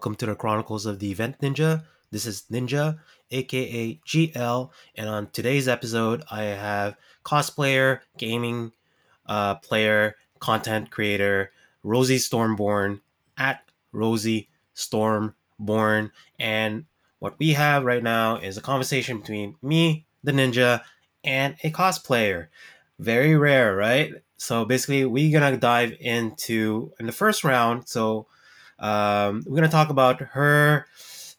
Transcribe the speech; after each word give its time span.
welcome 0.00 0.14
to 0.14 0.24
the 0.24 0.34
Chronicles 0.34 0.86
of 0.86 0.98
the 0.98 1.10
Event 1.10 1.38
Ninja. 1.42 1.84
This 2.10 2.24
is 2.24 2.44
Ninja, 2.50 3.00
aka 3.30 4.00
GL, 4.06 4.70
and 4.94 5.08
on 5.10 5.28
today's 5.30 5.68
episode, 5.68 6.24
I 6.30 6.44
have 6.44 6.96
cosplayer, 7.22 8.00
gaming 8.16 8.72
uh, 9.26 9.56
player, 9.56 10.16
content 10.38 10.90
creator, 10.90 11.52
Rosie 11.82 12.16
Stormborn 12.16 13.02
at 13.36 13.62
Rosie 13.92 14.48
Stormborn. 14.74 16.12
And 16.38 16.86
what 17.18 17.38
we 17.38 17.52
have 17.52 17.84
right 17.84 18.02
now 18.02 18.36
is 18.36 18.56
a 18.56 18.62
conversation 18.62 19.20
between 19.20 19.56
me, 19.60 20.06
the 20.24 20.32
ninja, 20.32 20.80
and 21.22 21.56
a 21.62 21.70
cosplayer. 21.70 22.46
Very 22.98 23.36
rare, 23.36 23.76
right? 23.76 24.14
So 24.38 24.64
basically, 24.64 25.04
we're 25.04 25.38
gonna 25.38 25.58
dive 25.58 25.92
into 26.00 26.94
in 26.98 27.04
the 27.04 27.12
first 27.12 27.44
round. 27.44 27.86
So 27.86 28.28
um, 28.80 29.44
we're 29.46 29.56
gonna 29.56 29.68
talk 29.68 29.90
about 29.90 30.20
her 30.20 30.86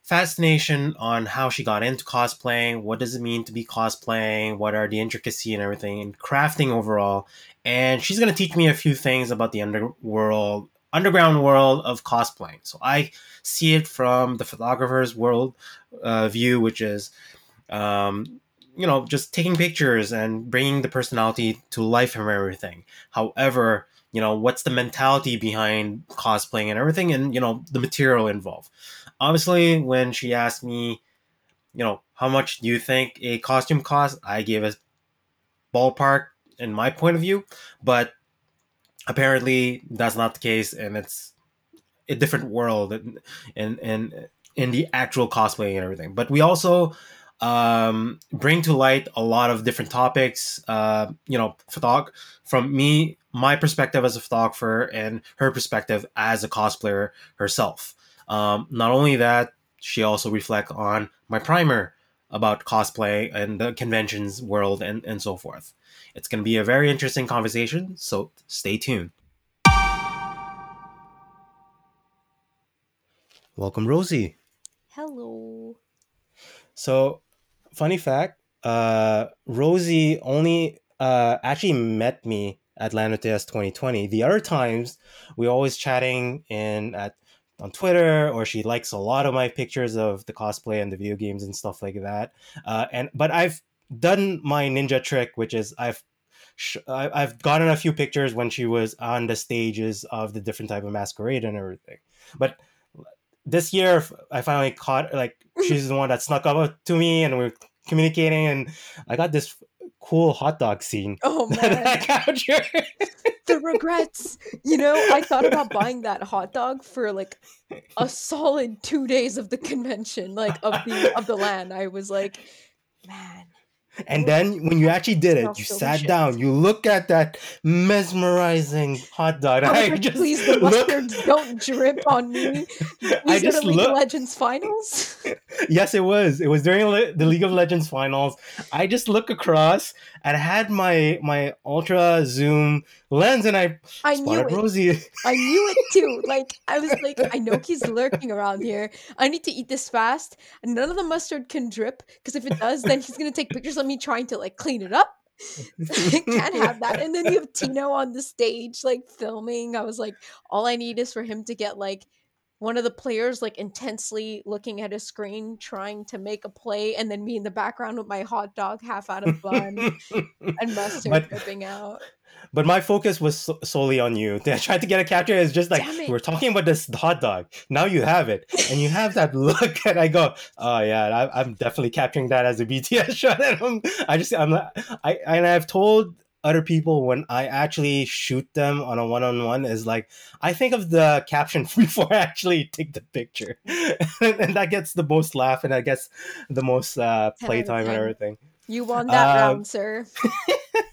fascination 0.03 0.95
on 0.99 1.25
how 1.25 1.49
she 1.49 1.63
got 1.63 1.83
into 1.83 2.03
cosplaying. 2.03 2.83
What 2.83 2.99
does 2.99 3.15
it 3.15 3.21
mean 3.21 3.43
to 3.45 3.51
be 3.51 3.65
cosplaying? 3.65 4.57
What 4.57 4.75
are 4.75 4.87
the 4.87 4.99
intricacy 4.99 5.53
and 5.53 5.63
everything, 5.63 6.01
and 6.01 6.17
crafting 6.17 6.69
overall. 6.69 7.27
And 7.65 8.01
she's 8.01 8.19
gonna 8.19 8.33
teach 8.33 8.55
me 8.55 8.67
a 8.67 8.73
few 8.73 8.95
things 8.95 9.31
about 9.31 9.51
the 9.51 9.61
underworld, 9.61 10.69
underground 10.93 11.43
world 11.43 11.85
of 11.85 12.03
cosplaying. 12.03 12.59
So 12.63 12.77
I 12.81 13.11
see 13.43 13.73
it 13.73 13.87
from 13.87 14.37
the 14.37 14.45
photographer's 14.45 15.15
world 15.15 15.55
uh, 16.03 16.27
view, 16.29 16.59
which 16.59 16.81
is. 16.81 17.11
Um, 17.69 18.41
you 18.75 18.87
know, 18.87 19.05
just 19.05 19.33
taking 19.33 19.55
pictures 19.55 20.11
and 20.11 20.49
bringing 20.49 20.81
the 20.81 20.87
personality 20.87 21.61
to 21.71 21.83
life 21.83 22.15
and 22.15 22.27
everything. 22.29 22.85
However, 23.11 23.87
you 24.11 24.21
know, 24.21 24.35
what's 24.35 24.63
the 24.63 24.69
mentality 24.69 25.37
behind 25.37 26.03
cosplaying 26.09 26.67
and 26.67 26.77
everything, 26.77 27.13
and 27.13 27.33
you 27.33 27.39
know, 27.39 27.63
the 27.71 27.79
material 27.79 28.27
involved. 28.27 28.69
Obviously, 29.19 29.79
when 29.79 30.11
she 30.11 30.33
asked 30.33 30.63
me, 30.63 31.01
you 31.73 31.83
know, 31.83 32.01
how 32.13 32.27
much 32.27 32.59
do 32.59 32.67
you 32.67 32.79
think 32.79 33.17
a 33.21 33.39
costume 33.39 33.81
costs, 33.81 34.19
I 34.23 34.41
gave 34.41 34.63
a 34.63 34.73
ballpark 35.73 36.27
in 36.59 36.73
my 36.73 36.89
point 36.89 37.15
of 37.15 37.21
view, 37.21 37.45
but 37.83 38.13
apparently 39.07 39.83
that's 39.89 40.15
not 40.15 40.33
the 40.33 40.39
case, 40.39 40.73
and 40.73 40.97
it's 40.97 41.33
a 42.09 42.15
different 42.15 42.45
world 42.45 42.91
and 42.91 43.19
and 43.55 43.79
in, 43.79 44.27
in 44.55 44.71
the 44.71 44.87
actual 44.91 45.29
cosplay 45.29 45.75
and 45.75 45.83
everything. 45.83 46.13
But 46.13 46.29
we 46.29 46.41
also 46.41 46.95
um, 47.41 48.19
bring 48.31 48.61
to 48.63 48.73
light 48.73 49.07
a 49.15 49.23
lot 49.23 49.49
of 49.49 49.63
different 49.63 49.91
topics. 49.91 50.63
Uh, 50.67 51.11
you 51.27 51.37
know, 51.37 51.55
photog 51.69 52.09
from 52.43 52.75
me, 52.75 53.17
my 53.33 53.55
perspective 53.55 54.05
as 54.05 54.15
a 54.15 54.21
photographer, 54.21 54.83
and 54.83 55.21
her 55.37 55.51
perspective 55.51 56.05
as 56.15 56.43
a 56.43 56.49
cosplayer 56.49 57.09
herself. 57.35 57.95
Um, 58.27 58.67
not 58.69 58.91
only 58.91 59.15
that, 59.17 59.53
she 59.79 60.03
also 60.03 60.29
reflect 60.29 60.71
on 60.71 61.09
my 61.27 61.39
primer 61.39 61.95
about 62.29 62.63
cosplay 62.63 63.33
and 63.33 63.59
the 63.59 63.73
conventions 63.73 64.41
world 64.41 64.81
and, 64.81 65.03
and 65.05 65.21
so 65.21 65.35
forth. 65.35 65.73
It's 66.15 66.27
going 66.27 66.39
to 66.39 66.43
be 66.43 66.55
a 66.57 66.63
very 66.63 66.89
interesting 66.89 67.27
conversation, 67.27 67.97
so 67.97 68.31
stay 68.47 68.77
tuned. 68.77 69.11
Welcome, 73.55 73.85
Rosie. 73.85 74.37
Hello. 74.89 75.75
So 76.73 77.21
funny 77.81 77.97
fact, 77.97 78.39
uh, 78.63 79.25
Rosie 79.47 80.19
only 80.21 80.77
uh, 80.99 81.37
actually 81.41 81.73
met 81.73 82.23
me 82.23 82.59
at 82.77 82.93
LAN 82.93 83.11
ETS 83.11 83.45
2020. 83.45 84.05
The 84.05 84.21
other 84.21 84.39
times, 84.39 84.99
we 85.35 85.47
always 85.47 85.77
chatting 85.77 86.43
in 86.47 86.93
at 86.93 87.15
on 87.59 87.71
Twitter, 87.71 88.29
or 88.29 88.45
she 88.45 88.61
likes 88.61 88.91
a 88.91 88.99
lot 88.99 89.25
of 89.25 89.33
my 89.33 89.47
pictures 89.47 89.95
of 89.95 90.23
the 90.27 90.33
cosplay 90.33 90.79
and 90.79 90.91
the 90.91 90.97
video 90.97 91.15
games 91.15 91.41
and 91.41 91.55
stuff 91.55 91.81
like 91.81 91.99
that. 92.03 92.33
Uh, 92.67 92.85
and 92.91 93.09
but 93.15 93.31
I've 93.31 93.63
done 93.97 94.41
my 94.43 94.69
ninja 94.69 95.03
trick, 95.03 95.31
which 95.33 95.55
is 95.55 95.73
I've 95.79 96.03
I've 96.87 97.41
gotten 97.41 97.69
a 97.69 97.75
few 97.83 97.93
pictures 97.93 98.35
when 98.35 98.51
she 98.51 98.67
was 98.67 98.93
on 98.99 99.25
the 99.25 99.35
stages 99.35 100.03
of 100.11 100.35
the 100.35 100.41
different 100.41 100.69
type 100.69 100.83
of 100.83 100.91
masquerade 100.91 101.45
and 101.45 101.57
everything. 101.57 101.97
But 102.37 102.57
this 103.43 103.73
year, 103.73 104.03
I 104.31 104.41
finally 104.41 104.69
caught 104.69 105.15
like 105.15 105.35
she's 105.65 105.87
the 105.87 105.95
one 105.95 106.09
that 106.09 106.21
snuck 106.21 106.45
up 106.45 106.77
to 106.85 106.95
me 106.95 107.23
and 107.23 107.39
we're 107.39 107.53
communicating 107.87 108.47
and 108.47 108.69
I 109.07 109.15
got 109.15 109.31
this 109.31 109.55
cool 110.01 110.33
hot 110.33 110.59
dog 110.59 110.83
scene. 110.83 111.17
Oh 111.23 111.47
man. 111.61 112.03
The 113.47 113.59
regrets. 113.59 114.37
You 114.63 114.77
know, 114.77 114.93
I 115.11 115.21
thought 115.21 115.45
about 115.45 115.71
buying 115.71 116.03
that 116.03 116.23
hot 116.23 116.53
dog 116.53 116.83
for 116.83 117.11
like 117.11 117.37
a 117.97 118.07
solid 118.07 118.81
two 118.83 119.07
days 119.07 119.37
of 119.37 119.49
the 119.49 119.57
convention, 119.57 120.35
like 120.35 120.57
of 120.63 120.73
the 120.85 121.13
of 121.17 121.25
the 121.25 121.35
land. 121.35 121.73
I 121.73 121.87
was 121.87 122.09
like, 122.09 122.37
man, 123.07 123.45
and 124.07 124.25
then 124.25 124.65
when 124.65 124.79
you 124.79 124.87
actually 124.87 125.15
did 125.15 125.37
it, 125.37 125.57
you 125.59 125.65
sat 125.65 126.03
down, 126.03 126.37
you 126.39 126.51
look 126.51 126.85
at 126.85 127.07
that 127.09 127.37
mesmerizing 127.63 128.97
hot 129.11 129.41
dog. 129.41 129.63
I, 129.63 129.93
I 129.93 129.97
just 129.97 130.17
please 130.17 130.45
the 130.45 130.59
mustard 130.59 131.09
don't 131.25 131.61
drip 131.61 131.99
on 132.07 132.31
me. 132.31 132.65
Please 132.99 133.21
I 133.27 133.39
just 133.39 133.63
League 133.63 133.79
of 133.79 133.91
Legends 133.91 134.35
finals. 134.35 135.23
yes, 135.69 135.93
it 135.93 136.03
was. 136.03 136.41
It 136.41 136.47
was 136.47 136.63
during 136.63 136.89
the 137.17 137.25
League 137.25 137.43
of 137.43 137.51
Legends 137.51 137.87
finals. 137.87 138.35
I 138.71 138.87
just 138.87 139.09
look 139.09 139.29
across 139.29 139.93
and 140.23 140.37
I 140.37 140.39
had 140.39 140.69
my 140.69 141.19
my 141.21 141.53
ultra 141.65 142.25
zoom 142.25 142.83
lens, 143.09 143.45
and 143.45 143.57
I 143.57 143.79
I 144.03 144.15
knew 144.15 144.39
it. 144.39 144.51
Rosie. 144.51 144.89
I 145.25 145.35
knew 145.35 145.75
it 145.75 145.93
too. 145.93 146.23
Like 146.25 146.53
I 146.67 146.79
was 146.79 146.95
like, 147.01 147.19
I 147.33 147.39
know 147.39 147.59
he's 147.63 147.85
lurking 147.87 148.31
around 148.31 148.61
here. 148.61 148.91
I 149.17 149.27
need 149.27 149.43
to 149.45 149.51
eat 149.51 149.67
this 149.67 149.89
fast, 149.89 150.37
and 150.63 150.75
none 150.75 150.89
of 150.89 150.95
the 150.97 151.03
mustard 151.03 151.49
can 151.49 151.69
drip 151.69 152.03
because 152.17 152.35
if 152.35 152.45
it 152.45 152.59
does, 152.59 152.83
then 152.83 153.01
he's 153.01 153.17
gonna 153.17 153.31
take 153.31 153.49
pictures 153.49 153.77
of 153.77 153.85
me 153.85 153.97
trying 153.97 154.27
to 154.27 154.37
like 154.37 154.57
clean 154.57 154.81
it 154.81 154.93
up. 154.93 155.15
can't 156.25 156.55
have 156.55 156.79
that. 156.81 157.01
And 157.01 157.15
then 157.15 157.25
you 157.25 157.39
have 157.39 157.53
Tino 157.53 157.91
on 157.91 158.13
the 158.13 158.21
stage, 158.21 158.83
like 158.83 159.09
filming. 159.09 159.75
I 159.75 159.81
was 159.81 159.97
like, 159.97 160.13
all 160.49 160.65
I 160.67 160.75
need 160.75 160.99
is 160.99 161.13
for 161.13 161.23
him 161.23 161.43
to 161.45 161.55
get 161.55 161.77
like 161.77 162.05
one 162.61 162.77
of 162.77 162.83
the 162.83 162.91
players 162.91 163.41
like 163.41 163.57
intensely 163.57 164.43
looking 164.45 164.81
at 164.81 164.93
a 164.93 164.99
screen 164.99 165.57
trying 165.57 166.05
to 166.05 166.19
make 166.19 166.45
a 166.45 166.49
play 166.49 166.95
and 166.95 167.09
then 167.09 167.25
me 167.25 167.35
in 167.35 167.41
the 167.41 167.49
background 167.49 167.97
with 167.97 168.05
my 168.05 168.21
hot 168.21 168.53
dog 168.53 168.79
half 168.83 169.09
out 169.09 169.27
of 169.27 169.41
bun 169.41 169.97
and 170.41 170.75
mustard 170.75 171.09
but, 171.09 171.27
dripping 171.27 171.63
out. 171.63 171.99
but 172.53 172.67
my 172.67 172.79
focus 172.79 173.19
was 173.19 173.35
so- 173.35 173.57
solely 173.63 173.99
on 173.99 174.15
you. 174.15 174.39
I 174.45 174.59
tried 174.59 174.81
to 174.81 174.87
get 174.87 174.99
a 174.99 175.03
capture 175.03 175.35
it's 175.35 175.51
just 175.51 175.71
like 175.71 175.81
we're 176.07 176.19
talking 176.19 176.51
about 176.51 176.65
this 176.65 176.87
hot 176.93 177.19
dog. 177.19 177.47
Now 177.71 177.85
you 177.85 178.03
have 178.03 178.29
it. 178.29 178.45
And 178.69 178.79
you 178.79 178.89
have 178.89 179.15
that 179.15 179.33
look 179.49 179.83
and 179.87 179.99
i 179.99 180.07
go 180.07 180.35
oh 180.59 180.79
yeah 180.81 181.29
I, 181.33 181.41
am 181.41 181.55
definitely 181.55 181.89
capturing 181.89 182.27
that 182.27 182.45
as 182.45 182.59
a 182.59 182.65
bts 182.67 183.15
shot. 183.15 183.43
And 183.43 183.59
I'm, 183.59 183.81
i 184.07 184.17
just 184.17 184.35
i'm 184.35 184.53
i 185.03 185.17
and 185.25 185.47
i've 185.47 185.65
told 185.65 186.13
other 186.43 186.61
people 186.61 187.05
when 187.05 187.25
I 187.29 187.45
actually 187.45 188.05
shoot 188.05 188.47
them 188.53 188.81
on 188.81 188.97
a 188.97 189.05
one 189.05 189.23
on 189.23 189.43
one 189.43 189.65
is 189.65 189.85
like 189.85 190.09
I 190.41 190.53
think 190.53 190.73
of 190.73 190.89
the 190.89 191.23
caption 191.27 191.63
before 191.77 192.07
I 192.11 192.17
actually 192.17 192.65
take 192.71 192.93
the 192.93 193.01
picture, 193.01 193.57
and 193.65 194.55
that 194.55 194.69
gets 194.69 194.93
the 194.93 195.03
most 195.03 195.35
laugh 195.35 195.63
and 195.63 195.73
I 195.73 195.81
guess 195.81 196.09
the 196.49 196.63
most 196.63 196.97
uh, 196.97 197.31
playtime 197.39 197.85
and 197.85 197.95
everything. 197.95 198.37
You 198.67 198.85
won 198.85 199.07
that 199.07 199.35
uh, 199.35 199.39
round, 199.39 199.67
sir. 199.67 200.05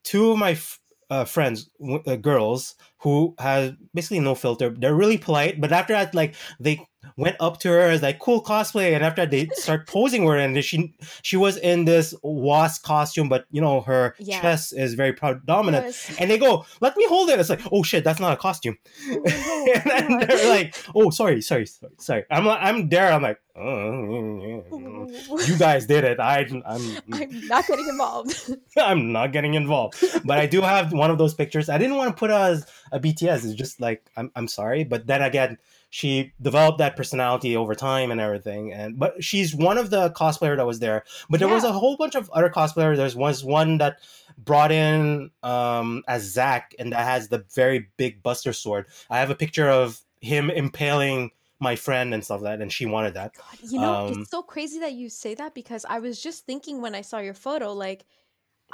two 0.04 0.32
of 0.32 0.38
my 0.38 0.52
f- 0.52 0.80
uh, 1.10 1.24
friends, 1.24 1.70
w- 1.80 2.02
uh, 2.06 2.16
girls, 2.16 2.74
who 2.98 3.34
had 3.38 3.76
basically 3.94 4.20
no 4.20 4.34
filter. 4.34 4.70
They're 4.70 4.94
really 4.94 5.18
polite, 5.18 5.60
but 5.60 5.72
after 5.72 5.92
that, 5.92 6.14
like 6.14 6.34
they 6.60 6.86
went 7.16 7.36
up 7.40 7.58
to 7.60 7.68
her 7.68 7.80
as 7.80 8.02
like 8.02 8.18
cool 8.18 8.42
cosplay, 8.42 8.94
and 8.94 9.04
after 9.04 9.26
they 9.26 9.48
start 9.54 9.86
posing 9.86 10.24
with 10.24 10.34
her, 10.34 10.40
and 10.40 10.64
she 10.64 10.94
she 11.22 11.36
was 11.36 11.56
in 11.56 11.84
this 11.84 12.14
wasp 12.22 12.84
costume, 12.84 13.28
but 13.28 13.44
you 13.50 13.60
know 13.60 13.80
her 13.82 14.14
Yeah. 14.18 14.40
chest 14.40 14.72
is 14.76 14.94
very 14.94 15.12
predominant. 15.12 15.86
Yes. 15.86 16.16
And 16.18 16.30
they 16.30 16.38
go, 16.38 16.64
let 16.80 16.96
me 16.96 17.06
hold 17.08 17.28
it. 17.30 17.38
It's 17.38 17.48
like, 17.50 17.60
oh 17.70 17.82
shit, 17.82 18.04
that's 18.04 18.20
not 18.20 18.32
a 18.32 18.36
costume. 18.36 18.78
Oh, 19.10 19.72
and 19.74 19.82
then 19.90 20.08
God. 20.18 20.28
they're 20.28 20.48
like, 20.48 20.74
"Oh, 20.94 21.10
sorry, 21.10 21.40
sorry, 21.42 21.66
sorry, 21.66 21.92
sorry." 21.98 22.24
I'm 22.30 22.46
like, 22.46 22.58
I'm 22.62 22.88
there. 22.88 23.12
I'm 23.12 23.22
like, 23.22 23.38
uh, 23.56 23.60
oh, 23.60 25.10
"You 25.46 25.56
guys 25.58 25.86
did 25.86 26.04
it. 26.04 26.20
I, 26.20 26.40
I'm, 26.66 26.98
I'm 27.12 27.46
not 27.48 27.66
getting 27.66 27.88
involved. 27.88 28.50
I'm 28.76 29.12
not 29.12 29.32
getting 29.32 29.54
involved." 29.54 30.02
But 30.24 30.38
I 30.38 30.46
do 30.46 30.60
have 30.60 30.92
one 30.92 31.10
of 31.10 31.18
those 31.18 31.34
pictures. 31.34 31.68
I 31.68 31.78
didn't 31.78 31.96
want 31.96 32.10
to 32.14 32.18
put 32.18 32.30
as 32.30 32.66
a 32.92 33.00
BTS. 33.00 33.44
It's 33.44 33.54
just 33.54 33.80
like, 33.80 34.08
I'm, 34.16 34.30
I'm 34.36 34.48
sorry, 34.48 34.84
but 34.84 35.06
then 35.06 35.22
again, 35.22 35.58
she 35.92 36.32
developed 36.40 36.78
that 36.78 36.96
personality 36.96 37.54
over 37.54 37.74
time 37.74 38.10
and 38.10 38.18
everything. 38.18 38.72
And 38.72 38.98
but 38.98 39.22
she's 39.22 39.54
one 39.54 39.76
of 39.76 39.90
the 39.90 40.10
cosplayer 40.12 40.56
that 40.56 40.66
was 40.66 40.78
there. 40.78 41.04
But 41.28 41.38
there 41.38 41.48
was 41.48 41.64
a 41.64 41.72
whole 41.72 41.98
bunch 41.98 42.14
of 42.14 42.30
other 42.30 42.48
cosplayers. 42.48 42.96
There's 42.96 43.14
was 43.14 43.44
one 43.44 43.76
that 43.76 43.98
brought 44.38 44.72
in 44.72 45.30
um 45.42 46.02
as 46.08 46.22
Zack, 46.22 46.74
and 46.78 46.94
that 46.94 47.04
has 47.04 47.28
the 47.28 47.44
very 47.54 47.90
big 47.98 48.22
Buster 48.22 48.54
sword. 48.54 48.86
I 49.10 49.18
have 49.18 49.28
a 49.28 49.34
picture 49.34 49.68
of 49.68 50.00
him 50.22 50.48
impaling 50.48 51.30
my 51.60 51.76
friend 51.76 52.14
and 52.14 52.24
stuff 52.24 52.40
like 52.40 52.54
that, 52.54 52.62
and 52.62 52.72
she 52.72 52.86
wanted 52.86 53.12
that. 53.12 53.34
God, 53.36 53.58
you 53.60 53.78
know, 53.78 53.92
Um, 53.92 54.20
it's 54.22 54.30
so 54.30 54.42
crazy 54.42 54.80
that 54.80 54.94
you 54.94 55.10
say 55.10 55.34
that 55.34 55.54
because 55.54 55.84
I 55.86 55.98
was 55.98 56.22
just 56.22 56.46
thinking 56.46 56.80
when 56.80 56.94
I 56.94 57.02
saw 57.02 57.18
your 57.18 57.34
photo, 57.34 57.74
like, 57.74 58.06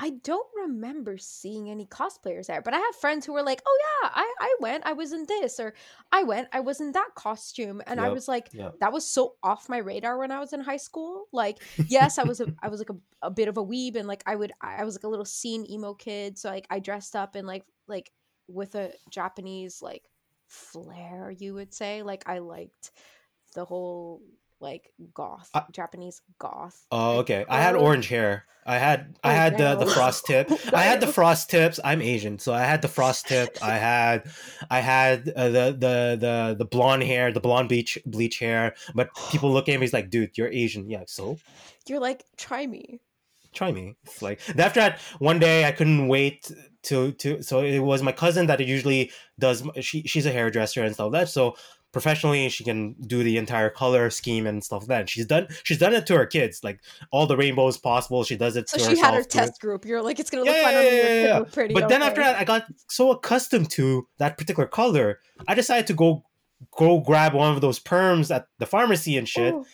I 0.00 0.10
don't 0.22 0.46
remember 0.56 1.18
seeing 1.18 1.68
any 1.68 1.84
cosplayers 1.84 2.46
there, 2.46 2.62
but 2.62 2.72
I 2.72 2.78
have 2.78 2.94
friends 3.00 3.26
who 3.26 3.32
were 3.32 3.42
like, 3.42 3.60
"Oh 3.66 3.78
yeah, 3.80 4.10
I 4.14 4.34
I 4.40 4.56
went, 4.60 4.86
I 4.86 4.92
was 4.92 5.12
in 5.12 5.26
this, 5.26 5.58
or 5.58 5.74
I 6.12 6.22
went, 6.22 6.48
I 6.52 6.60
was 6.60 6.80
in 6.80 6.92
that 6.92 7.10
costume," 7.16 7.82
and 7.86 8.00
I 8.00 8.08
was 8.10 8.28
like, 8.28 8.48
yep. 8.52 8.78
that 8.78 8.92
was 8.92 9.04
so 9.04 9.34
off 9.42 9.68
my 9.68 9.78
radar 9.78 10.16
when 10.18 10.30
I 10.30 10.38
was 10.38 10.52
in 10.52 10.60
high 10.60 10.76
school. 10.76 11.24
Like, 11.32 11.58
yes, 11.88 12.18
I 12.18 12.22
was 12.22 12.40
a 12.40 12.46
I 12.62 12.68
was 12.68 12.78
like 12.78 12.90
a, 12.90 13.26
a 13.26 13.30
bit 13.30 13.48
of 13.48 13.56
a 13.56 13.64
weeb, 13.64 13.96
and 13.96 14.06
like 14.06 14.22
I 14.24 14.36
would 14.36 14.52
I 14.60 14.84
was 14.84 14.94
like 14.94 15.04
a 15.04 15.08
little 15.08 15.24
scene 15.24 15.66
emo 15.68 15.94
kid, 15.94 16.38
so 16.38 16.48
like 16.48 16.68
I 16.70 16.78
dressed 16.78 17.16
up 17.16 17.34
in 17.34 17.44
like 17.44 17.64
like 17.88 18.12
with 18.46 18.76
a 18.76 18.92
Japanese 19.10 19.82
like 19.82 20.04
flair, 20.46 21.34
you 21.36 21.54
would 21.54 21.74
say. 21.74 22.02
Like 22.02 22.22
I 22.26 22.38
liked 22.38 22.92
the 23.54 23.64
whole 23.64 24.22
like 24.60 24.92
goth 25.14 25.50
I- 25.54 25.64
Japanese 25.72 26.22
goth. 26.38 26.86
Oh, 26.90 27.18
okay. 27.18 27.44
I 27.48 27.60
had 27.60 27.74
orange 27.76 28.08
hair. 28.08 28.44
I 28.66 28.76
had 28.76 29.16
I 29.24 29.32
had 29.32 29.56
the, 29.56 29.76
the 29.76 29.86
frost 29.86 30.26
tip. 30.26 30.50
I 30.74 30.82
had 30.82 31.00
the 31.00 31.06
frost 31.06 31.48
tips. 31.48 31.80
I'm 31.82 32.02
Asian, 32.02 32.38
so 32.38 32.52
I 32.52 32.60
had 32.64 32.82
the 32.82 32.88
frost 32.88 33.26
tip. 33.26 33.56
I 33.62 33.78
had 33.78 34.28
I 34.70 34.80
had 34.80 35.30
uh, 35.34 35.48
the 35.48 35.66
the 35.72 36.16
the 36.20 36.56
the 36.58 36.64
blonde 36.66 37.02
hair, 37.04 37.32
the 37.32 37.40
blonde 37.40 37.70
bleach 37.70 37.96
bleach 38.04 38.38
hair. 38.40 38.74
But 38.94 39.08
people 39.30 39.50
look 39.50 39.70
at 39.70 39.74
me, 39.80 39.86
he's 39.86 39.94
like, 39.94 40.10
dude, 40.10 40.36
you're 40.36 40.48
Asian. 40.48 40.90
Yeah, 40.90 41.04
so 41.06 41.38
You're 41.86 42.00
like, 42.00 42.24
try 42.36 42.66
me. 42.66 43.00
try 43.54 43.72
me. 43.72 43.96
It's 44.04 44.20
like 44.20 44.40
after 44.58 44.80
that 44.80 45.00
one 45.18 45.38
day 45.38 45.64
I 45.64 45.72
couldn't 45.72 46.06
wait 46.08 46.52
to 46.82 47.12
to 47.12 47.40
so 47.42 47.60
it 47.62 47.78
was 47.80 48.02
my 48.02 48.12
cousin 48.12 48.46
that 48.48 48.60
usually 48.60 49.10
does 49.38 49.62
she 49.80 50.02
she's 50.02 50.26
a 50.26 50.30
hairdresser 50.30 50.82
and 50.84 50.94
stuff 50.94 51.10
like 51.12 51.22
that 51.22 51.28
so 51.28 51.56
professionally 51.92 52.48
she 52.50 52.64
can 52.64 52.94
do 53.06 53.22
the 53.22 53.36
entire 53.38 53.70
color 53.70 54.10
scheme 54.10 54.46
and 54.46 54.62
stuff 54.62 54.82
like 54.82 54.88
that 54.88 55.08
she's 55.10 55.24
done 55.26 55.46
she's 55.64 55.78
done 55.78 55.94
it 55.94 56.06
to 56.06 56.14
her 56.16 56.26
kids 56.26 56.62
like 56.62 56.80
all 57.10 57.26
the 57.26 57.36
rainbows 57.36 57.78
possible 57.78 58.22
she 58.24 58.36
does 58.36 58.56
it 58.56 58.68
So 58.68 58.76
to 58.78 58.84
she 58.84 58.98
had 58.98 59.12
her 59.14 59.16
herself, 59.22 59.28
test 59.28 59.60
group. 59.60 59.84
You're 59.86 60.02
like, 60.02 60.20
it's 60.20 60.28
gonna 60.30 60.44
Yeah, 60.44 60.50
look 60.52 60.62
fun 60.62 60.72
yeah, 60.74 60.78
on 60.78 60.84
me. 60.84 60.96
yeah, 60.96 61.02
yeah, 61.08 61.22
yeah. 61.38 61.44
pretty. 61.50 61.74
but 61.74 61.88
then 61.88 62.02
after 62.02 62.20
that 62.20 62.36
i 62.36 62.44
got 62.44 62.64
so 62.88 63.10
accustomed 63.10 63.70
to 63.72 64.06
that 64.18 64.36
particular 64.36 64.66
color 64.68 65.20
i 65.46 65.54
decided 65.54 65.86
to 65.86 65.94
go 65.94 66.24
go 66.76 67.00
grab 67.00 67.32
one 67.34 67.54
of 67.54 67.60
those 67.60 67.78
perms 67.80 68.34
at 68.34 68.46
the 68.58 68.66
pharmacy 68.66 69.16
and 69.16 69.28
shit 69.28 69.54
Ooh. 69.54 69.64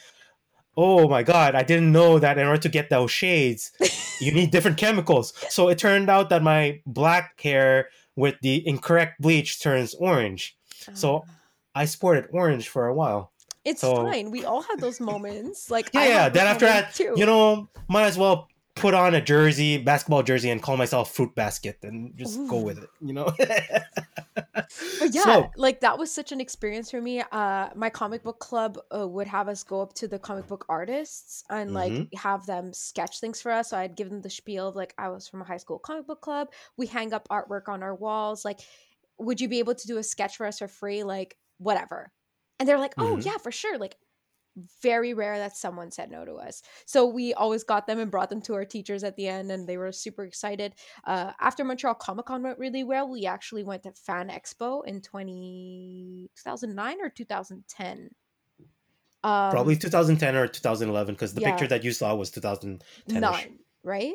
oh 0.77 1.09
my 1.09 1.23
god 1.23 1.55
i 1.55 1.63
didn't 1.63 1.91
know 1.93 2.19
that 2.19 2.39
in 2.39 2.47
order 2.47 2.61
to 2.63 2.69
get 2.69 2.91
those 2.91 3.11
shades 3.11 3.73
you 4.21 4.31
need 4.33 4.51
different 4.51 4.77
chemicals 4.77 5.33
so 5.49 5.69
it 5.69 5.79
turned 5.79 6.09
out 6.11 6.29
that 6.31 6.43
my 6.43 6.81
black 6.87 7.41
hair 7.41 7.89
with 8.17 8.37
the 8.43 8.67
incorrect 8.69 9.21
bleach 9.21 9.61
turns 9.61 9.95
orange 9.95 10.57
so 10.95 11.25
Ah. 11.27 11.31
I 11.75 11.85
sported 11.85 12.27
orange 12.33 12.69
for 12.69 12.87
a 12.87 12.95
while 12.95 13.33
it's 13.65 13.81
so- 13.81 13.97
fine. 13.97 14.31
We 14.31 14.45
all 14.45 14.61
had 14.61 14.79
those 14.79 15.01
moments. 15.01 15.71
Like 15.71 15.89
yeah 15.95 16.05
yeah 16.07 16.29
then 16.29 16.47
after 16.47 16.67
that 16.67 16.95
too. 16.95 17.15
you 17.17 17.25
know 17.27 17.69
might 17.89 18.05
as 18.05 18.19
well 18.19 18.49
put 18.77 18.93
on 18.93 19.15
a 19.15 19.21
jersey 19.23 19.79
basketball 19.79 20.23
jersey 20.23 20.51
and 20.51 20.61
call 20.61 20.77
myself 20.77 21.15
fruit 21.15 21.33
basket 21.35 21.79
and 21.85 22.13
just 22.19 22.39
go 22.49 22.59
with 22.59 22.77
it 22.83 22.91
you 23.01 23.13
know 23.15 23.33
But 24.35 25.15
yeah, 25.15 25.23
So- 25.23 25.51
like 25.57 25.81
that 25.81 25.99
was 25.99 26.11
such 26.13 26.33
an 26.33 26.41
experience 26.41 26.91
for 26.91 27.01
me. 27.01 27.23
Uh, 27.33 27.69
my 27.75 27.91
comic 27.91 28.23
book 28.23 28.39
club 28.39 28.79
uh, 28.95 29.07
would 29.07 29.27
have 29.27 29.49
us 29.49 29.63
go 29.63 29.81
up 29.81 29.93
to 29.95 30.09
the 30.09 30.19
comic 30.19 30.47
book 30.49 30.65
artists 30.69 31.45
and 31.51 31.73
like 31.75 31.93
Mm-hmm. 31.93 32.17
have 32.17 32.47
them 32.47 32.73
sketch 32.73 33.21
things 33.21 33.41
for 33.41 33.53
us. 33.53 33.71
So 33.71 33.77
I'd 33.77 33.95
give 33.97 34.11
them 34.11 34.21
the 34.23 34.31
spiel 34.31 34.69
of 34.69 34.77
like 34.77 34.95
I 34.99 35.09
was 35.09 35.29
from 35.29 35.43
a 35.43 35.45
high 35.45 35.59
school 35.59 35.79
comic 35.79 36.07
book 36.07 36.21
club. 36.21 36.49
We 36.77 36.87
hang 36.87 37.13
up 37.13 37.29
artwork 37.29 37.69
on 37.69 37.83
our 37.83 37.95
walls. 37.95 38.45
Like, 38.45 38.61
would 39.19 39.41
you 39.41 39.49
be 39.49 39.59
able 39.61 39.75
to 39.77 39.87
do 39.87 39.99
a 39.99 40.03
sketch 40.03 40.37
for 40.37 40.47
us 40.47 40.59
for 40.59 40.67
free? 40.69 41.05
Like, 41.05 41.37
whatever. 41.59 42.13
And 42.59 42.69
they're 42.69 42.79
like, 42.79 42.95
oh 42.99 43.17
Mhm. 43.17 43.25
yeah, 43.25 43.39
for 43.39 43.53
sure. 43.53 43.79
Like, 43.79 43.97
very 44.83 45.15
rare 45.15 45.37
that 45.39 45.57
someone 45.57 45.91
said 45.91 46.11
no 46.11 46.25
to 46.25 46.35
us. 46.35 46.63
So 46.87 47.07
we 47.07 47.35
always 47.35 47.65
got 47.65 47.87
them 47.87 47.99
and 47.99 48.11
brought 48.11 48.31
them 48.31 48.41
to 48.43 48.55
our 48.55 48.65
teachers 48.65 49.03
at 49.03 49.17
the 49.17 49.27
end, 49.27 49.51
and 49.51 49.69
they 49.69 49.77
were 49.77 49.91
super 49.91 50.25
excited. 50.25 50.75
Uh, 51.05 51.33
after 51.41 51.65
Montreal 51.65 51.95
Comic 51.97 52.27
Con 52.27 52.43
went 52.43 52.59
really 52.59 52.85
well, 52.85 53.09
we 53.09 53.27
actually 53.27 53.65
went 53.65 53.83
to 53.83 53.93
Fan 53.93 54.29
Expo 54.29 54.87
in 54.87 55.01
20, 55.01 56.31
2009 56.37 57.01
or 57.01 57.09
2010. 57.11 58.11
Um, 59.25 59.51
probably 59.51 59.77
2010 59.77 60.37
or 60.37 60.47
2011 60.47 61.15
because 61.15 61.35
the 61.35 61.41
yeah. 61.41 61.51
picture 61.51 61.67
that 61.69 61.83
you 61.83 61.93
saw 61.93 62.15
was 62.15 62.31
2010 62.31 63.21
nine, 63.21 63.59
right? 63.83 64.15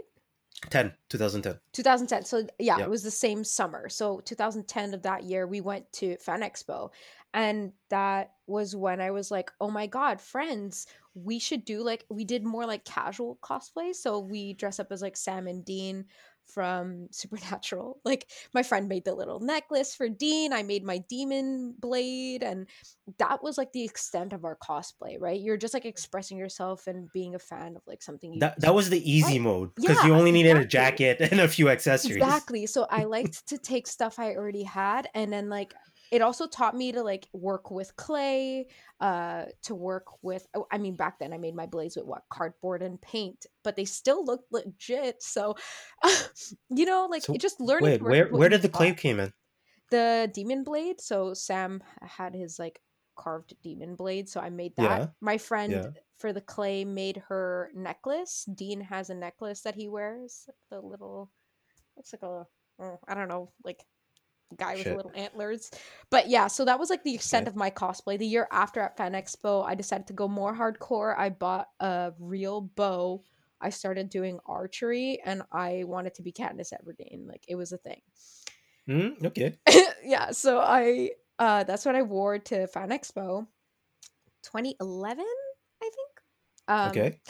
10 0.69 0.93
2010 1.09 1.59
2010. 1.73 2.25
So 2.25 2.47
yeah, 2.59 2.77
Yep. 2.77 2.87
it 2.87 2.89
was 2.89 3.03
the 3.03 3.11
same 3.11 3.43
summer. 3.43 3.89
So 3.89 4.19
2010 4.21 4.93
of 4.93 5.03
that 5.03 5.23
year, 5.23 5.47
we 5.47 5.61
went 5.61 5.91
to 5.93 6.17
Fan 6.17 6.41
Expo, 6.41 6.89
and 7.33 7.71
that 7.89 8.33
was 8.47 8.75
when 8.75 8.99
I 8.99 9.11
was 9.11 9.31
like, 9.31 9.51
oh 9.61 9.69
my 9.71 9.87
god, 9.87 10.19
friends, 10.19 10.87
we 11.13 11.39
should 11.39 11.65
do 11.65 11.81
like 11.83 12.05
we 12.09 12.25
did 12.25 12.43
more 12.43 12.65
like 12.65 12.83
casual 12.85 13.37
cosplay. 13.41 13.95
So 13.95 14.19
we 14.19 14.53
dress 14.53 14.79
up 14.79 14.91
as 14.91 15.01
like 15.01 15.15
Sam 15.17 15.47
and 15.47 15.63
Dean 15.63 16.05
from 16.53 17.07
Supernatural. 17.11 17.99
Like 18.09 18.27
my 18.55 18.63
friend 18.63 18.87
made 18.87 19.05
the 19.05 19.13
little 19.13 19.39
necklace 19.39 19.93
for 19.93 20.09
Dean. 20.09 20.51
I 20.51 20.63
made 20.63 20.83
my 20.83 21.03
demon 21.09 21.75
blade 21.77 22.41
and 22.41 22.67
that 23.19 23.43
was 23.43 23.57
like 23.57 23.71
the 23.71 23.83
extent 23.83 24.33
of 24.33 24.45
our 24.45 24.57
cosplay, 24.57 25.17
right? 25.19 25.39
You're 25.39 25.57
just 25.57 25.73
like 25.73 25.83
mm. 25.83 25.89
expressing 25.89 26.37
yourself 26.37 26.87
and 26.87 27.11
being 27.13 27.35
a 27.35 27.39
fan 27.39 27.75
of 27.75 27.83
like 27.85 28.01
something 28.01 28.33
you 28.33 28.39
That 28.39 28.59
that 28.61 28.73
was 28.73 28.89
the 28.89 28.99
easy 29.09 29.33
Right. 29.33 29.41
mode 29.41 29.75
because 29.75 29.97
Yeah, 29.97 30.07
you 30.07 30.15
only 30.15 30.31
needed 30.31 30.57
a 30.57 30.65
jacket 30.65 31.17
and 31.31 31.39
a 31.39 31.47
few 31.47 31.69
accessories. 31.69 32.17
Exactly. 32.17 32.65
So 32.65 32.87
I 32.89 33.03
liked 33.15 33.47
to 33.49 33.57
take 33.57 33.85
stuff 33.85 34.17
I 34.17 34.33
already 34.35 34.63
had 34.63 35.07
and 35.13 35.31
then 35.31 35.49
like 35.49 35.73
it 36.11 36.21
also 36.21 36.47
taught 36.47 36.75
me 36.75 36.91
to 36.91 37.03
like 37.03 37.27
work 37.33 37.71
with 37.71 37.95
clay, 37.95 38.67
uh 38.99 39.45
to 39.63 39.75
work 39.75 40.05
with 40.21 40.47
oh, 40.55 40.65
I 40.71 40.77
mean 40.77 40.95
back 40.95 41.19
then 41.19 41.33
I 41.33 41.37
made 41.37 41.55
my 41.55 41.65
blades 41.65 41.95
with 41.95 42.05
what 42.05 42.23
cardboard 42.29 42.81
and 42.81 43.01
paint, 43.01 43.45
but 43.63 43.75
they 43.75 43.85
still 43.85 44.25
looked 44.25 44.51
legit. 44.51 45.21
So 45.21 45.55
you 46.69 46.85
know 46.85 47.07
like 47.09 47.23
So, 47.23 47.33
it 47.33 47.41
just 47.41 47.59
learning 47.59 47.89
Wait, 47.89 48.01
where 48.01 48.27
where 48.27 48.49
did 48.49 48.61
the 48.61 48.69
clay 48.69 48.93
came 48.93 49.19
in? 49.19 49.33
The 49.91 50.29
demon 50.33 50.63
blade, 50.63 51.01
so 51.01 51.33
Sam 51.33 51.81
had 52.01 52.35
his 52.35 52.59
like 52.59 52.79
carved 53.15 53.55
demon 53.63 53.95
blade, 53.95 54.29
so 54.29 54.39
I 54.39 54.49
made 54.49 54.75
that. 54.77 54.99
Yeah, 55.01 55.07
My 55.19 55.37
friend 55.37 55.73
yeah. 55.73 55.87
for 56.17 56.31
the 56.31 56.41
clay 56.41 56.85
made 56.85 57.23
her 57.27 57.71
necklace. 57.75 58.45
Dean 58.55 58.81
has 58.81 59.09
a 59.09 59.15
necklace 59.15 59.61
that 59.61 59.75
he 59.75 59.89
wears, 59.89 60.47
the 60.69 60.79
little 60.79 61.31
looks 61.97 62.13
like 62.13 62.23
a 62.23 62.45
oh, 62.81 62.99
I 63.07 63.13
don't 63.13 63.27
know, 63.27 63.51
like 63.63 63.83
guy 64.55 64.77
with 64.77 64.91
little 64.91 65.11
antlers. 65.15 65.71
But 66.09 66.29
yeah, 66.29 66.47
so 66.47 66.65
that 66.65 66.79
was 66.79 66.89
like 66.89 67.03
the 67.03 67.15
extent 67.15 67.47
of 67.47 67.55
my 67.55 67.69
cosplay. 67.71 68.17
The 68.17 68.25
year 68.25 68.47
after 68.51 68.79
at 68.79 68.97
Fan 68.97 69.13
Expo, 69.13 69.65
I 69.65 69.75
decided 69.75 70.07
to 70.07 70.13
go 70.13 70.27
more 70.27 70.55
hardcore. 70.55 71.17
I 71.17 71.29
bought 71.29 71.69
a 71.79 72.13
real 72.19 72.61
bow. 72.61 73.23
I 73.61 73.69
started 73.71 74.09
doing 74.09 74.39
archery 74.45 75.19
and 75.25 75.43
I 75.51 75.83
wanted 75.85 76.13
to 76.15 76.21
be 76.21 76.31
Katniss 76.31 76.73
Everdeen. 76.73 77.27
Like 77.27 77.43
it 77.47 77.55
was 77.55 77.71
a 77.71 77.77
thing. 77.77 78.01
Mm, 78.87 79.23
okay. 79.25 79.59
yeah, 80.03 80.31
so 80.31 80.59
I 80.59 81.11
uh 81.37 81.63
that's 81.63 81.85
what 81.85 81.95
I 81.95 82.01
wore 82.01 82.39
to 82.39 82.67
Fan 82.67 82.89
Expo 82.89 83.47
2011, 84.43 85.25
I 85.83 85.89
think. 85.89 86.21
Um 86.67 86.89
Okay. 86.89 87.21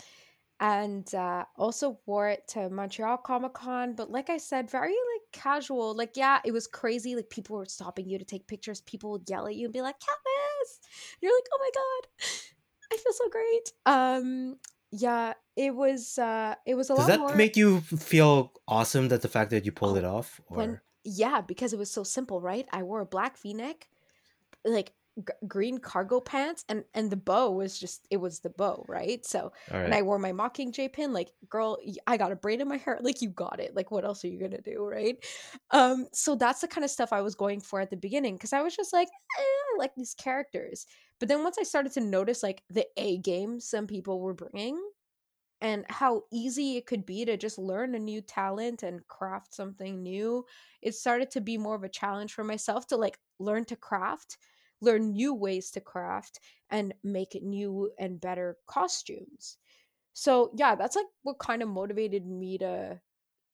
and 0.59 1.13
uh 1.15 1.45
also 1.57 1.99
wore 2.05 2.29
it 2.29 2.47
to 2.49 2.69
Montreal 2.69 3.17
Comic 3.17 3.53
Con, 3.53 3.95
but 3.95 4.11
like 4.11 4.29
I 4.29 4.37
said, 4.37 4.69
very 4.71 4.91
like 4.93 5.18
casual. 5.31 5.95
Like 5.95 6.11
yeah, 6.15 6.39
it 6.45 6.51
was 6.51 6.67
crazy. 6.67 7.15
Like 7.15 7.29
people 7.29 7.55
were 7.57 7.65
stopping 7.65 8.09
you 8.09 8.17
to 8.17 8.25
take 8.25 8.47
pictures. 8.47 8.81
People 8.81 9.11
would 9.11 9.29
yell 9.29 9.47
at 9.47 9.55
you 9.55 9.65
and 9.65 9.73
be 9.73 9.81
like, 9.81 9.95
"Katniss!" 9.99 10.79
You're 11.21 11.35
like, 11.35 11.47
"Oh 11.53 11.59
my 11.59 11.71
god, 11.75 12.09
I 12.93 12.97
feel 12.97 13.13
so 13.13 13.29
great." 13.29 13.73
Um, 13.85 14.57
yeah, 14.91 15.33
it 15.55 15.75
was. 15.75 16.17
uh 16.17 16.55
It 16.65 16.75
was 16.75 16.89
a 16.89 16.93
lot. 16.93 17.07
Does 17.07 17.17
lot 17.17 17.19
that 17.19 17.27
more. 17.29 17.35
make 17.37 17.57
you 17.57 17.81
feel 17.81 18.53
awesome 18.67 19.09
that 19.09 19.21
the 19.21 19.27
fact 19.29 19.51
that 19.51 19.65
you 19.65 19.71
pulled 19.71 19.95
Oh, 19.95 19.99
it 19.99 20.05
off? 20.05 20.41
when 20.49 20.69
Or 20.71 20.83
yeah, 21.03 21.41
because 21.41 21.73
it 21.73 21.79
was 21.79 21.89
so 21.91 22.03
simple, 22.03 22.41
right? 22.41 22.67
I 22.71 22.83
wore 22.83 23.01
a 23.01 23.05
black 23.05 23.37
V-neck, 23.37 23.87
like 24.65 24.91
g- 25.19 25.47
green 25.47 25.77
cargo 25.77 26.19
pants, 26.19 26.65
and 26.69 26.83
and 26.93 27.11
the 27.11 27.17
bow 27.17 27.51
was 27.51 27.79
just 27.79 28.07
it 28.09 28.17
was 28.17 28.39
the 28.39 28.49
bow, 28.49 28.85
right? 28.87 29.25
So 29.25 29.51
all 29.71 29.79
and 29.85 29.93
I 29.93 30.01
wore 30.01 30.19
my 30.19 30.31
Mockingjay 30.31 30.93
pin. 30.93 31.13
Like, 31.13 31.29
girl, 31.49 31.77
i 32.07 32.17
got 32.17 32.31
a 32.31 32.35
braid 32.35 32.61
in 32.61 32.67
my 32.67 32.77
hair. 32.77 32.99
Like, 33.09 33.21
you 33.21 33.29
got 33.29 33.59
it. 33.59 33.75
Like, 33.75 33.91
what 33.91 34.05
else 34.05 34.23
are 34.23 34.27
you 34.27 34.39
gonna 34.39 34.61
do, 34.61 34.85
right? 34.85 35.17
Um, 35.71 36.07
so 36.13 36.35
that's 36.35 36.61
the 36.61 36.67
kind 36.67 36.85
of 36.85 36.91
stuff 36.91 37.13
I 37.13 37.21
was 37.21 37.35
going 37.35 37.61
for 37.61 37.79
at 37.79 37.89
the 37.89 37.97
beginning 37.97 38.35
because 38.35 38.53
I 38.53 38.61
was 38.61 38.75
just 38.75 38.93
like, 38.93 39.07
eh, 39.07 39.41
I 39.41 39.77
like 39.77 39.95
these 39.95 40.13
characters. 40.13 40.85
But 41.19 41.29
then 41.29 41.43
once 41.43 41.57
I 41.59 41.63
started 41.63 41.91
to 41.93 42.01
notice 42.01 42.43
like 42.43 42.63
the 42.69 42.85
A 42.97 43.17
game 43.17 43.59
some 43.59 43.87
people 43.87 44.19
were 44.19 44.33
bringing 44.33 44.79
and 45.61 45.85
how 45.89 46.23
easy 46.31 46.77
it 46.77 46.85
could 46.85 47.05
be 47.05 47.25
to 47.25 47.35
just 47.35 47.57
learn 47.57 47.95
a 47.95 47.99
new 47.99 48.21
talent 48.21 48.83
and 48.83 49.05
craft 49.07 49.53
something 49.53 50.01
new, 50.01 50.45
it 50.81 50.95
started 50.95 51.29
to 51.31 51.41
be 51.41 51.57
more 51.57 51.75
of 51.75 51.83
a 51.83 51.89
challenge 51.89 52.33
for 52.33 52.43
myself 52.43 52.87
to 52.87 52.97
like 52.97 53.19
learn 53.39 53.65
to 53.65 53.75
craft, 53.75 54.37
learn 54.81 55.11
new 55.11 55.33
ways 55.33 55.71
to 55.71 55.81
craft, 55.81 56.39
and 56.69 56.93
make 57.03 57.37
new 57.41 57.91
and 57.99 58.19
better 58.21 58.57
costumes. 58.67 59.57
So, 60.13 60.51
yeah, 60.55 60.75
that's 60.75 60.95
like 60.95 61.05
what 61.23 61.39
kind 61.39 61.61
of 61.61 61.69
motivated 61.69 62.25
me 62.25 62.57
to 62.59 62.99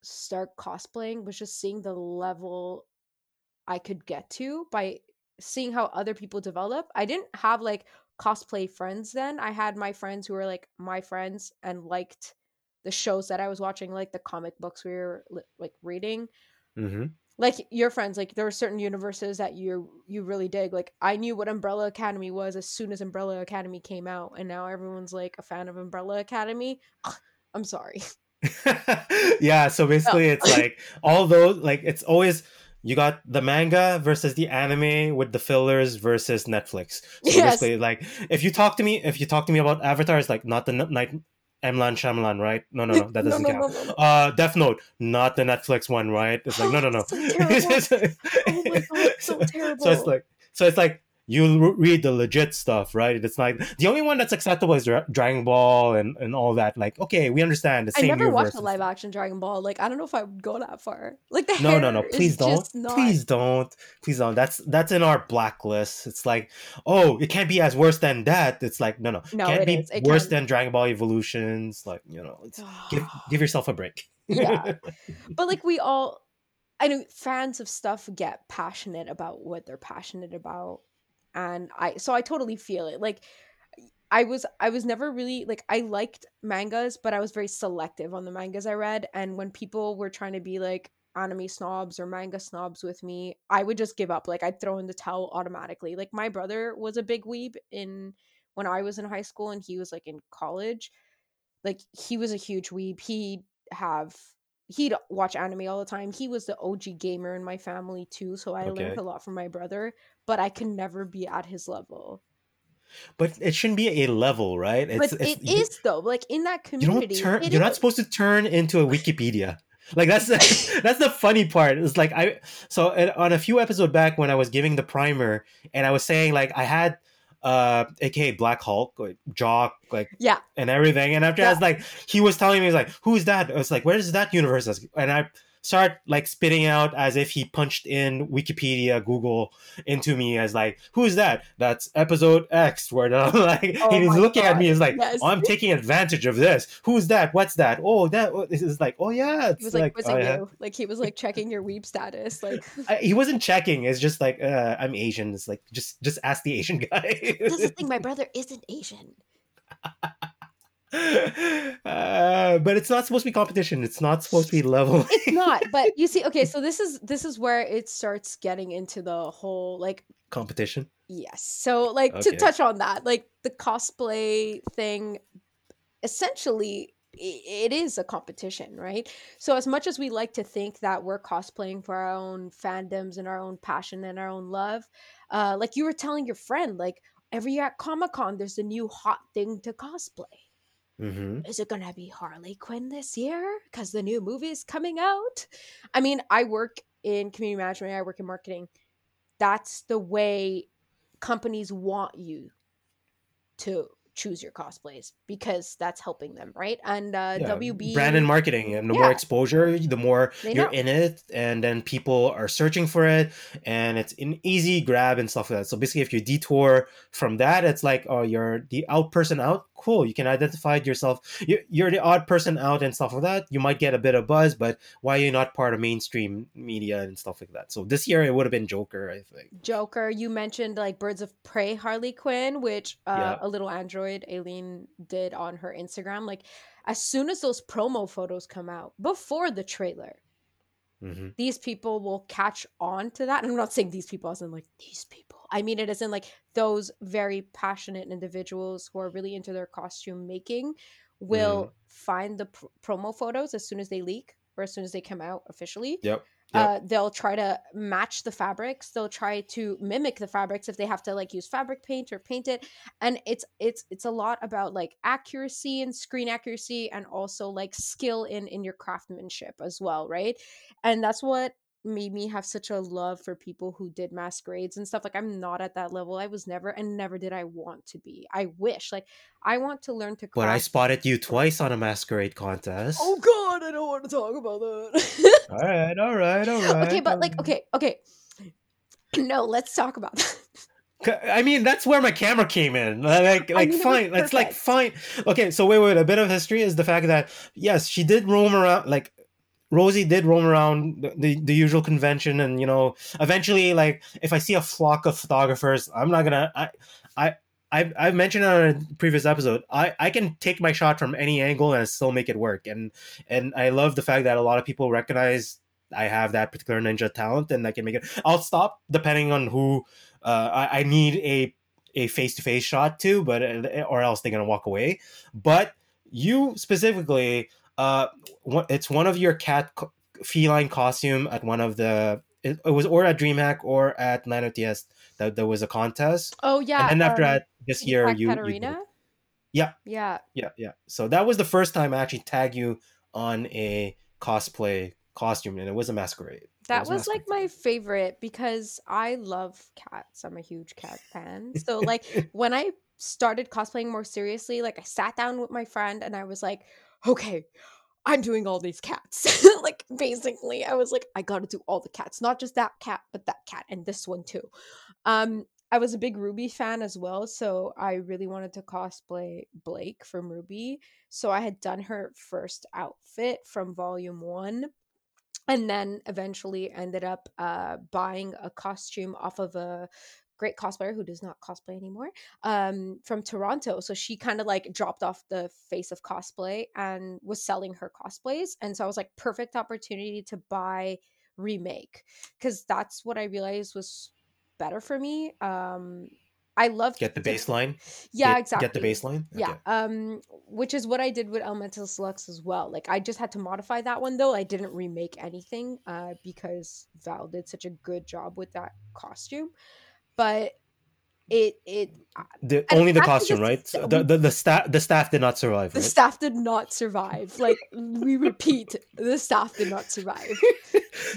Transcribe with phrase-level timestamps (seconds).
[0.01, 2.86] start cosplaying was just seeing the level
[3.67, 5.00] I could get to by
[5.39, 6.88] seeing how other people develop.
[6.96, 7.86] I didn't have like
[8.20, 9.39] cosplay friends then.
[9.39, 12.36] I had my friends who were like my friends and liked
[12.84, 15.25] the shows that I was watching, like the comic books we were
[15.58, 16.27] like reading.
[16.77, 17.05] Mm-hmm.
[17.38, 20.72] Like your friends, like there were certain universes that you you really dig.
[20.72, 24.48] Like I knew what Umbrella Academy was as soon as Umbrella Academy came out, and
[24.48, 26.80] now everyone's like a fan of Umbrella Academy.
[27.54, 28.01] I'm sorry.
[29.42, 32.44] yeah, so basically it's like all those like it's always
[32.84, 37.01] you got the manga versus the anime with the fillers versus Netflix.
[37.24, 37.54] So Yes.
[37.60, 40.30] basically like if you talk to me if you talk to me about Avatar it's
[40.30, 41.12] like not the night
[41.65, 42.63] Emlan Shyamalan, right?
[42.72, 43.74] No, no, no, that doesn't no, count.
[43.74, 43.93] no, no, no.
[43.93, 46.41] Uh Death Note, not the Netflix one, right?
[46.45, 47.03] It's like no, no, no.
[47.10, 47.17] So
[47.98, 48.15] terrible.
[48.48, 49.39] Oh my god, so
[49.79, 53.15] so it's like so it's like you read the legit stuff, right?
[53.24, 56.77] It's like the only one that's acceptable is Dragon Ball and, and all that.
[56.77, 58.44] Like, okay, we understand the I same never universe.
[58.46, 59.62] watched a live action Dragon Ball.
[59.62, 61.17] Like, I don't know if I would go that far.
[61.32, 62.03] Like, the No, no, no!
[62.03, 62.67] Please don't!
[62.75, 62.94] not.
[62.96, 63.75] Please don't!
[64.03, 64.36] Please don't!
[64.36, 66.05] That's that's in our blacklist.
[66.08, 66.51] It's like,
[66.86, 68.62] oh, it can't be as worse than that.
[68.62, 69.88] It's like, no, no, No, can't it be.
[69.98, 70.32] It worse can.
[70.32, 71.84] than Dragon Ball Evolutions.
[71.86, 74.05] Like, you know, it's give give yourself a break.
[74.27, 74.74] yeah,
[75.29, 76.22] but like we all,
[76.79, 80.82] I know fans of stuff get passionate about what they're passionate about,
[81.36, 83.00] and I so I totally feel it.
[83.01, 83.24] Like,
[84.12, 88.13] I was I was never really like I liked mangas, but I was very selective
[88.13, 89.08] on the mangas I read.
[89.13, 93.38] And when people were trying to be like anime snobs or manga snobs with me,
[93.50, 94.27] I would just give up.
[94.27, 95.96] Like I'd throw in the towel automatically.
[95.96, 98.13] Like my brother was a big weeb in
[98.56, 100.92] when I was in high school and he was like in college.
[101.63, 103.00] Like he was a huge weeb.
[103.01, 104.15] He'd have
[104.67, 106.12] he'd watch anime all the time.
[106.12, 109.34] He was the OG gamer in my family too, so I learned a lot from
[109.34, 109.93] my brother,
[110.25, 112.22] but I could never be at his level.
[113.17, 114.89] But it shouldn't be a level, right?
[114.89, 117.75] It's, but it's it is though like in that you don't community turn you're not
[117.75, 119.57] supposed to turn into a wikipedia
[119.95, 123.91] like that's the, that's the funny part it's like i so on a few episodes
[123.91, 126.98] back when i was giving the primer and i was saying like i had
[127.46, 130.40] uh aka black hulk like jock like yeah.
[130.58, 131.16] and everything.
[131.16, 133.52] And after i was like he was telling me he's like who's that?
[133.52, 135.30] I was like where is that universe and i
[135.65, 139.51] start like spitting out as if he punched in Wikipedia, Google
[139.88, 141.43] into me as like, who's that?
[141.57, 142.91] That's episode X.
[142.95, 145.19] Where the, like Oh he's my looking at me, is like, yes.
[145.22, 146.67] oh, I'm taking advantage of this.
[146.84, 147.34] Who's that?
[147.34, 147.79] What's that?
[147.84, 150.19] Oh, that oh, this is like, oh yeah, it's He was like, like, quizzing oh,
[150.19, 150.38] yeah.
[150.38, 150.50] you.
[150.60, 152.43] Like he was like checking your weeb status.
[152.43, 153.86] Like I, he wasn't checking.
[153.86, 155.34] It's just like, uh, I'm Asian.
[155.34, 157.38] It's like, just just ask the Asian guy.
[157.39, 157.88] that's the thing.
[157.88, 159.15] My brother isn't Asian.
[161.86, 163.84] uh, but it's not supposed to be competition.
[163.84, 165.06] It's not supposed to be level.
[165.10, 165.63] It's not.
[165.72, 169.32] But you see, okay, so this is this is where it starts getting into the
[169.32, 170.89] whole like competition.
[171.08, 171.44] Yes.
[171.44, 175.20] So, like, to touch on that, like, the cosplay thing,
[176.01, 179.08] essentially, it is a competition, right?
[179.38, 183.18] So, as much as we like to think that we're cosplaying for our own fandoms
[183.18, 184.84] and our own passion and our own love,
[185.30, 187.01] uh, like you were telling your friend, like,
[187.32, 190.25] every year at Comic Con, there's a new hot thing to cosplay.
[191.00, 193.60] Hmm Is it gonna be Harley Quinn this year?
[193.66, 195.48] Because the new movie is coming out.
[195.94, 197.94] I mean, I work in community management.
[197.94, 198.68] I work in marketing.
[199.40, 200.68] That's the way
[201.20, 202.52] companies want you
[203.60, 206.79] to choose your cosplays because that's helping them, right?
[206.86, 210.72] And uh, WB brand and marketing, and the more exposure, the more They you're know.
[210.72, 213.31] in it, and then people are searching for it,
[213.65, 215.65] and it's an easy grab and stuff like that.
[215.67, 219.65] So basically, if you detour from that, it's like, oh, you're the out person out.
[219.75, 221.19] Cool, you can identify yourself.
[221.48, 223.45] You- You're the odd person out and stuff like that.
[223.51, 226.48] You might get a bit of buzz, but why are you not part of mainstream
[226.55, 227.72] media and stuff like that?
[227.72, 229.62] So this year it would have been Joker, I think.
[229.62, 233.38] Joker, you mentioned like Birds of Prey Harley Quinn, which uh, Yeah.
[233.41, 236.25] a little android Aileen did on her Instagram.
[236.25, 236.43] Like,
[236.85, 240.15] as soon as those promo photos come out before the trailer,
[241.01, 243.43] hmm these people will catch on to that.
[243.43, 245.39] And I'm not saying these people as in like these people.
[245.51, 249.65] I mean it as in like those very passionate individuals who are really into their
[249.65, 250.74] costume making
[251.19, 254.91] will find the pr- promo photos as soon as they leak or as soon as
[254.91, 255.97] they come out officially.
[256.01, 256.24] Yep.
[256.55, 256.71] Yep.
[256.71, 258.91] Uh, they'll try to match the fabrics.
[258.91, 262.19] They'll try to mimic the fabrics if they have to like use fabric paint or
[262.19, 262.65] paint it.
[263.01, 267.75] And it's it's it's a lot about like accuracy and screen accuracy and also like
[267.75, 270.35] skill in in your craftsmanship as well, right?
[270.83, 271.53] And that's what
[271.86, 275.04] made me have such a love for people who did masquerades and stuff.
[275.04, 276.18] Like I'm not at that level.
[276.18, 278.27] I was never and never did I want to be.
[278.34, 279.06] I wish like
[279.44, 283.00] I want to learn to But I spotted you twice on a masquerade contest.
[283.01, 285.42] Oh god, I don't want to talk about that.
[285.50, 286.88] all right, all right, all right.
[286.88, 288.00] okay, but like um okay, okay.
[289.18, 290.38] No, let's talk about that.
[291.07, 293.01] I mean, that's where my camera came in.
[293.05, 294.12] Like, like mean, fine.
[294.12, 294.92] That's like fine.
[295.25, 295.98] Okay, so wait, wait.
[295.98, 298.90] A bit of history is the fact that yes, she did roam around.
[298.90, 299.12] Like
[299.75, 304.31] Rosie did roam around the, the, the usual convention, and you know, eventually, like if
[304.33, 306.51] I see a flock of photographers, I'm not gonna.
[306.55, 306.70] I,
[307.18, 307.35] I.
[307.72, 311.42] I've, I've mentioned on a previous episode, I, I can take my shot from any
[311.42, 312.68] angle and still make it work.
[312.68, 312.92] And
[313.27, 315.57] and I love the fact that a lot of people recognize
[315.94, 318.05] I have that particular ninja talent and I can make it.
[318.24, 319.83] I'll stop depending on who
[320.24, 321.53] uh, I, I need a
[321.96, 325.00] a face to face shot too, but uh, or else they're gonna walk away.
[325.33, 325.74] But
[326.11, 328.07] you specifically, uh,
[328.70, 329.72] it's one of your cat
[330.24, 332.22] feline costume at one of the.
[332.44, 334.85] It, it was or at DreamHack or at LAN ETS
[335.18, 336.90] that there was a contest, Oh yeah.
[336.90, 338.59] and then after um, that this year you, you
[339.51, 339.72] Yeah.
[339.83, 340.20] Yeah.
[340.35, 342.77] yeah yeah so that was the first time I actually tag you
[343.16, 346.48] on a cosplay costume, and it was a masquerade.
[346.68, 350.24] That a was like my favorite because I love cats.
[350.24, 351.53] I'm a huge cat fan.
[351.66, 356.03] So like when I started cosplaying more seriously, like I sat down with my friend
[356.03, 356.61] and I was like,
[357.07, 357.46] okay,
[358.05, 359.48] I'm doing all these cats.
[359.63, 363.01] like basically, I was like, I gotta do all the cats, not just that cat,
[363.11, 364.44] but that cat and this one too.
[365.05, 369.44] Um, I was a big RWBY fan as well, so I really wanted to cosplay
[369.63, 370.77] Blake from RWBY.
[371.09, 374.65] So I had done her first outfit from volume one
[375.48, 379.87] and then eventually ended up uh, buying a costume off of a
[380.37, 382.09] great cosplayer who does not cosplay anymore
[382.43, 383.79] um, from Toronto.
[383.79, 387.91] So she kind of like dropped off the face of cosplay and was selling her
[388.05, 388.51] cosplays.
[388.61, 390.98] And so I was like, perfect opportunity to buy
[391.37, 392.03] remake
[392.37, 394.11] because that's what I realized was
[394.59, 395.33] better for me.
[395.41, 396.07] Um,
[396.57, 397.75] I love get the baseline.
[398.13, 399.25] Yeah, Get- exactly Get the baseline.
[399.35, 403.19] yeah um which is what i did with elemental Lux as well like i just
[403.19, 407.65] had to modify that one though i didn't remake anything uh because val did such
[407.65, 409.50] a good job with that costume
[410.18, 410.54] but
[411.30, 411.90] it it
[412.44, 413.64] The, only the costume, right?
[413.66, 415.90] the- The, the the staff the staff did not survive, the right?
[415.90, 420.32] staff did not survive like we repeat the staff did not survive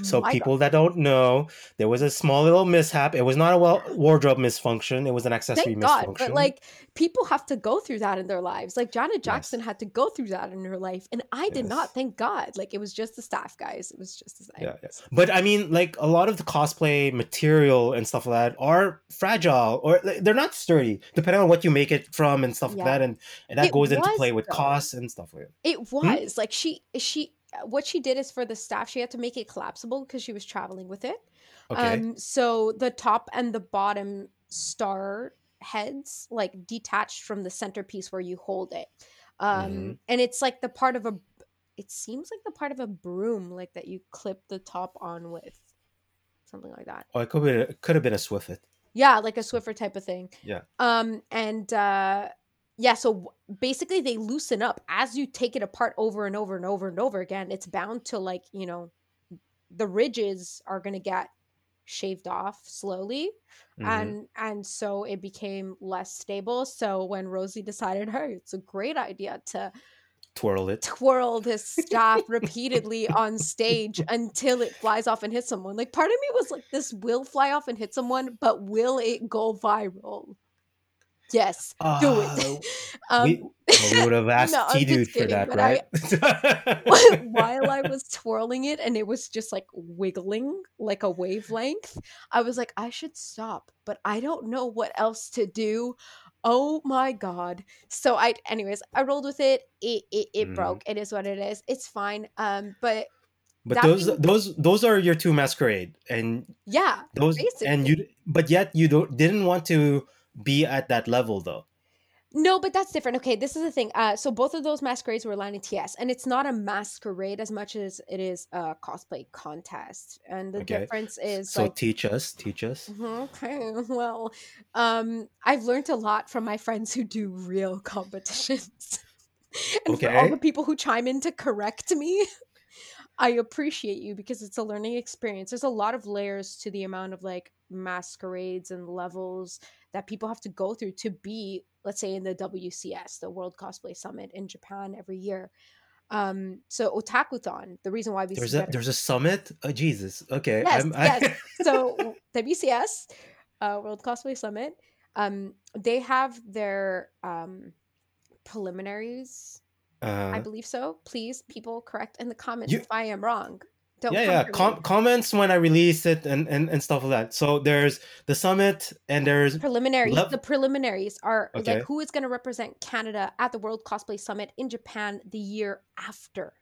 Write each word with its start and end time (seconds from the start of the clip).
so 0.02 0.20
My 0.20 0.28
God. 0.28 0.32
people 0.32 0.58
that 0.58 0.72
don't 0.72 0.96
know, 0.96 1.48
there 1.76 1.88
was 1.88 2.02
a 2.02 2.10
small 2.10 2.42
little 2.44 2.64
mishap. 2.64 3.14
It 3.14 3.22
was 3.22 3.36
not 3.36 3.52
a 3.54 3.58
well 3.58 3.82
wardrobe 3.90 4.38
misfunction. 4.38 5.06
It 5.06 5.12
was 5.12 5.26
an 5.26 5.32
accessory 5.32 5.74
thank 5.74 5.80
god 5.82 6.06
misfunction. 6.06 6.18
but 6.18 6.32
like 6.32 6.62
people 6.98 7.24
have 7.26 7.46
to 7.46 7.56
go 7.56 7.78
through 7.78 8.00
that 8.00 8.18
in 8.18 8.26
their 8.26 8.40
lives. 8.40 8.76
Like 8.76 8.90
Janet 8.90 9.16
Yes. 9.18 9.24
Jackson 9.24 9.60
had 9.60 9.78
to 9.78 9.84
go 9.86 10.08
through 10.08 10.26
that 10.28 10.52
in 10.52 10.64
her 10.64 10.76
life, 10.76 11.06
and 11.12 11.22
I 11.32 11.48
did 11.50 11.64
Yes. 11.66 11.68
not. 11.68 11.94
Thank 11.94 12.16
God. 12.16 12.48
Like 12.56 12.74
it 12.74 12.78
was 12.78 12.92
just 12.92 13.14
the 13.16 13.22
staff, 13.22 13.56
guys. 13.56 13.90
It 13.92 13.98
was 13.98 14.16
just 14.16 14.38
the 14.38 14.44
staff. 14.44 14.60
Yeah, 14.60 14.76
yeah. 14.82 14.88
But 15.12 15.30
I 15.32 15.40
mean, 15.40 15.70
like 15.70 15.96
a 16.00 16.06
lot 16.08 16.28
of 16.28 16.36
the 16.36 16.42
cosplay 16.42 17.12
material 17.12 17.92
and 17.92 18.06
stuff 18.06 18.26
like 18.26 18.52
that 18.52 18.56
are 18.58 19.00
fragile, 19.10 19.80
or 19.84 20.00
like, 20.02 20.18
they're 20.24 20.34
not 20.34 20.54
sturdy, 20.54 21.00
depending 21.14 21.40
on 21.40 21.48
what 21.48 21.62
you 21.64 21.70
make 21.70 21.92
it 21.92 22.12
from 22.14 22.42
and 22.44 22.56
stuff 22.56 22.72
Yeah. 22.72 22.84
like 22.84 22.92
that, 22.92 23.02
and 23.02 23.16
and 23.48 23.58
that 23.58 23.66
It 23.66 23.72
goes 23.72 23.92
into 23.92 24.10
play 24.16 24.32
with 24.32 24.46
though. 24.46 24.54
costs 24.56 24.92
and 24.94 25.08
stuff 25.10 25.32
like 25.32 25.44
that. 25.44 25.52
It 25.62 25.92
was 25.92 26.36
like 26.36 26.50
she 26.52 26.82
she 26.96 27.32
what 27.64 27.86
she 27.86 28.00
did 28.00 28.18
is 28.18 28.30
for 28.30 28.44
the 28.44 28.56
staff 28.56 28.90
she 28.90 29.00
had 29.00 29.10
to 29.12 29.18
make 29.18 29.36
it 29.36 29.48
collapsible 29.48 30.04
because 30.04 30.22
she 30.22 30.32
was 30.32 30.44
traveling 30.44 30.88
with 30.88 31.04
it. 31.04 31.16
Okay. 31.70 31.94
Um 31.94 32.16
so 32.16 32.72
the 32.72 32.90
top 32.90 33.30
and 33.32 33.54
the 33.54 33.60
bottom 33.60 34.28
star 34.48 35.32
heads 35.60 36.26
like 36.30 36.66
detached 36.66 37.22
from 37.22 37.42
the 37.42 37.50
centerpiece 37.50 38.10
where 38.12 38.20
you 38.20 38.36
hold 38.36 38.72
it. 38.72 38.88
Um 39.40 39.72
Mhm. 39.72 39.98
and 40.08 40.20
it's 40.20 40.40
like 40.42 40.60
the 40.60 40.68
part 40.68 40.96
of 40.96 41.06
a 41.06 41.14
it 41.76 41.90
seems 41.90 42.30
like 42.32 42.40
the 42.44 42.50
part 42.52 42.72
of 42.72 42.80
a 42.80 42.86
broom 42.86 43.50
like 43.50 43.72
that 43.74 43.86
you 43.86 44.00
clip 44.10 44.42
the 44.48 44.58
top 44.58 44.96
on 45.00 45.30
with 45.30 45.58
something 46.44 46.70
like 46.72 46.86
that. 46.86 47.06
oh, 47.14 47.20
it 47.20 47.28
could 47.28 47.44
be. 47.44 47.50
It 47.50 47.80
could 47.80 47.94
have 47.94 48.02
been 48.02 48.14
a 48.14 48.18
Swift. 48.18 48.50
Yeah, 48.94 49.18
like 49.18 49.36
a 49.36 49.40
Swiffer 49.40 49.76
type 49.76 49.94
of 49.96 50.04
thing. 50.04 50.30
Yeah. 50.42 50.62
Um, 50.78 51.22
and 51.30 51.72
uh, 51.72 52.30
yeah, 52.78 52.94
so 52.94 53.34
basically 53.60 54.00
they 54.00 54.16
loosen 54.16 54.62
up 54.62 54.80
as 54.88 55.16
you 55.16 55.26
take 55.26 55.54
it 55.56 55.62
apart 55.62 55.94
over 55.98 56.26
and 56.26 56.34
over 56.34 56.56
and 56.56 56.64
over 56.64 56.88
and 56.88 56.98
over 56.98 57.20
again. 57.20 57.52
It's 57.52 57.66
bound 57.66 58.04
to 58.06 58.18
like 58.18 58.44
you 58.52 58.66
know, 58.66 58.90
the 59.70 59.86
ridges 59.86 60.62
are 60.66 60.80
gonna 60.80 60.98
get 60.98 61.28
shaved 61.88 62.28
off 62.28 62.60
slowly, 62.64 63.30
Mhm. 63.80 63.86
and 63.88 64.28
and 64.36 64.66
so 64.66 65.04
it 65.04 65.20
became 65.20 65.76
less 65.80 66.12
stable. 66.18 66.66
So 66.66 67.04
when 67.04 67.28
Rosie 67.28 67.62
decided, 67.62 68.08
hey, 68.10 68.34
it's 68.34 68.54
a 68.54 68.58
great 68.58 68.96
idea 68.96 69.42
to 69.46 69.72
Twirl 70.34 70.68
it. 70.70 70.82
twirl 70.82 71.40
this 71.40 71.66
staff 71.68 72.22
repeatedly 72.28 73.08
on 73.10 73.38
stage 73.38 74.00
until 74.08 74.62
it 74.62 74.76
flies 74.76 75.06
off 75.06 75.22
and 75.22 75.32
hits 75.32 75.48
someone. 75.48 75.76
Like 75.76 75.92
part 75.92 76.10
of 76.10 76.16
me 76.20 76.28
was 76.34 76.50
like, 76.50 76.64
this 76.70 76.92
will 76.92 77.24
fly 77.24 77.50
off 77.52 77.68
and 77.68 77.76
hit 77.78 77.92
someone, 77.94 78.36
but 78.40 78.62
will 78.62 78.98
it 78.98 79.28
go 79.28 79.52
viral? 79.54 80.36
Yes, 81.32 81.74
do 82.00 82.20
it. 82.20 82.64
Uh, 83.10 83.10
um, 83.10 83.24
we, 83.24 83.42
well, 83.42 83.52
we 83.92 84.04
would 84.04 84.12
have 84.12 84.28
asked 84.40 84.52
No, 84.52 84.66
T 84.72 84.84
Dude 84.84 85.10
for 85.10 85.26
that, 85.26 85.48
but 85.48 85.58
I- 85.60 85.82
right? 86.22 87.22
while 87.24 87.70
I 87.70 87.82
was 87.82 88.04
twirling 88.04 88.64
it 88.64 88.80
and 88.80 88.96
it 88.96 89.06
was 89.06 89.28
just 89.28 89.52
like 89.52 89.66
wiggling 89.74 90.62
like 90.78 91.02
a 91.02 91.10
wavelength, 91.10 91.98
I 92.32 92.42
was 92.42 92.56
like, 92.56 92.72
I 92.76 92.90
should 92.90 93.16
stop, 93.16 93.70
but 93.84 93.98
I 94.04 94.20
don't 94.20 94.48
know 94.48 94.66
what 94.66 94.92
else 94.96 95.30
to 95.30 95.46
do. 95.46 95.94
Oh 96.44 96.80
my 96.84 97.12
god! 97.12 97.64
So 97.88 98.14
I, 98.16 98.34
anyways, 98.48 98.82
I 98.94 99.02
rolled 99.02 99.24
with 99.24 99.40
it. 99.40 99.62
It 99.82 100.04
it, 100.12 100.28
it 100.32 100.48
Mhm. 100.48 100.54
broke. 100.54 100.82
It 100.86 100.96
is 100.96 101.12
what 101.12 101.26
it 101.26 101.38
is. 101.38 101.62
It's 101.66 101.86
fine. 101.88 102.28
Um, 102.38 102.76
but 102.80 103.06
But 103.66 103.82
those 103.82 104.06
those 104.18 104.54
those 104.56 104.84
are 104.84 104.98
your 104.98 105.14
two 105.16 105.32
masquerade, 105.34 105.94
and 106.08 106.46
yeah, 106.64 107.02
those 107.14 107.36
and 107.66 107.86
you 107.88 108.06
but 108.24 108.48
yet 108.48 108.70
you 108.72 108.88
don't 108.88 109.16
didn't 109.16 109.44
want 109.44 109.66
to 109.66 110.06
be 110.42 110.64
at 110.66 110.88
that 110.88 111.08
level 111.08 111.40
though. 111.40 111.66
No, 112.34 112.60
but 112.60 112.74
that's 112.74 112.92
different. 112.92 113.16
Okay, 113.18 113.36
this 113.36 113.56
is 113.56 113.62
the 113.62 113.70
thing. 113.72 113.90
Uh, 113.94 114.14
so 114.14 114.30
both 114.30 114.52
of 114.52 114.62
those 114.62 114.82
masquerades 114.82 115.24
were 115.24 115.34
LAN 115.34 115.54
ETS, 115.54 115.94
and 115.94 116.10
it's 116.10 116.26
not 116.26 116.44
a 116.46 116.52
masquerade 116.52 117.40
as 117.40 117.50
much 117.50 117.74
as 117.74 118.00
it 118.08 118.20
is 118.20 118.46
a 118.52 118.74
cosplay 118.82 119.30
contest. 119.32 120.20
And 120.28 120.52
the 120.54 120.60
Okay. 120.60 120.88
difference 120.88 121.16
is 121.18 121.54
So 121.54 121.56
like, 121.56 121.72
teach 121.74 122.04
us, 122.04 122.32
teach 122.34 122.62
us. 122.64 122.90
Mhm, 122.90 123.24
okay, 123.28 123.72
well, 123.94 124.32
um, 124.74 125.28
I've 125.44 125.64
learned 125.64 125.88
a 125.90 125.96
lot 125.96 126.30
from 126.30 126.44
my 126.44 126.56
friends 126.56 126.94
who 126.94 127.04
do 127.04 127.28
real 127.28 127.80
competitions, 127.84 129.00
and 129.86 129.98
for 129.98 130.10
all 130.10 130.28
the 130.28 130.38
people 130.38 130.64
who 130.64 130.76
chime 130.76 131.06
in 131.08 131.20
to 131.22 131.32
correct 131.32 131.90
me. 131.92 132.26
I 133.18 133.30
appreciate 133.30 134.02
you 134.02 134.14
because 134.14 134.42
it's 134.42 134.58
a 134.58 134.62
learning 134.62 134.94
experience. 134.94 135.50
There's 135.50 135.62
a 135.64 135.68
lot 135.68 135.94
of 135.94 136.06
layers 136.06 136.56
to 136.58 136.70
the 136.70 136.84
amount 136.84 137.14
of 137.14 137.22
like 137.22 137.52
masquerades 137.70 138.70
and 138.70 138.88
levels 138.88 139.60
that 139.92 140.06
people 140.06 140.28
have 140.28 140.40
to 140.42 140.48
go 140.50 140.74
through 140.74 140.92
to 140.92 141.10
be, 141.10 141.64
let's 141.84 142.00
say, 142.00 142.14
in 142.14 142.22
the 142.24 142.34
WCS, 142.34 143.20
the 143.20 143.30
World 143.30 143.56
Cosplay 143.56 143.96
Summit 143.96 144.30
in 144.34 144.46
Japan 144.48 144.94
every 144.98 145.16
year. 145.18 145.50
Um, 146.10 146.60
so 146.68 146.98
Otakuthon, 146.98 147.78
the 147.82 147.90
reason 147.90 148.12
why 148.14 148.24
we 148.26 148.34
There's 148.34 148.52
see 148.52 148.56
a 148.58 148.60
that- 148.60 148.72
there's 148.72 148.88
a 148.88 148.92
summit. 148.94 149.50
Oh 149.62 149.72
Jesus. 149.72 150.22
Okay. 150.30 150.62
Yes, 150.64 150.84
I'm, 150.84 150.92
yes. 150.92 151.38
so 151.62 152.14
WCS, 152.34 153.08
uh, 153.60 153.80
World 153.82 154.02
Cosplay 154.02 154.36
Summit, 154.36 154.74
um, 155.16 155.54
they 155.76 155.98
have 156.00 156.40
their 156.50 157.10
um, 157.22 157.72
preliminaries. 158.44 159.60
I 160.00 160.38
uh, 160.38 160.40
believe 160.40 160.64
so. 160.64 160.98
Please, 161.04 161.42
people, 161.42 161.80
correct 161.82 162.16
in 162.20 162.28
the 162.28 162.34
comments 162.34 162.72
You- 162.72 162.80
if 162.80 162.86
I 162.90 163.04
am 163.04 163.22
wrong. 163.22 163.60
Don't 164.00 164.12
yeah, 164.12 164.22
yeah. 164.22 164.44
Com- 164.44 164.80
comments 164.82 165.32
when 165.32 165.50
I 165.50 165.54
release 165.54 166.06
it 166.06 166.24
and, 166.24 166.46
and 166.48 166.68
and 166.70 166.82
stuff 166.82 167.02
like 167.02 167.10
that. 167.10 167.34
So 167.34 167.58
there's 167.58 168.00
the 168.26 168.34
summit 168.34 168.92
and 169.08 169.26
there's 169.26 169.58
preliminaries. 169.58 170.14
Lev- 170.14 170.30
the 170.30 170.38
preliminaries 170.38 171.18
are 171.22 171.50
Okay. 171.54 171.76
like 171.76 171.84
who 171.84 172.00
is 172.00 172.10
going 172.10 172.22
to 172.22 172.28
represent 172.28 172.80
Canada 172.80 173.32
at 173.38 173.52
the 173.52 173.58
World 173.58 173.82
Cosplay 173.84 174.18
Summit 174.20 174.52
in 174.56 174.68
Japan 174.68 175.20
the 175.28 175.38
year 175.38 175.80
after. 175.98 176.52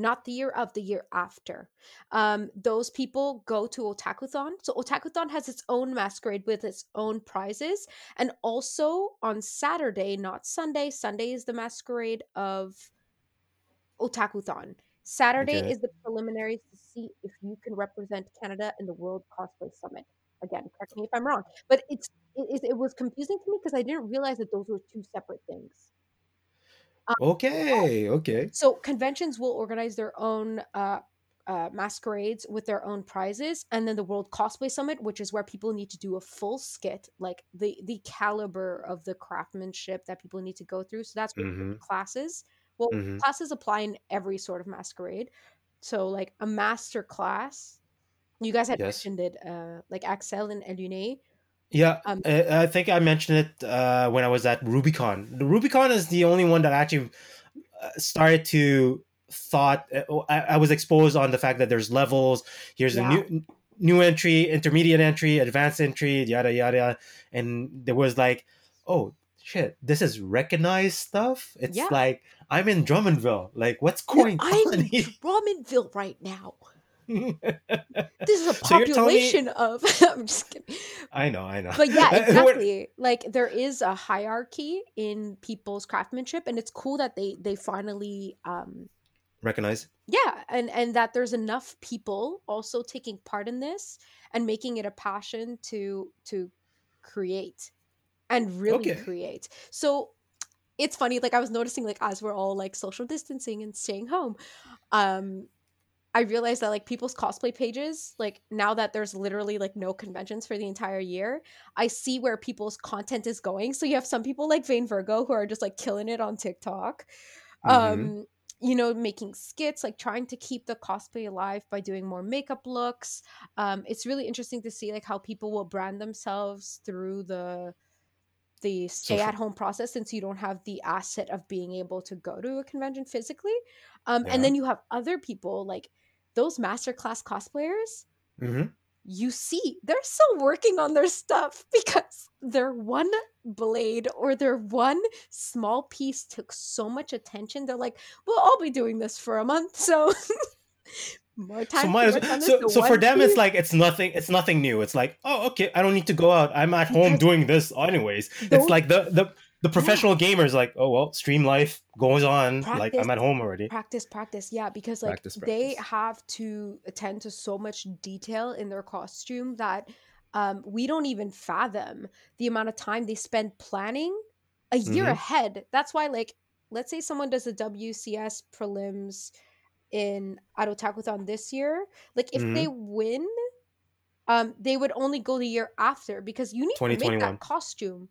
Not 0.00 0.24
the 0.24 0.30
year 0.30 0.50
of, 0.50 0.72
the 0.74 0.80
year 0.80 1.06
after. 1.12 1.68
Um, 2.12 2.50
those 2.54 2.88
people 2.88 3.42
go 3.46 3.66
to 3.66 3.82
Otakuthon. 3.82 4.50
So 4.62 4.72
Otakuthon 4.74 5.28
has 5.30 5.48
its 5.48 5.64
own 5.68 5.92
masquerade 5.92 6.44
with 6.46 6.62
its 6.62 6.84
own 6.94 7.18
prizes. 7.18 7.88
And 8.16 8.30
also 8.42 9.16
on 9.24 9.42
Saturday, 9.42 10.16
not 10.16 10.46
Sunday, 10.46 10.90
Sunday 10.90 11.32
is 11.32 11.46
the 11.46 11.52
masquerade 11.52 12.22
of 12.36 12.76
Otakuthon. 14.00 14.76
Saturday 15.08 15.58
Okay. 15.58 15.72
is 15.72 15.80
the 15.80 15.88
preliminaries 16.04 16.60
to 16.70 16.76
see 16.76 17.10
if 17.22 17.32
you 17.42 17.56
can 17.64 17.74
represent 17.74 18.26
Canada 18.42 18.74
in 18.80 18.86
the 18.86 18.94
World 18.94 19.24
Cosplay 19.38 19.72
Summit. 19.74 20.04
Again, 20.42 20.64
correct 20.78 20.94
me 20.96 21.04
if 21.04 21.10
I'm 21.14 21.26
wrong, 21.26 21.42
but 21.68 21.82
it's 21.88 22.08
it, 22.36 22.62
it, 22.62 22.70
it 22.70 22.78
was 22.78 22.94
confusing 22.94 23.38
to 23.44 23.50
me 23.50 23.58
because 23.62 23.74
I 23.78 23.82
didn't 23.82 24.08
realize 24.08 24.38
that 24.38 24.52
those 24.52 24.66
were 24.68 24.80
two 24.92 25.02
separate 25.14 25.40
things. 25.48 25.92
okay, 27.20 28.08
okay. 28.08 28.52
So 28.52 28.74
conventions 28.74 29.38
will 29.38 29.52
organize 29.52 29.96
their 29.96 30.18
own 30.18 30.62
uh, 30.74 31.00
uh, 31.46 31.70
masquerades 31.72 32.46
with 32.48 32.66
their 32.66 32.84
own 32.84 33.02
prizes, 33.02 33.64
and 33.70 33.86
then 33.86 33.96
the 33.96 34.04
World 34.04 34.30
Cosplay 34.30 34.70
Summit, 34.70 35.02
which 35.02 35.20
is 35.20 35.32
where 35.32 35.44
people 35.44 35.72
need 35.72 35.90
to 35.90 35.98
do 35.98 36.16
a 36.16 36.20
full 36.20 36.58
skit, 36.58 37.08
like 37.18 37.42
the 37.54 37.80
the 37.84 38.00
caliber 38.04 38.80
of 38.80 39.04
the 39.04 39.14
craftsmanship 39.14 40.04
that 40.06 40.20
people 40.20 40.40
need 40.40 40.56
to 40.56 40.64
go 40.64 40.82
through. 40.82 41.04
So 41.04 41.12
that's 41.20 41.34
Mhm. 41.36 41.80
classes. 41.80 42.44
Well, 42.78 42.90
Mhm. 42.92 43.18
classes 43.22 43.50
apply 43.52 43.80
in 43.80 43.98
every 44.10 44.38
sort 44.38 44.60
of 44.60 44.66
masquerade. 44.66 45.30
So 45.80 46.08
like 46.08 46.34
a 46.40 46.46
master 46.46 47.02
class, 47.02 47.80
you 48.40 48.52
guys 48.52 48.68
had 48.68 48.78
Yes. 48.78 49.08
mentioned 49.08 49.20
it, 49.20 49.36
uh, 49.46 49.82
like 49.90 50.04
Axel 50.08 50.50
and 50.50 50.62
Elune. 50.64 51.20
Yeah, 51.70 52.00
Um, 52.06 52.24
I, 52.24 52.62
I 52.62 52.66
think 52.66 52.88
I 52.88 52.98
mentioned 52.98 53.38
it 53.38 53.64
uh, 53.64 54.10
when 54.10 54.24
I 54.24 54.28
was 54.28 54.46
at 54.46 54.62
Rubicon. 54.62 55.28
The 55.38 55.44
Rubicon 55.44 55.90
is 55.92 56.08
the 56.08 56.24
only 56.24 56.44
one 56.44 56.62
that 56.62 56.72
actually 56.72 57.10
uh, 57.82 57.90
started 57.98 58.44
to 58.46 59.04
thought. 59.30 59.86
uh, 59.94 60.04
I, 60.28 60.40
I 60.40 60.56
was 60.58 60.70
exposed 60.70 61.16
on 61.16 61.30
the 61.30 61.38
fact 61.38 61.58
that 61.60 61.68
there's 61.68 61.90
levels. 61.90 62.44
Here's 62.76 62.96
Yeah. 62.96 62.98
a 62.98 63.02
new 63.30 63.44
new 63.78 64.02
entry, 64.02 64.44
intermediate 64.44 65.00
entry, 65.00 65.38
advanced 65.40 65.80
entry, 65.80 66.24
yada 66.24 66.52
yada, 66.52 66.98
and 67.32 67.70
there 67.72 67.94
was 67.96 68.18
like, 68.18 68.46
oh 68.86 69.14
shit, 69.48 69.76
this 69.82 70.02
is 70.02 70.20
recognized 70.20 70.96
stuff. 70.98 71.56
It's 71.58 71.76
Yeah. 71.76 71.88
like 71.90 72.22
I'm 72.50 72.68
in 72.68 72.84
Drummondville. 72.84 73.50
Like, 73.54 73.80
what's 73.80 74.02
Yeah, 74.08 74.14
going 74.14 74.36
I'm 74.40 74.66
on 74.68 74.74
in? 74.74 74.86
Drummondville 75.24 75.94
right 75.94 76.16
now. 76.20 76.54
This 77.08 78.40
is 78.40 78.46
a 78.48 78.54
So 78.54 78.78
me- 78.78 78.84
population 78.86 79.48
of. 79.48 79.82
I'm 80.02 80.26
just 80.26 80.50
kidding. 80.50 80.76
I 81.10 81.30
know, 81.30 81.42
I 81.44 81.62
know. 81.62 81.72
But 81.76 81.88
yeah, 81.90 82.14
exactly. 82.14 82.88
like 82.98 83.24
there 83.32 83.46
is 83.46 83.80
a 83.80 83.94
hierarchy 83.94 84.82
in 84.96 85.36
people's 85.40 85.86
craftsmanship, 85.86 86.44
and 86.46 86.58
it's 86.58 86.70
cool 86.70 86.98
that 86.98 87.16
they 87.16 87.36
they 87.40 87.56
finally 87.56 88.36
um 88.44 88.88
Recognize. 89.42 89.88
yeah 90.08 90.42
and 90.50 90.68
and 90.70 90.94
that 90.94 91.14
there's 91.14 91.32
enough 91.32 91.76
people 91.80 92.42
also 92.48 92.82
taking 92.82 93.18
part 93.24 93.46
in 93.48 93.60
this 93.60 93.98
and 94.34 94.44
making 94.44 94.76
it 94.78 94.84
a 94.84 94.90
passion 94.90 95.58
to 95.70 96.10
to 96.26 96.50
create 97.02 97.70
and 98.30 98.60
really 98.60 98.90
Okay. 98.90 99.04
create 99.04 99.48
so 99.70 100.10
it's 100.78 100.96
funny 100.96 101.20
like 101.20 101.34
i 101.34 101.40
was 101.40 101.50
noticing 101.50 101.84
like 101.84 101.98
as 102.00 102.22
we're 102.22 102.34
all 102.34 102.56
like 102.56 102.76
social 102.76 103.06
distancing 103.06 103.62
and 103.62 103.76
staying 103.76 104.06
home 104.06 104.36
um 104.92 105.48
i 106.14 106.22
realized 106.22 106.62
that 106.62 106.70
like 106.70 106.86
people's 106.86 107.14
cosplay 107.14 107.54
pages 107.54 108.14
like 108.18 108.42
now 108.50 108.74
that 108.74 108.92
there's 108.92 109.14
literally 109.14 109.58
like 109.58 109.76
no 109.76 109.92
conventions 109.92 110.46
for 110.46 110.58
the 110.58 110.66
entire 110.66 111.00
year 111.00 111.42
i 111.76 111.86
see 111.86 112.18
where 112.18 112.36
people's 112.36 112.76
content 112.76 113.26
is 113.26 113.40
going 113.40 113.72
so 113.72 113.86
you 113.86 113.94
have 113.94 114.06
some 114.06 114.22
people 114.22 114.48
like 114.48 114.66
vane 114.66 114.86
virgo 114.86 115.24
who 115.24 115.32
are 115.32 115.46
just 115.46 115.62
like 115.62 115.76
killing 115.76 116.08
it 116.08 116.20
on 116.20 116.36
tiktok 116.36 117.06
Mhm. 117.64 118.10
um 118.10 118.26
you 118.60 118.74
know 118.74 118.92
making 118.94 119.34
skits 119.34 119.84
like 119.84 119.98
trying 119.98 120.26
to 120.26 120.36
keep 120.36 120.66
the 120.66 120.76
cosplay 120.76 121.28
alive 121.28 121.64
by 121.70 121.80
doing 121.80 122.06
more 122.06 122.22
makeup 122.22 122.66
looks 122.66 123.22
um 123.56 123.84
it's 123.86 124.06
really 124.06 124.26
interesting 124.26 124.62
to 124.62 124.70
see 124.70 124.92
like 124.92 125.04
how 125.04 125.18
people 125.18 125.52
will 125.52 125.64
brand 125.64 126.00
themselves 126.00 126.80
through 126.84 127.22
the 127.22 127.74
the 128.60 128.88
stay 128.88 129.20
at 129.20 129.34
home 129.34 129.52
process 129.54 129.92
since 129.92 130.12
you 130.12 130.20
don't 130.20 130.36
have 130.38 130.62
the 130.64 130.80
asset 130.82 131.30
of 131.30 131.46
being 131.48 131.74
able 131.74 132.02
to 132.02 132.16
go 132.16 132.40
to 132.40 132.58
a 132.58 132.64
convention 132.64 133.04
physically. 133.04 133.54
Um, 134.06 134.26
and 134.30 134.42
then 134.44 134.54
you 134.54 134.64
have 134.64 134.82
other 134.90 135.18
people 135.18 135.64
like 135.66 135.90
those 136.34 136.58
masterclass 136.58 137.22
cosplayers. 137.22 138.04
hmm 138.40 138.78
You 139.04 139.30
see, 139.30 139.78
they're 139.82 139.96
still 140.02 140.38
working 140.38 140.78
on 140.78 140.92
their 140.94 141.08
stuff 141.08 141.64
because 141.72 142.28
their 142.42 142.72
one 142.72 143.10
blade 143.44 144.06
or 144.14 144.34
their 144.36 144.56
one 144.58 145.00
small 145.30 145.84
piece 145.84 146.24
took 146.24 146.52
so 146.52 146.88
much 146.90 147.12
attention. 147.12 147.64
They're 147.66 147.76
like, 147.76 147.98
well, 148.26 148.38
I'll 148.42 148.58
be 148.60 148.70
doing 148.70 148.98
this 148.98 149.18
for 149.18 149.38
a 149.38 149.44
month. 149.44 149.76
So 149.88 150.12
more 151.38 151.64
So 151.74 151.86
time 151.86 151.88
might 151.88 152.06
to 152.06 152.08
as 152.08 152.14
work 152.14 152.42
so 152.42 152.68
so 152.68 152.82
for 152.82 152.96
one 152.96 153.00
them 153.00 153.20
it's 153.20 153.36
like 153.36 153.54
it's 153.54 153.72
nothing 153.72 154.12
it's 154.14 154.28
nothing 154.28 154.60
new. 154.60 154.80
It's 154.82 154.94
like 154.94 155.18
oh 155.24 155.46
okay 155.48 155.70
I 155.74 155.82
don't 155.82 155.94
need 155.94 156.08
to 156.08 156.12
go 156.12 156.30
out. 156.32 156.50
I'm 156.54 156.74
at 156.74 156.88
home 156.88 157.16
doing 157.16 157.46
this 157.46 157.72
anyways. 157.76 158.30
It's 158.50 158.68
like 158.68 158.88
the 158.88 159.08
the 159.10 159.32
the 159.62 159.68
yeah, 159.68 159.72
professional 159.72 160.16
gamers 160.16 160.52
like 160.52 160.74
oh 160.76 160.90
well 160.90 161.12
stream 161.12 161.44
life 161.44 161.80
goes 161.98 162.24
on. 162.24 162.62
Like 162.62 162.94
I'm 162.98 163.10
at 163.10 163.18
home 163.18 163.40
already. 163.40 163.68
practice 163.68 164.04
practice. 164.04 164.52
Yeah 164.52 164.70
because 164.70 165.02
like 165.02 165.22
Practice 165.22 165.36
they 165.36 165.74
have 165.76 166.26
to 166.38 166.78
attend 166.86 167.22
to 167.22 167.30
so 167.30 167.58
much 167.58 167.86
detail 168.02 168.52
in 168.52 168.68
their 168.68 168.82
costume 168.82 169.56
that 169.56 169.88
um, 170.34 170.62
we 170.66 170.86
don't 170.86 171.06
even 171.06 171.30
fathom 171.30 172.06
the 172.38 172.46
amount 172.46 172.68
of 172.68 172.76
time 172.76 173.06
they 173.06 173.14
spend 173.14 173.56
planning 173.58 174.14
a 174.72 174.76
year 174.76 175.04
hmm 175.04 175.10
ahead. 175.10 175.64
That's 175.72 175.94
why 175.94 176.08
like 176.08 176.34
let's 176.70 176.90
say 176.90 177.00
someone 177.00 177.30
does 177.30 177.46
a 177.46 177.52
wcs 177.52 178.42
prelims 178.54 179.30
in 179.92 180.38
Adotakuthon 180.58 181.26
this 181.26 181.52
year 181.52 181.86
like 182.16 182.28
if 182.32 182.42
hmm 182.42 182.54
they 182.54 182.66
win 182.68 183.26
um 184.26 184.54
they 184.58 184.76
would 184.76 184.92
only 184.94 185.18
go 185.18 185.38
the 185.38 185.46
year 185.46 185.70
after 185.78 186.20
because 186.20 186.52
you 186.52 186.66
need 186.66 186.76
to 186.88 186.98
make 186.98 187.18
that 187.20 187.40
costume. 187.40 188.08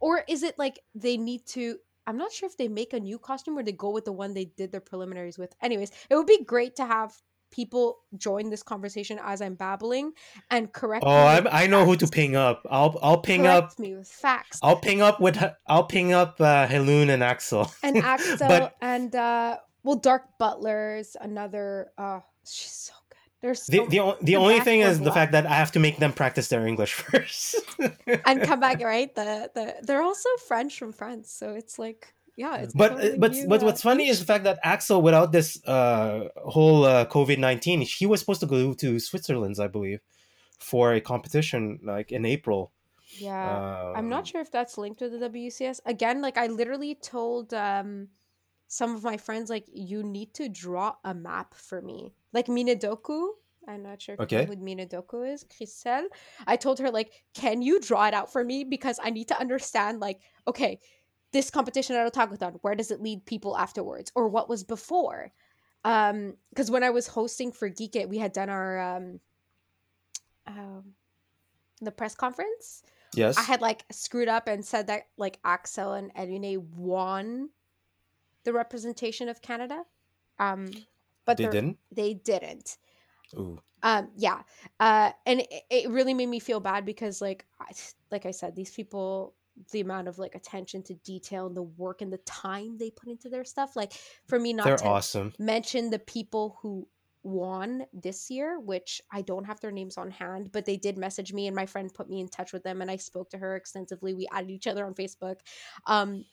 Or 0.00 0.24
is 0.28 0.42
it 0.42 0.58
like 0.58 0.80
they 0.94 1.16
need 1.16 1.46
to 1.48 1.78
i'm 2.06 2.16
not 2.18 2.32
sure 2.32 2.48
if 2.48 2.56
they 2.56 2.68
make 2.68 2.92
a 2.92 3.00
new 3.00 3.18
costume 3.18 3.58
or 3.58 3.62
they 3.62 3.72
go 3.72 3.90
with 3.90 4.04
the 4.06 4.12
one 4.12 4.34
they 4.34 4.46
did 4.46 4.72
their 4.72 4.80
preliminaries 4.80 5.38
with. 5.38 5.54
Anyways 5.62 5.90
it 6.10 6.16
would 6.16 6.26
be 6.26 6.44
great 6.44 6.76
to 6.76 6.86
have 6.86 7.14
people 7.50 7.98
join 8.16 8.50
this 8.50 8.62
conversation 8.62 9.18
as 9.22 9.40
i'm 9.40 9.54
babbling 9.54 10.12
and 10.50 10.72
correct 10.72 11.04
Oh, 11.04 11.08
me 11.08 11.24
I 11.24 11.64
I 11.64 11.66
know 11.66 11.84
who 11.84 11.96
to 11.96 12.06
ping 12.06 12.36
up. 12.36 12.66
I'll 12.70 12.98
I'll 13.02 13.20
ping 13.20 13.46
up 13.46 13.78
me 13.78 13.94
with 13.94 14.08
facts. 14.08 14.58
I'll 14.62 14.80
ping 14.80 15.00
up 15.00 15.20
with 15.20 15.42
I'll 15.66 15.84
ping 15.84 16.12
up 16.12 16.40
uh, 16.40 16.66
Helun 16.66 17.08
and 17.08 17.22
Axel. 17.22 17.70
and 17.82 17.96
axel 17.96 18.36
but 18.48 18.76
and 18.80 19.14
uh 19.14 19.58
well 19.88 19.96
dark 19.96 20.24
butler's 20.38 21.16
another 21.16 21.88
uh 21.96 22.20
she's 22.44 22.76
so 22.92 22.92
good 23.08 23.16
there's 23.40 23.64
the 23.72 23.78
so 23.78 23.86
the 23.88 24.00
o- 24.04 24.16
the 24.20 24.26
the 24.26 24.36
only 24.36 24.60
thing 24.60 24.80
is 24.84 24.98
the 25.00 25.06
love 25.08 25.14
fact 25.14 25.32
that 25.32 25.46
I 25.46 25.54
have 25.62 25.72
to 25.72 25.80
make 25.80 25.96
them 25.96 26.12
practice 26.12 26.48
their 26.52 26.66
English 26.68 26.92
first. 27.08 27.56
and 28.28 28.36
come 28.44 28.60
back 28.60 28.78
right 28.84 29.08
the 29.14 29.48
the 29.56 29.64
they're 29.86 30.02
also 30.10 30.28
french 30.46 30.72
from 30.80 30.92
france 30.92 31.26
so 31.40 31.46
it's 31.60 31.78
like 31.78 32.12
yeah 32.36 32.56
it's 32.62 32.74
but 32.74 32.90
totally 32.90 33.18
but 33.22 33.32
new 33.32 33.46
but 33.48 33.60
uh, 33.62 33.66
what's 33.66 33.82
funny 33.90 34.06
is 34.12 34.18
the 34.20 34.28
fact 34.32 34.44
that 34.44 34.58
Axel, 34.62 35.00
without 35.08 35.32
this 35.32 35.48
uh, 35.66 36.28
whole 36.54 36.84
uh, 36.84 37.06
COVID 37.16 37.38
nineteen, 37.38 37.80
he 37.80 38.04
was 38.06 38.20
supposed 38.20 38.40
to 38.44 38.46
go 38.46 38.74
to 38.74 38.98
Switzerland, 39.00 39.56
I 39.66 39.68
believe, 39.76 40.00
for 40.58 40.92
a 40.92 41.00
competition 41.00 41.80
like 41.82 42.12
in 42.12 42.22
April. 42.36 42.60
Yeah, 43.18 43.92
I'm 43.96 44.08
not 44.08 44.20
Um, 44.20 44.24
sure 44.30 44.40
if 44.46 44.50
that's 44.52 44.76
linked 44.78 44.98
to 45.00 45.08
the 45.08 45.18
WCS. 45.30 45.80
Again, 45.86 46.20
like 46.26 46.36
I 46.44 46.46
literally 46.60 46.94
told 46.94 47.54
um 47.54 48.08
some 48.68 48.94
of 48.94 49.02
my 49.02 49.16
friends 49.16 49.50
like 49.50 49.64
you 49.72 50.02
need 50.02 50.34
to 50.34 50.48
draw 50.48 50.94
a 51.04 51.14
map 51.14 51.54
for 51.54 51.82
me. 51.82 52.14
Like 52.32 52.46
Minadoku, 52.46 53.30
I'm 53.66 53.82
not 53.82 54.00
sure 54.00 54.16
okay, 54.20 54.44
who 54.44 54.56
Minadoku 54.56 55.32
is, 55.32 55.44
Chriselle. 55.44 56.06
I 56.46 56.56
told 56.56 56.78
her 56.78 56.90
like, 56.90 57.12
"Can 57.34 57.62
you 57.62 57.80
draw 57.80 58.06
it 58.06 58.14
out 58.14 58.30
for 58.30 58.44
me 58.44 58.64
because 58.64 59.00
I 59.02 59.10
need 59.10 59.28
to 59.28 59.40
understand 59.40 60.00
like, 60.00 60.20
okay, 60.46 60.80
this 61.32 61.50
competition 61.50 61.96
at 61.96 62.12
Otakuthon, 62.12 62.58
where 62.62 62.74
does 62.74 62.90
it 62.90 63.02
lead 63.02 63.26
people 63.26 63.56
afterwards 63.56 64.12
or 64.14 64.28
what 64.28 64.48
was 64.48 64.62
before?" 64.62 65.32
Um 65.84 66.34
because 66.50 66.70
when 66.70 66.84
I 66.84 66.90
was 66.90 67.06
hosting 67.06 67.52
for 67.52 67.68
Geek 67.68 67.96
It, 67.96 68.08
we 68.08 68.18
had 68.18 68.32
done 68.32 68.50
our 68.50 68.96
um 68.96 69.20
um 70.46 70.94
the 71.80 71.92
press 71.92 72.14
conference 72.14 72.82
Yes. 73.14 73.38
I 73.38 73.42
had 73.42 73.60
like 73.60 73.84
screwed 73.90 74.28
up 74.28 74.48
and 74.48 74.64
said 74.64 74.88
that 74.88 75.06
like 75.16 75.38
Axel 75.44 75.92
and 75.92 76.10
Edwine 76.14 76.68
won 76.76 77.50
the 78.44 78.52
representation 78.52 79.28
of 79.28 79.42
Canada. 79.42 79.82
Um, 80.38 80.70
but 81.24 81.36
they 81.36 81.48
didn't. 81.48 81.78
they 81.90 82.14
didn't. 82.14 82.78
Ooh, 83.34 83.58
Um, 83.82 84.08
yeah. 84.16 84.42
Uh, 84.80 85.10
and 85.26 85.40
it, 85.40 85.62
it 85.70 85.90
really 85.90 86.14
made 86.14 86.28
me 86.28 86.40
feel 86.40 86.60
bad 86.60 86.84
because 86.84 87.20
like 87.20 87.44
I, 87.60 87.66
like 88.10 88.24
I 88.24 88.30
said, 88.30 88.56
these 88.56 88.70
people, 88.70 89.34
the 89.72 89.80
amount 89.80 90.08
of 90.08 90.18
like 90.18 90.34
attention 90.34 90.82
to 90.84 90.94
detail 90.94 91.46
and 91.46 91.56
the 91.56 91.62
work 91.62 92.00
and 92.00 92.12
the 92.12 92.18
time 92.18 92.78
they 92.78 92.90
put 92.90 93.08
into 93.08 93.28
their 93.28 93.44
stuff, 93.44 93.76
like 93.76 93.92
for 94.26 94.38
me 94.38 94.52
not 94.52 94.64
they're 94.64 94.76
to 94.78 94.84
awesome. 94.86 95.34
mention 95.38 95.90
the 95.90 95.98
people 95.98 96.56
who 96.62 96.88
won 97.24 97.84
this 97.92 98.30
year, 98.30 98.58
which 98.58 99.02
I 99.12 99.20
don't 99.20 99.44
have 99.44 99.60
their 99.60 99.72
names 99.72 99.98
on 99.98 100.10
hand, 100.10 100.50
but 100.52 100.64
they 100.64 100.76
did 100.78 100.96
message 100.96 101.32
me 101.34 101.46
and 101.46 101.54
my 101.56 101.66
friend 101.66 101.92
put 101.92 102.08
me 102.08 102.20
in 102.20 102.28
touch 102.28 102.52
with 102.54 102.62
them 102.62 102.80
and 102.80 102.90
I 102.90 102.96
spoke 102.96 103.28
to 103.30 103.38
her 103.38 103.56
extensively. 103.56 104.14
We 104.14 104.26
added 104.32 104.50
each 104.50 104.66
other 104.66 104.86
on 104.86 104.94
Facebook. 104.94 105.40
Um 105.86 106.24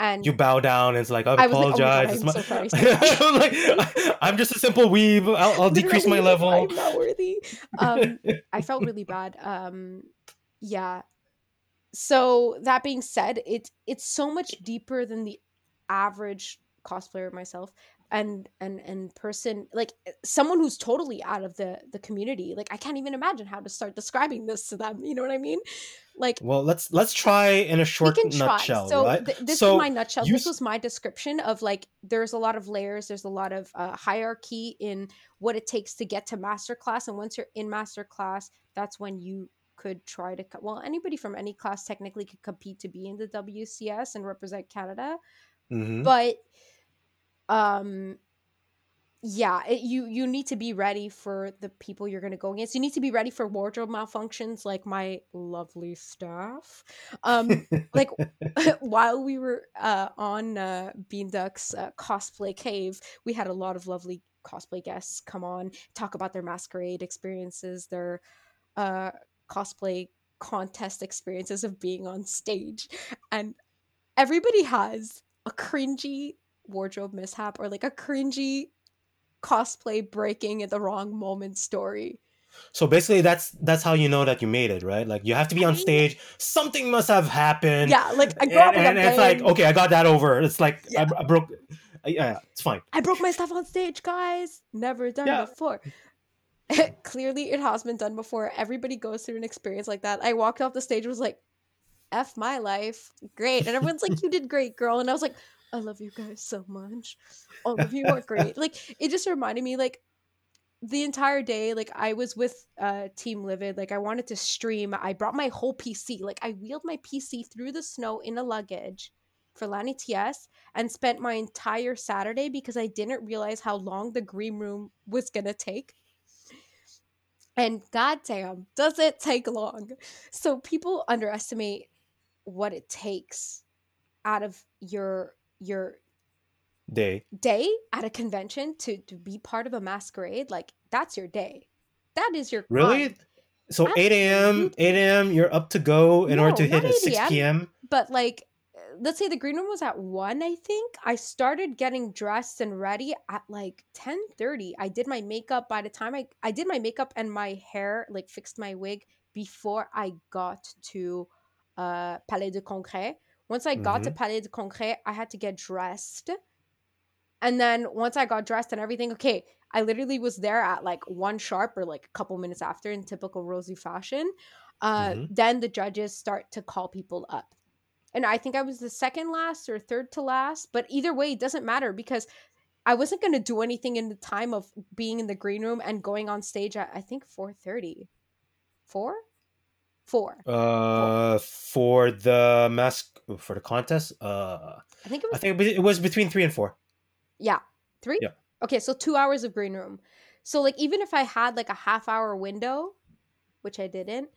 and 0.00 0.24
You 0.24 0.32
bow 0.32 0.60
down 0.60 0.96
and 0.96 0.98
it's 0.98 1.10
like 1.10 1.26
I 1.26 1.34
I 1.34 1.46
was 1.46 1.52
like, 1.52 1.64
oh 1.64 1.70
my 1.70 1.78
god, 1.78 2.04
apologize. 2.06 2.20
I'm 2.20 2.26
my... 2.26 2.32
so 2.32 2.40
sorry. 2.40 2.68
I'm 3.20 3.38
like 3.38 4.16
I'm 4.22 4.36
just 4.38 4.56
a 4.56 4.58
simple 4.58 4.84
weeb. 4.84 5.28
I'll, 5.36 5.62
I'll 5.62 5.70
decrease 5.82 6.06
my 6.06 6.20
level. 6.20 6.48
I'm 6.48 6.74
not 6.74 6.96
worthy. 6.96 7.44
Um 7.78 8.18
I 8.52 8.62
felt 8.62 8.82
really 8.84 9.04
bad. 9.04 9.36
Um 9.42 10.02
yeah. 10.60 11.02
So 11.92 12.58
that 12.62 12.82
being 12.82 13.02
said, 13.02 13.40
it 13.46 13.70
it's 13.86 14.04
so 14.04 14.32
much 14.32 14.50
deeper 14.62 15.04
than 15.04 15.24
the 15.24 15.38
average 15.88 16.58
cosplayer 16.84 17.30
myself 17.30 17.72
and 18.10 18.48
and 18.60 18.80
and 18.80 19.14
person 19.14 19.66
like 19.72 19.92
someone 20.24 20.58
who's 20.58 20.76
totally 20.76 21.22
out 21.24 21.44
of 21.44 21.56
the 21.56 21.78
the 21.92 21.98
community 21.98 22.54
like 22.56 22.68
i 22.70 22.76
can't 22.76 22.96
even 22.96 23.14
imagine 23.14 23.46
how 23.46 23.60
to 23.60 23.68
start 23.68 23.94
describing 23.94 24.46
this 24.46 24.68
to 24.68 24.76
them 24.76 25.04
you 25.04 25.14
know 25.14 25.22
what 25.22 25.30
i 25.30 25.38
mean 25.38 25.58
like 26.16 26.38
well, 26.42 26.62
let's 26.62 26.92
let's 26.92 27.14
try 27.14 27.48
in 27.48 27.80
a 27.80 27.84
short 27.84 28.18
nutshell, 28.34 28.88
so 28.88 29.04
right? 29.04 29.24
th- 29.24 29.38
this 29.38 29.50
is 29.54 29.58
So 29.58 29.78
my 29.78 29.88
nutshell 29.88 30.26
you 30.26 30.32
this 30.32 30.44
was 30.44 30.60
my 30.60 30.76
description 30.76 31.40
of 31.40 31.62
like 31.62 31.86
there's 32.02 32.32
a 32.32 32.38
lot 32.38 32.56
of 32.56 32.68
layers 32.68 33.08
there's 33.08 33.24
a 33.24 33.28
lot 33.28 33.52
of 33.52 33.70
uh, 33.74 33.96
hierarchy 33.96 34.76
in 34.80 35.08
what 35.38 35.56
it 35.56 35.66
takes 35.66 35.94
to 35.94 36.04
get 36.04 36.26
to 36.26 36.36
master 36.36 36.74
class 36.74 37.08
and 37.08 37.16
once 37.16 37.38
you're 37.38 37.46
in 37.54 37.70
master 37.70 38.04
class 38.04 38.50
that's 38.74 39.00
when 39.00 39.18
you 39.20 39.48
could 39.76 40.04
try 40.04 40.34
to 40.34 40.44
co- 40.44 40.58
well 40.60 40.82
anybody 40.84 41.16
from 41.16 41.34
any 41.34 41.54
class 41.54 41.84
technically 41.86 42.24
could 42.26 42.42
compete 42.42 42.78
to 42.80 42.88
be 42.88 43.06
in 43.06 43.16
the 43.16 43.28
wcs 43.28 44.14
and 44.14 44.26
represent 44.26 44.68
canada 44.68 45.16
Mhm. 45.72 46.02
but 46.02 46.36
um 47.50 48.16
yeah 49.22 49.60
it, 49.68 49.82
you 49.82 50.06
you 50.06 50.26
need 50.26 50.46
to 50.46 50.56
be 50.56 50.72
ready 50.72 51.08
for 51.10 51.52
the 51.60 51.68
people 51.68 52.08
you're 52.08 52.22
going 52.22 52.30
to 52.30 52.38
go 52.38 52.54
against. 52.54 52.74
You 52.74 52.80
need 52.80 52.94
to 52.94 53.00
be 53.00 53.10
ready 53.10 53.30
for 53.30 53.46
wardrobe 53.46 53.90
malfunctions 53.90 54.64
like 54.64 54.86
my 54.86 55.20
lovely 55.34 55.94
staff. 55.94 56.84
Um 57.22 57.66
like 57.94 58.08
while 58.80 59.22
we 59.22 59.38
were 59.38 59.64
uh 59.78 60.08
on 60.16 60.56
uh 60.56 60.92
bean 61.08 61.28
ducks 61.28 61.74
uh, 61.74 61.90
cosplay 61.98 62.56
cave 62.56 62.98
we 63.24 63.32
had 63.32 63.46
a 63.46 63.52
lot 63.52 63.76
of 63.76 63.86
lovely 63.86 64.22
cosplay 64.44 64.82
guests 64.82 65.20
come 65.20 65.44
on 65.44 65.70
talk 65.94 66.14
about 66.14 66.32
their 66.32 66.42
masquerade 66.42 67.02
experiences 67.02 67.86
their 67.86 68.20
uh 68.76 69.10
cosplay 69.50 70.08
contest 70.40 71.02
experiences 71.02 71.62
of 71.62 71.78
being 71.78 72.06
on 72.06 72.24
stage. 72.24 72.88
And 73.30 73.54
everybody 74.16 74.64
has 74.64 75.22
a 75.46 75.50
cringy 75.50 76.34
wardrobe 76.72 77.12
mishap 77.12 77.58
or 77.60 77.68
like 77.68 77.84
a 77.84 77.90
cringy 77.90 78.66
cosplay 79.42 80.08
breaking 80.08 80.62
at 80.62 80.70
the 80.70 80.80
wrong 80.80 81.14
moment 81.14 81.58
story. 81.58 82.20
So 82.72 82.86
basically, 82.86 83.20
that's 83.20 83.50
that's 83.62 83.82
how 83.82 83.94
you 83.94 84.08
know 84.08 84.24
that 84.24 84.42
you 84.42 84.48
made 84.48 84.70
it, 84.70 84.82
right? 84.82 85.06
Like 85.06 85.24
you 85.24 85.34
have 85.34 85.48
to 85.48 85.54
be 85.54 85.64
on 85.64 85.76
stage. 85.76 86.18
Something 86.38 86.90
must 86.90 87.08
have 87.08 87.28
happened, 87.28 87.90
yeah, 87.90 88.10
like 88.16 88.30
I 88.40 88.44
and, 88.44 88.50
grew 88.50 88.60
up 88.60 88.74
in 88.74 88.84
and 88.84 88.98
it's 88.98 89.18
like, 89.18 89.40
okay, 89.40 89.64
I 89.64 89.72
got 89.72 89.90
that 89.90 90.06
over. 90.06 90.40
It's 90.40 90.60
like 90.60 90.84
I, 90.98 91.02
Yeah, 91.02 91.06
I 91.18 91.22
broke. 91.24 91.48
Yeah, 92.06 92.38
it's 92.50 92.62
fine. 92.62 92.80
I 92.92 93.00
broke 93.00 93.20
my 93.20 93.30
stuff 93.30 93.52
on 93.52 93.64
stage, 93.66 94.02
guys. 94.02 94.62
Never 94.72 95.12
done 95.12 95.26
Yeah, 95.26 95.44
before. 95.44 95.80
Clearly, 97.02 97.50
it 97.50 97.60
has 97.60 97.82
been 97.82 97.96
done 97.96 98.16
before. 98.16 98.52
Everybody 98.56 98.96
goes 98.96 99.22
through 99.22 99.36
an 99.36 99.44
experience 99.44 99.86
like 99.86 100.02
that. 100.02 100.20
I 100.22 100.32
walked 100.32 100.60
off 100.60 100.72
the 100.72 100.80
stage, 100.80 101.06
was 101.06 101.20
like, 101.20 101.38
"F 102.10 102.36
my 102.36 102.58
life, 102.58 103.10
great," 103.36 103.66
and 103.66 103.76
everyone's 103.76 104.02
like, 104.02 104.22
"You 104.22 104.30
did 104.30 104.48
great, 104.48 104.76
girl," 104.76 105.00
and 105.00 105.10
I 105.10 105.12
was 105.12 105.22
like, 105.22 105.34
"I 105.72 105.78
love 105.78 106.00
you 106.00 106.10
guys 106.10 106.42
so 106.42 106.64
much. 106.66 107.16
All 107.64 107.80
of 107.80 107.92
you 107.92 108.06
are 108.06 108.20
great." 108.20 108.56
Like 108.56 108.96
it 109.00 109.10
just 109.10 109.26
reminded 109.26 109.64
me, 109.64 109.76
like 109.76 110.00
the 110.82 111.02
entire 111.02 111.42
day 111.42 111.74
like 111.74 111.90
i 111.94 112.14
was 112.14 112.34
with 112.36 112.66
uh 112.80 113.08
team 113.14 113.44
livid 113.44 113.76
like 113.76 113.92
i 113.92 113.98
wanted 113.98 114.26
to 114.26 114.34
stream 114.34 114.94
i 115.02 115.12
brought 115.12 115.34
my 115.34 115.48
whole 115.48 115.74
pc 115.74 116.20
like 116.20 116.38
i 116.42 116.52
wheeled 116.52 116.82
my 116.84 116.96
pc 116.98 117.44
through 117.52 117.70
the 117.70 117.82
snow 117.82 118.18
in 118.20 118.38
a 118.38 118.42
luggage 118.42 119.12
for 119.54 119.66
LAN 119.66 119.88
ETS 119.88 120.48
and 120.74 120.90
spent 120.90 121.20
my 121.20 121.34
entire 121.34 121.94
saturday 121.94 122.48
because 122.48 122.78
i 122.78 122.86
didn't 122.86 123.24
realize 123.24 123.60
how 123.60 123.76
long 123.76 124.12
the 124.12 124.22
green 124.22 124.58
room 124.58 124.90
was 125.06 125.28
gonna 125.28 125.52
take 125.52 125.94
and 127.56 127.82
goddamn 127.90 128.66
does 128.74 128.98
it 128.98 129.20
take 129.20 129.46
long 129.46 129.90
so 130.30 130.60
people 130.60 131.04
underestimate 131.08 131.88
what 132.44 132.72
it 132.72 132.88
takes 132.88 133.64
out 134.24 134.42
of 134.42 134.64
your 134.80 135.34
your 135.60 135.94
Day. 136.92 137.24
day 137.38 137.68
at 137.92 138.02
a 138.02 138.10
convention 138.10 138.74
to 138.78 138.96
to 139.06 139.14
be 139.14 139.38
part 139.38 139.68
of 139.68 139.74
a 139.74 139.80
masquerade 139.80 140.50
like 140.50 140.72
that's 140.90 141.16
your 141.16 141.28
day 141.28 141.68
that 142.16 142.32
is 142.34 142.50
your 142.50 142.66
Really? 142.68 143.06
grind. 143.06 143.16
So 143.70 143.86
8 143.96 144.10
a.m. 144.10 144.72
8 144.76 144.94
a.m. 144.96 145.32
You're 145.32 145.54
up 145.54 145.70
to 145.70 145.78
go 145.78 146.26
in 146.26 146.40
order 146.40 146.56
to 146.56 146.66
hit 146.66 146.84
at 146.84 146.94
6 146.94 147.16
p.m. 147.28 147.68
but 147.88 148.10
like 148.10 148.42
let's 148.98 149.20
say 149.20 149.28
the 149.28 149.36
green 149.36 149.56
room 149.56 149.68
was 149.68 149.82
at 149.82 149.96
1 149.96 150.42
i 150.42 150.54
think 150.56 150.96
i 151.04 151.14
started 151.14 151.76
getting 151.78 152.10
dressed 152.12 152.60
and 152.60 152.80
ready 152.80 153.14
at 153.28 153.42
like 153.48 153.84
10.30 153.94 154.72
i 154.80 154.88
did 154.88 155.06
my 155.06 155.20
makeup 155.20 155.68
by 155.68 155.80
the 155.80 155.88
time 155.88 156.14
i 156.14 156.26
i 156.42 156.50
did 156.50 156.66
my 156.66 156.78
makeup 156.78 157.12
and 157.14 157.30
my 157.32 157.60
hair 157.72 158.06
like 158.10 158.28
fixed 158.28 158.58
my 158.58 158.74
wig 158.74 159.04
before 159.32 159.88
i 159.94 160.12
got 160.30 160.66
to 160.82 161.28
uh 161.76 162.18
palais 162.26 162.50
de 162.50 162.60
congrès 162.60 163.14
once 163.50 163.66
i 163.66 163.74
got 163.76 164.04
to 164.04 164.10
palais 164.12 164.40
de 164.42 164.48
congrès, 164.50 164.96
i 165.06 165.12
had 165.12 165.30
to 165.30 165.38
get 165.38 165.56
dressed 165.58 166.30
and 167.42 167.60
then 167.60 167.86
once 167.92 168.16
i 168.16 168.24
got 168.26 168.46
dressed 168.46 168.72
and 168.72 168.80
everything 168.80 169.12
okay 169.12 169.44
i 169.72 169.82
literally 169.82 170.18
was 170.18 170.36
there 170.36 170.60
at 170.60 170.84
like 170.84 171.08
one 171.08 171.38
sharp 171.38 171.72
or 171.76 171.84
like 171.84 172.06
a 172.06 172.18
couple 172.18 172.36
minutes 172.38 172.62
after 172.62 172.90
in 172.90 173.02
typical 173.02 173.44
rosie 173.44 173.74
fashion 173.74 174.30
uh 174.82 175.14
Mhm. 175.14 175.26
then 175.28 175.60
the 175.60 175.68
judges 175.68 176.16
start 176.16 176.50
to 176.52 176.62
call 176.62 176.88
people 176.88 177.26
up 177.28 177.54
and 178.14 178.26
I 178.26 178.38
think 178.38 178.56
I 178.56 178.62
was 178.62 178.80
the 178.80 178.90
second 178.90 179.32
last 179.32 179.68
or 179.68 179.78
third 179.78 180.12
to 180.12 180.22
last. 180.22 180.70
But 180.72 180.86
either 180.88 181.14
way, 181.14 181.32
it 181.32 181.40
doesn't 181.40 181.64
matter 181.64 181.92
because 181.92 182.26
I 182.86 182.94
wasn't 182.94 183.20
going 183.22 183.34
to 183.34 183.40
do 183.40 183.62
anything 183.62 183.96
in 183.96 184.08
the 184.08 184.16
time 184.16 184.54
of 184.54 184.72
being 184.94 185.20
in 185.20 185.28
the 185.28 185.34
green 185.34 185.64
room 185.64 185.82
and 185.84 186.02
going 186.02 186.28
on 186.28 186.42
stage 186.42 186.76
at 186.76 186.90
I 186.94 187.02
think 187.02 187.26
four 187.26 187.52
thirty. 187.52 188.08
Four, 190.10 190.36
four. 190.44 190.54
Uh, 190.54 191.38
for 191.38 192.10
the 192.10 192.68
mask 192.70 193.20
for 193.38 193.54
the 193.54 193.60
contest, 193.60 194.12
uh, 194.20 194.76
I 195.04 195.08
think 195.08 195.22
it 195.24 195.30
was. 195.30 195.36
I 195.36 195.38
think 195.40 195.60
it 195.60 195.82
was- 195.88 196.00
between 196.00 196.28
three 196.30 196.44
and 196.44 196.52
four. 196.52 196.76
yeah 197.38 197.60
three. 198.02 198.18
Yeah. 198.20 198.34
Okay, 198.64 198.80
so 198.80 198.92
two 198.92 199.14
hours 199.16 199.44
of 199.44 199.54
green 199.54 199.74
room. 199.74 200.00
So 200.42 200.60
like 200.66 200.74
even 200.78 201.00
if 201.00 201.12
I 201.14 201.22
had 201.22 201.56
like 201.56 201.68
a 201.70 201.74
half 201.88 202.08
hour 202.08 202.34
window, 202.36 202.94
which 203.62 203.78
I 203.78 203.86
didn't, 203.86 204.28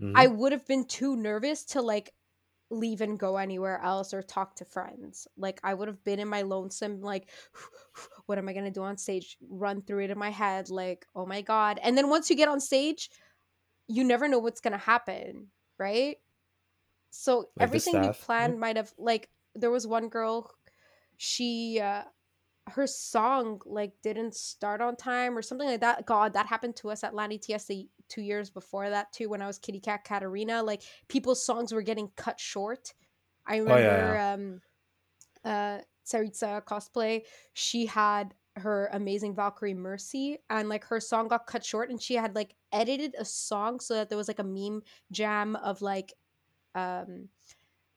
Mhm. 0.00 0.12
I 0.14 0.26
would 0.26 0.52
have 0.52 0.66
been 0.66 0.84
too 0.84 1.16
nervous 1.16 1.64
to 1.72 1.80
like 1.82 2.12
leave 2.68 3.00
and 3.00 3.18
go 3.18 3.36
anywhere 3.38 3.78
else 3.80 4.12
or 4.12 4.22
talk 4.22 4.56
to 4.56 4.64
friends. 4.64 5.26
Like 5.36 5.60
I 5.62 5.72
would 5.72 5.88
have 5.88 6.02
been 6.04 6.18
in 6.20 6.28
my 6.28 6.42
lonesome 6.42 7.00
like 7.00 7.30
what 8.26 8.38
am 8.38 8.48
I 8.48 8.52
going 8.52 8.64
to 8.72 8.78
do 8.80 8.82
on 8.82 8.96
stage? 8.98 9.38
Run 9.48 9.82
through 9.82 10.04
it 10.04 10.10
in 10.10 10.18
my 10.18 10.30
head 10.30 10.68
like, 10.68 11.06
"Oh 11.14 11.26
my 11.26 11.40
god." 11.42 11.78
And 11.82 11.96
then 11.96 12.10
once 12.10 12.28
you 12.28 12.36
get 12.36 12.48
on 12.48 12.60
stage, 12.60 13.08
you 13.88 14.04
never 14.04 14.28
know 14.28 14.38
what's 14.38 14.60
going 14.60 14.72
to 14.72 14.78
happen, 14.78 15.48
right? 15.78 16.16
So 17.10 17.48
the 17.56 17.62
everything 17.62 17.94
yeah. 17.94 18.12
planned 18.12 18.60
might 18.60 18.76
have 18.76 18.92
like 18.98 19.30
there 19.54 19.70
was 19.70 19.86
one 19.86 20.08
girl 20.08 20.50
she 21.16 21.80
uh 21.82 22.02
her 22.68 22.86
song 22.86 23.60
like 23.64 23.92
didn't 24.02 24.34
start 24.34 24.80
on 24.80 24.96
time 24.96 25.38
or 25.38 25.42
something 25.42 25.68
like 25.68 25.80
that. 25.80 26.04
God, 26.04 26.32
that 26.32 26.46
happened 26.46 26.74
to 26.76 26.90
us 26.90 27.04
at 27.04 27.14
LAN 27.14 27.32
ETS 27.32 27.66
the 27.66 27.88
two 28.08 28.22
years 28.22 28.50
before 28.50 28.90
that 28.90 29.12
too 29.12 29.28
when 29.28 29.40
I 29.40 29.46
was 29.46 29.58
Kitty 29.58 29.80
Cat 29.80 30.04
Katarina. 30.04 30.62
Like 30.62 30.82
people's 31.08 31.44
songs 31.44 31.72
were 31.72 31.82
getting 31.82 32.10
cut 32.16 32.40
short. 32.40 32.92
I 33.46 33.60
Oh, 33.60 33.64
yeah, 33.66 33.74
remember 33.74 34.18
um 34.18 34.60
uh 35.44 35.78
Saritsa 36.04 36.62
cosplay, 36.64 37.22
she 37.52 37.86
had 37.86 38.34
her 38.56 38.88
amazing 38.92 39.34
Valkyrie 39.34 39.74
Mercy 39.74 40.38
and 40.50 40.68
like 40.68 40.84
her 40.84 41.00
song 41.00 41.28
got 41.28 41.46
cut 41.46 41.64
short 41.64 41.90
and 41.90 42.00
she 42.00 42.14
had 42.14 42.34
like 42.34 42.54
edited 42.72 43.14
a 43.18 43.24
song 43.24 43.80
so 43.80 43.94
that 43.94 44.08
there 44.08 44.18
was 44.18 44.28
like 44.28 44.38
a 44.38 44.44
meme 44.44 44.82
jam 45.12 45.56
of 45.56 45.82
like 45.82 46.14
um 46.74 47.28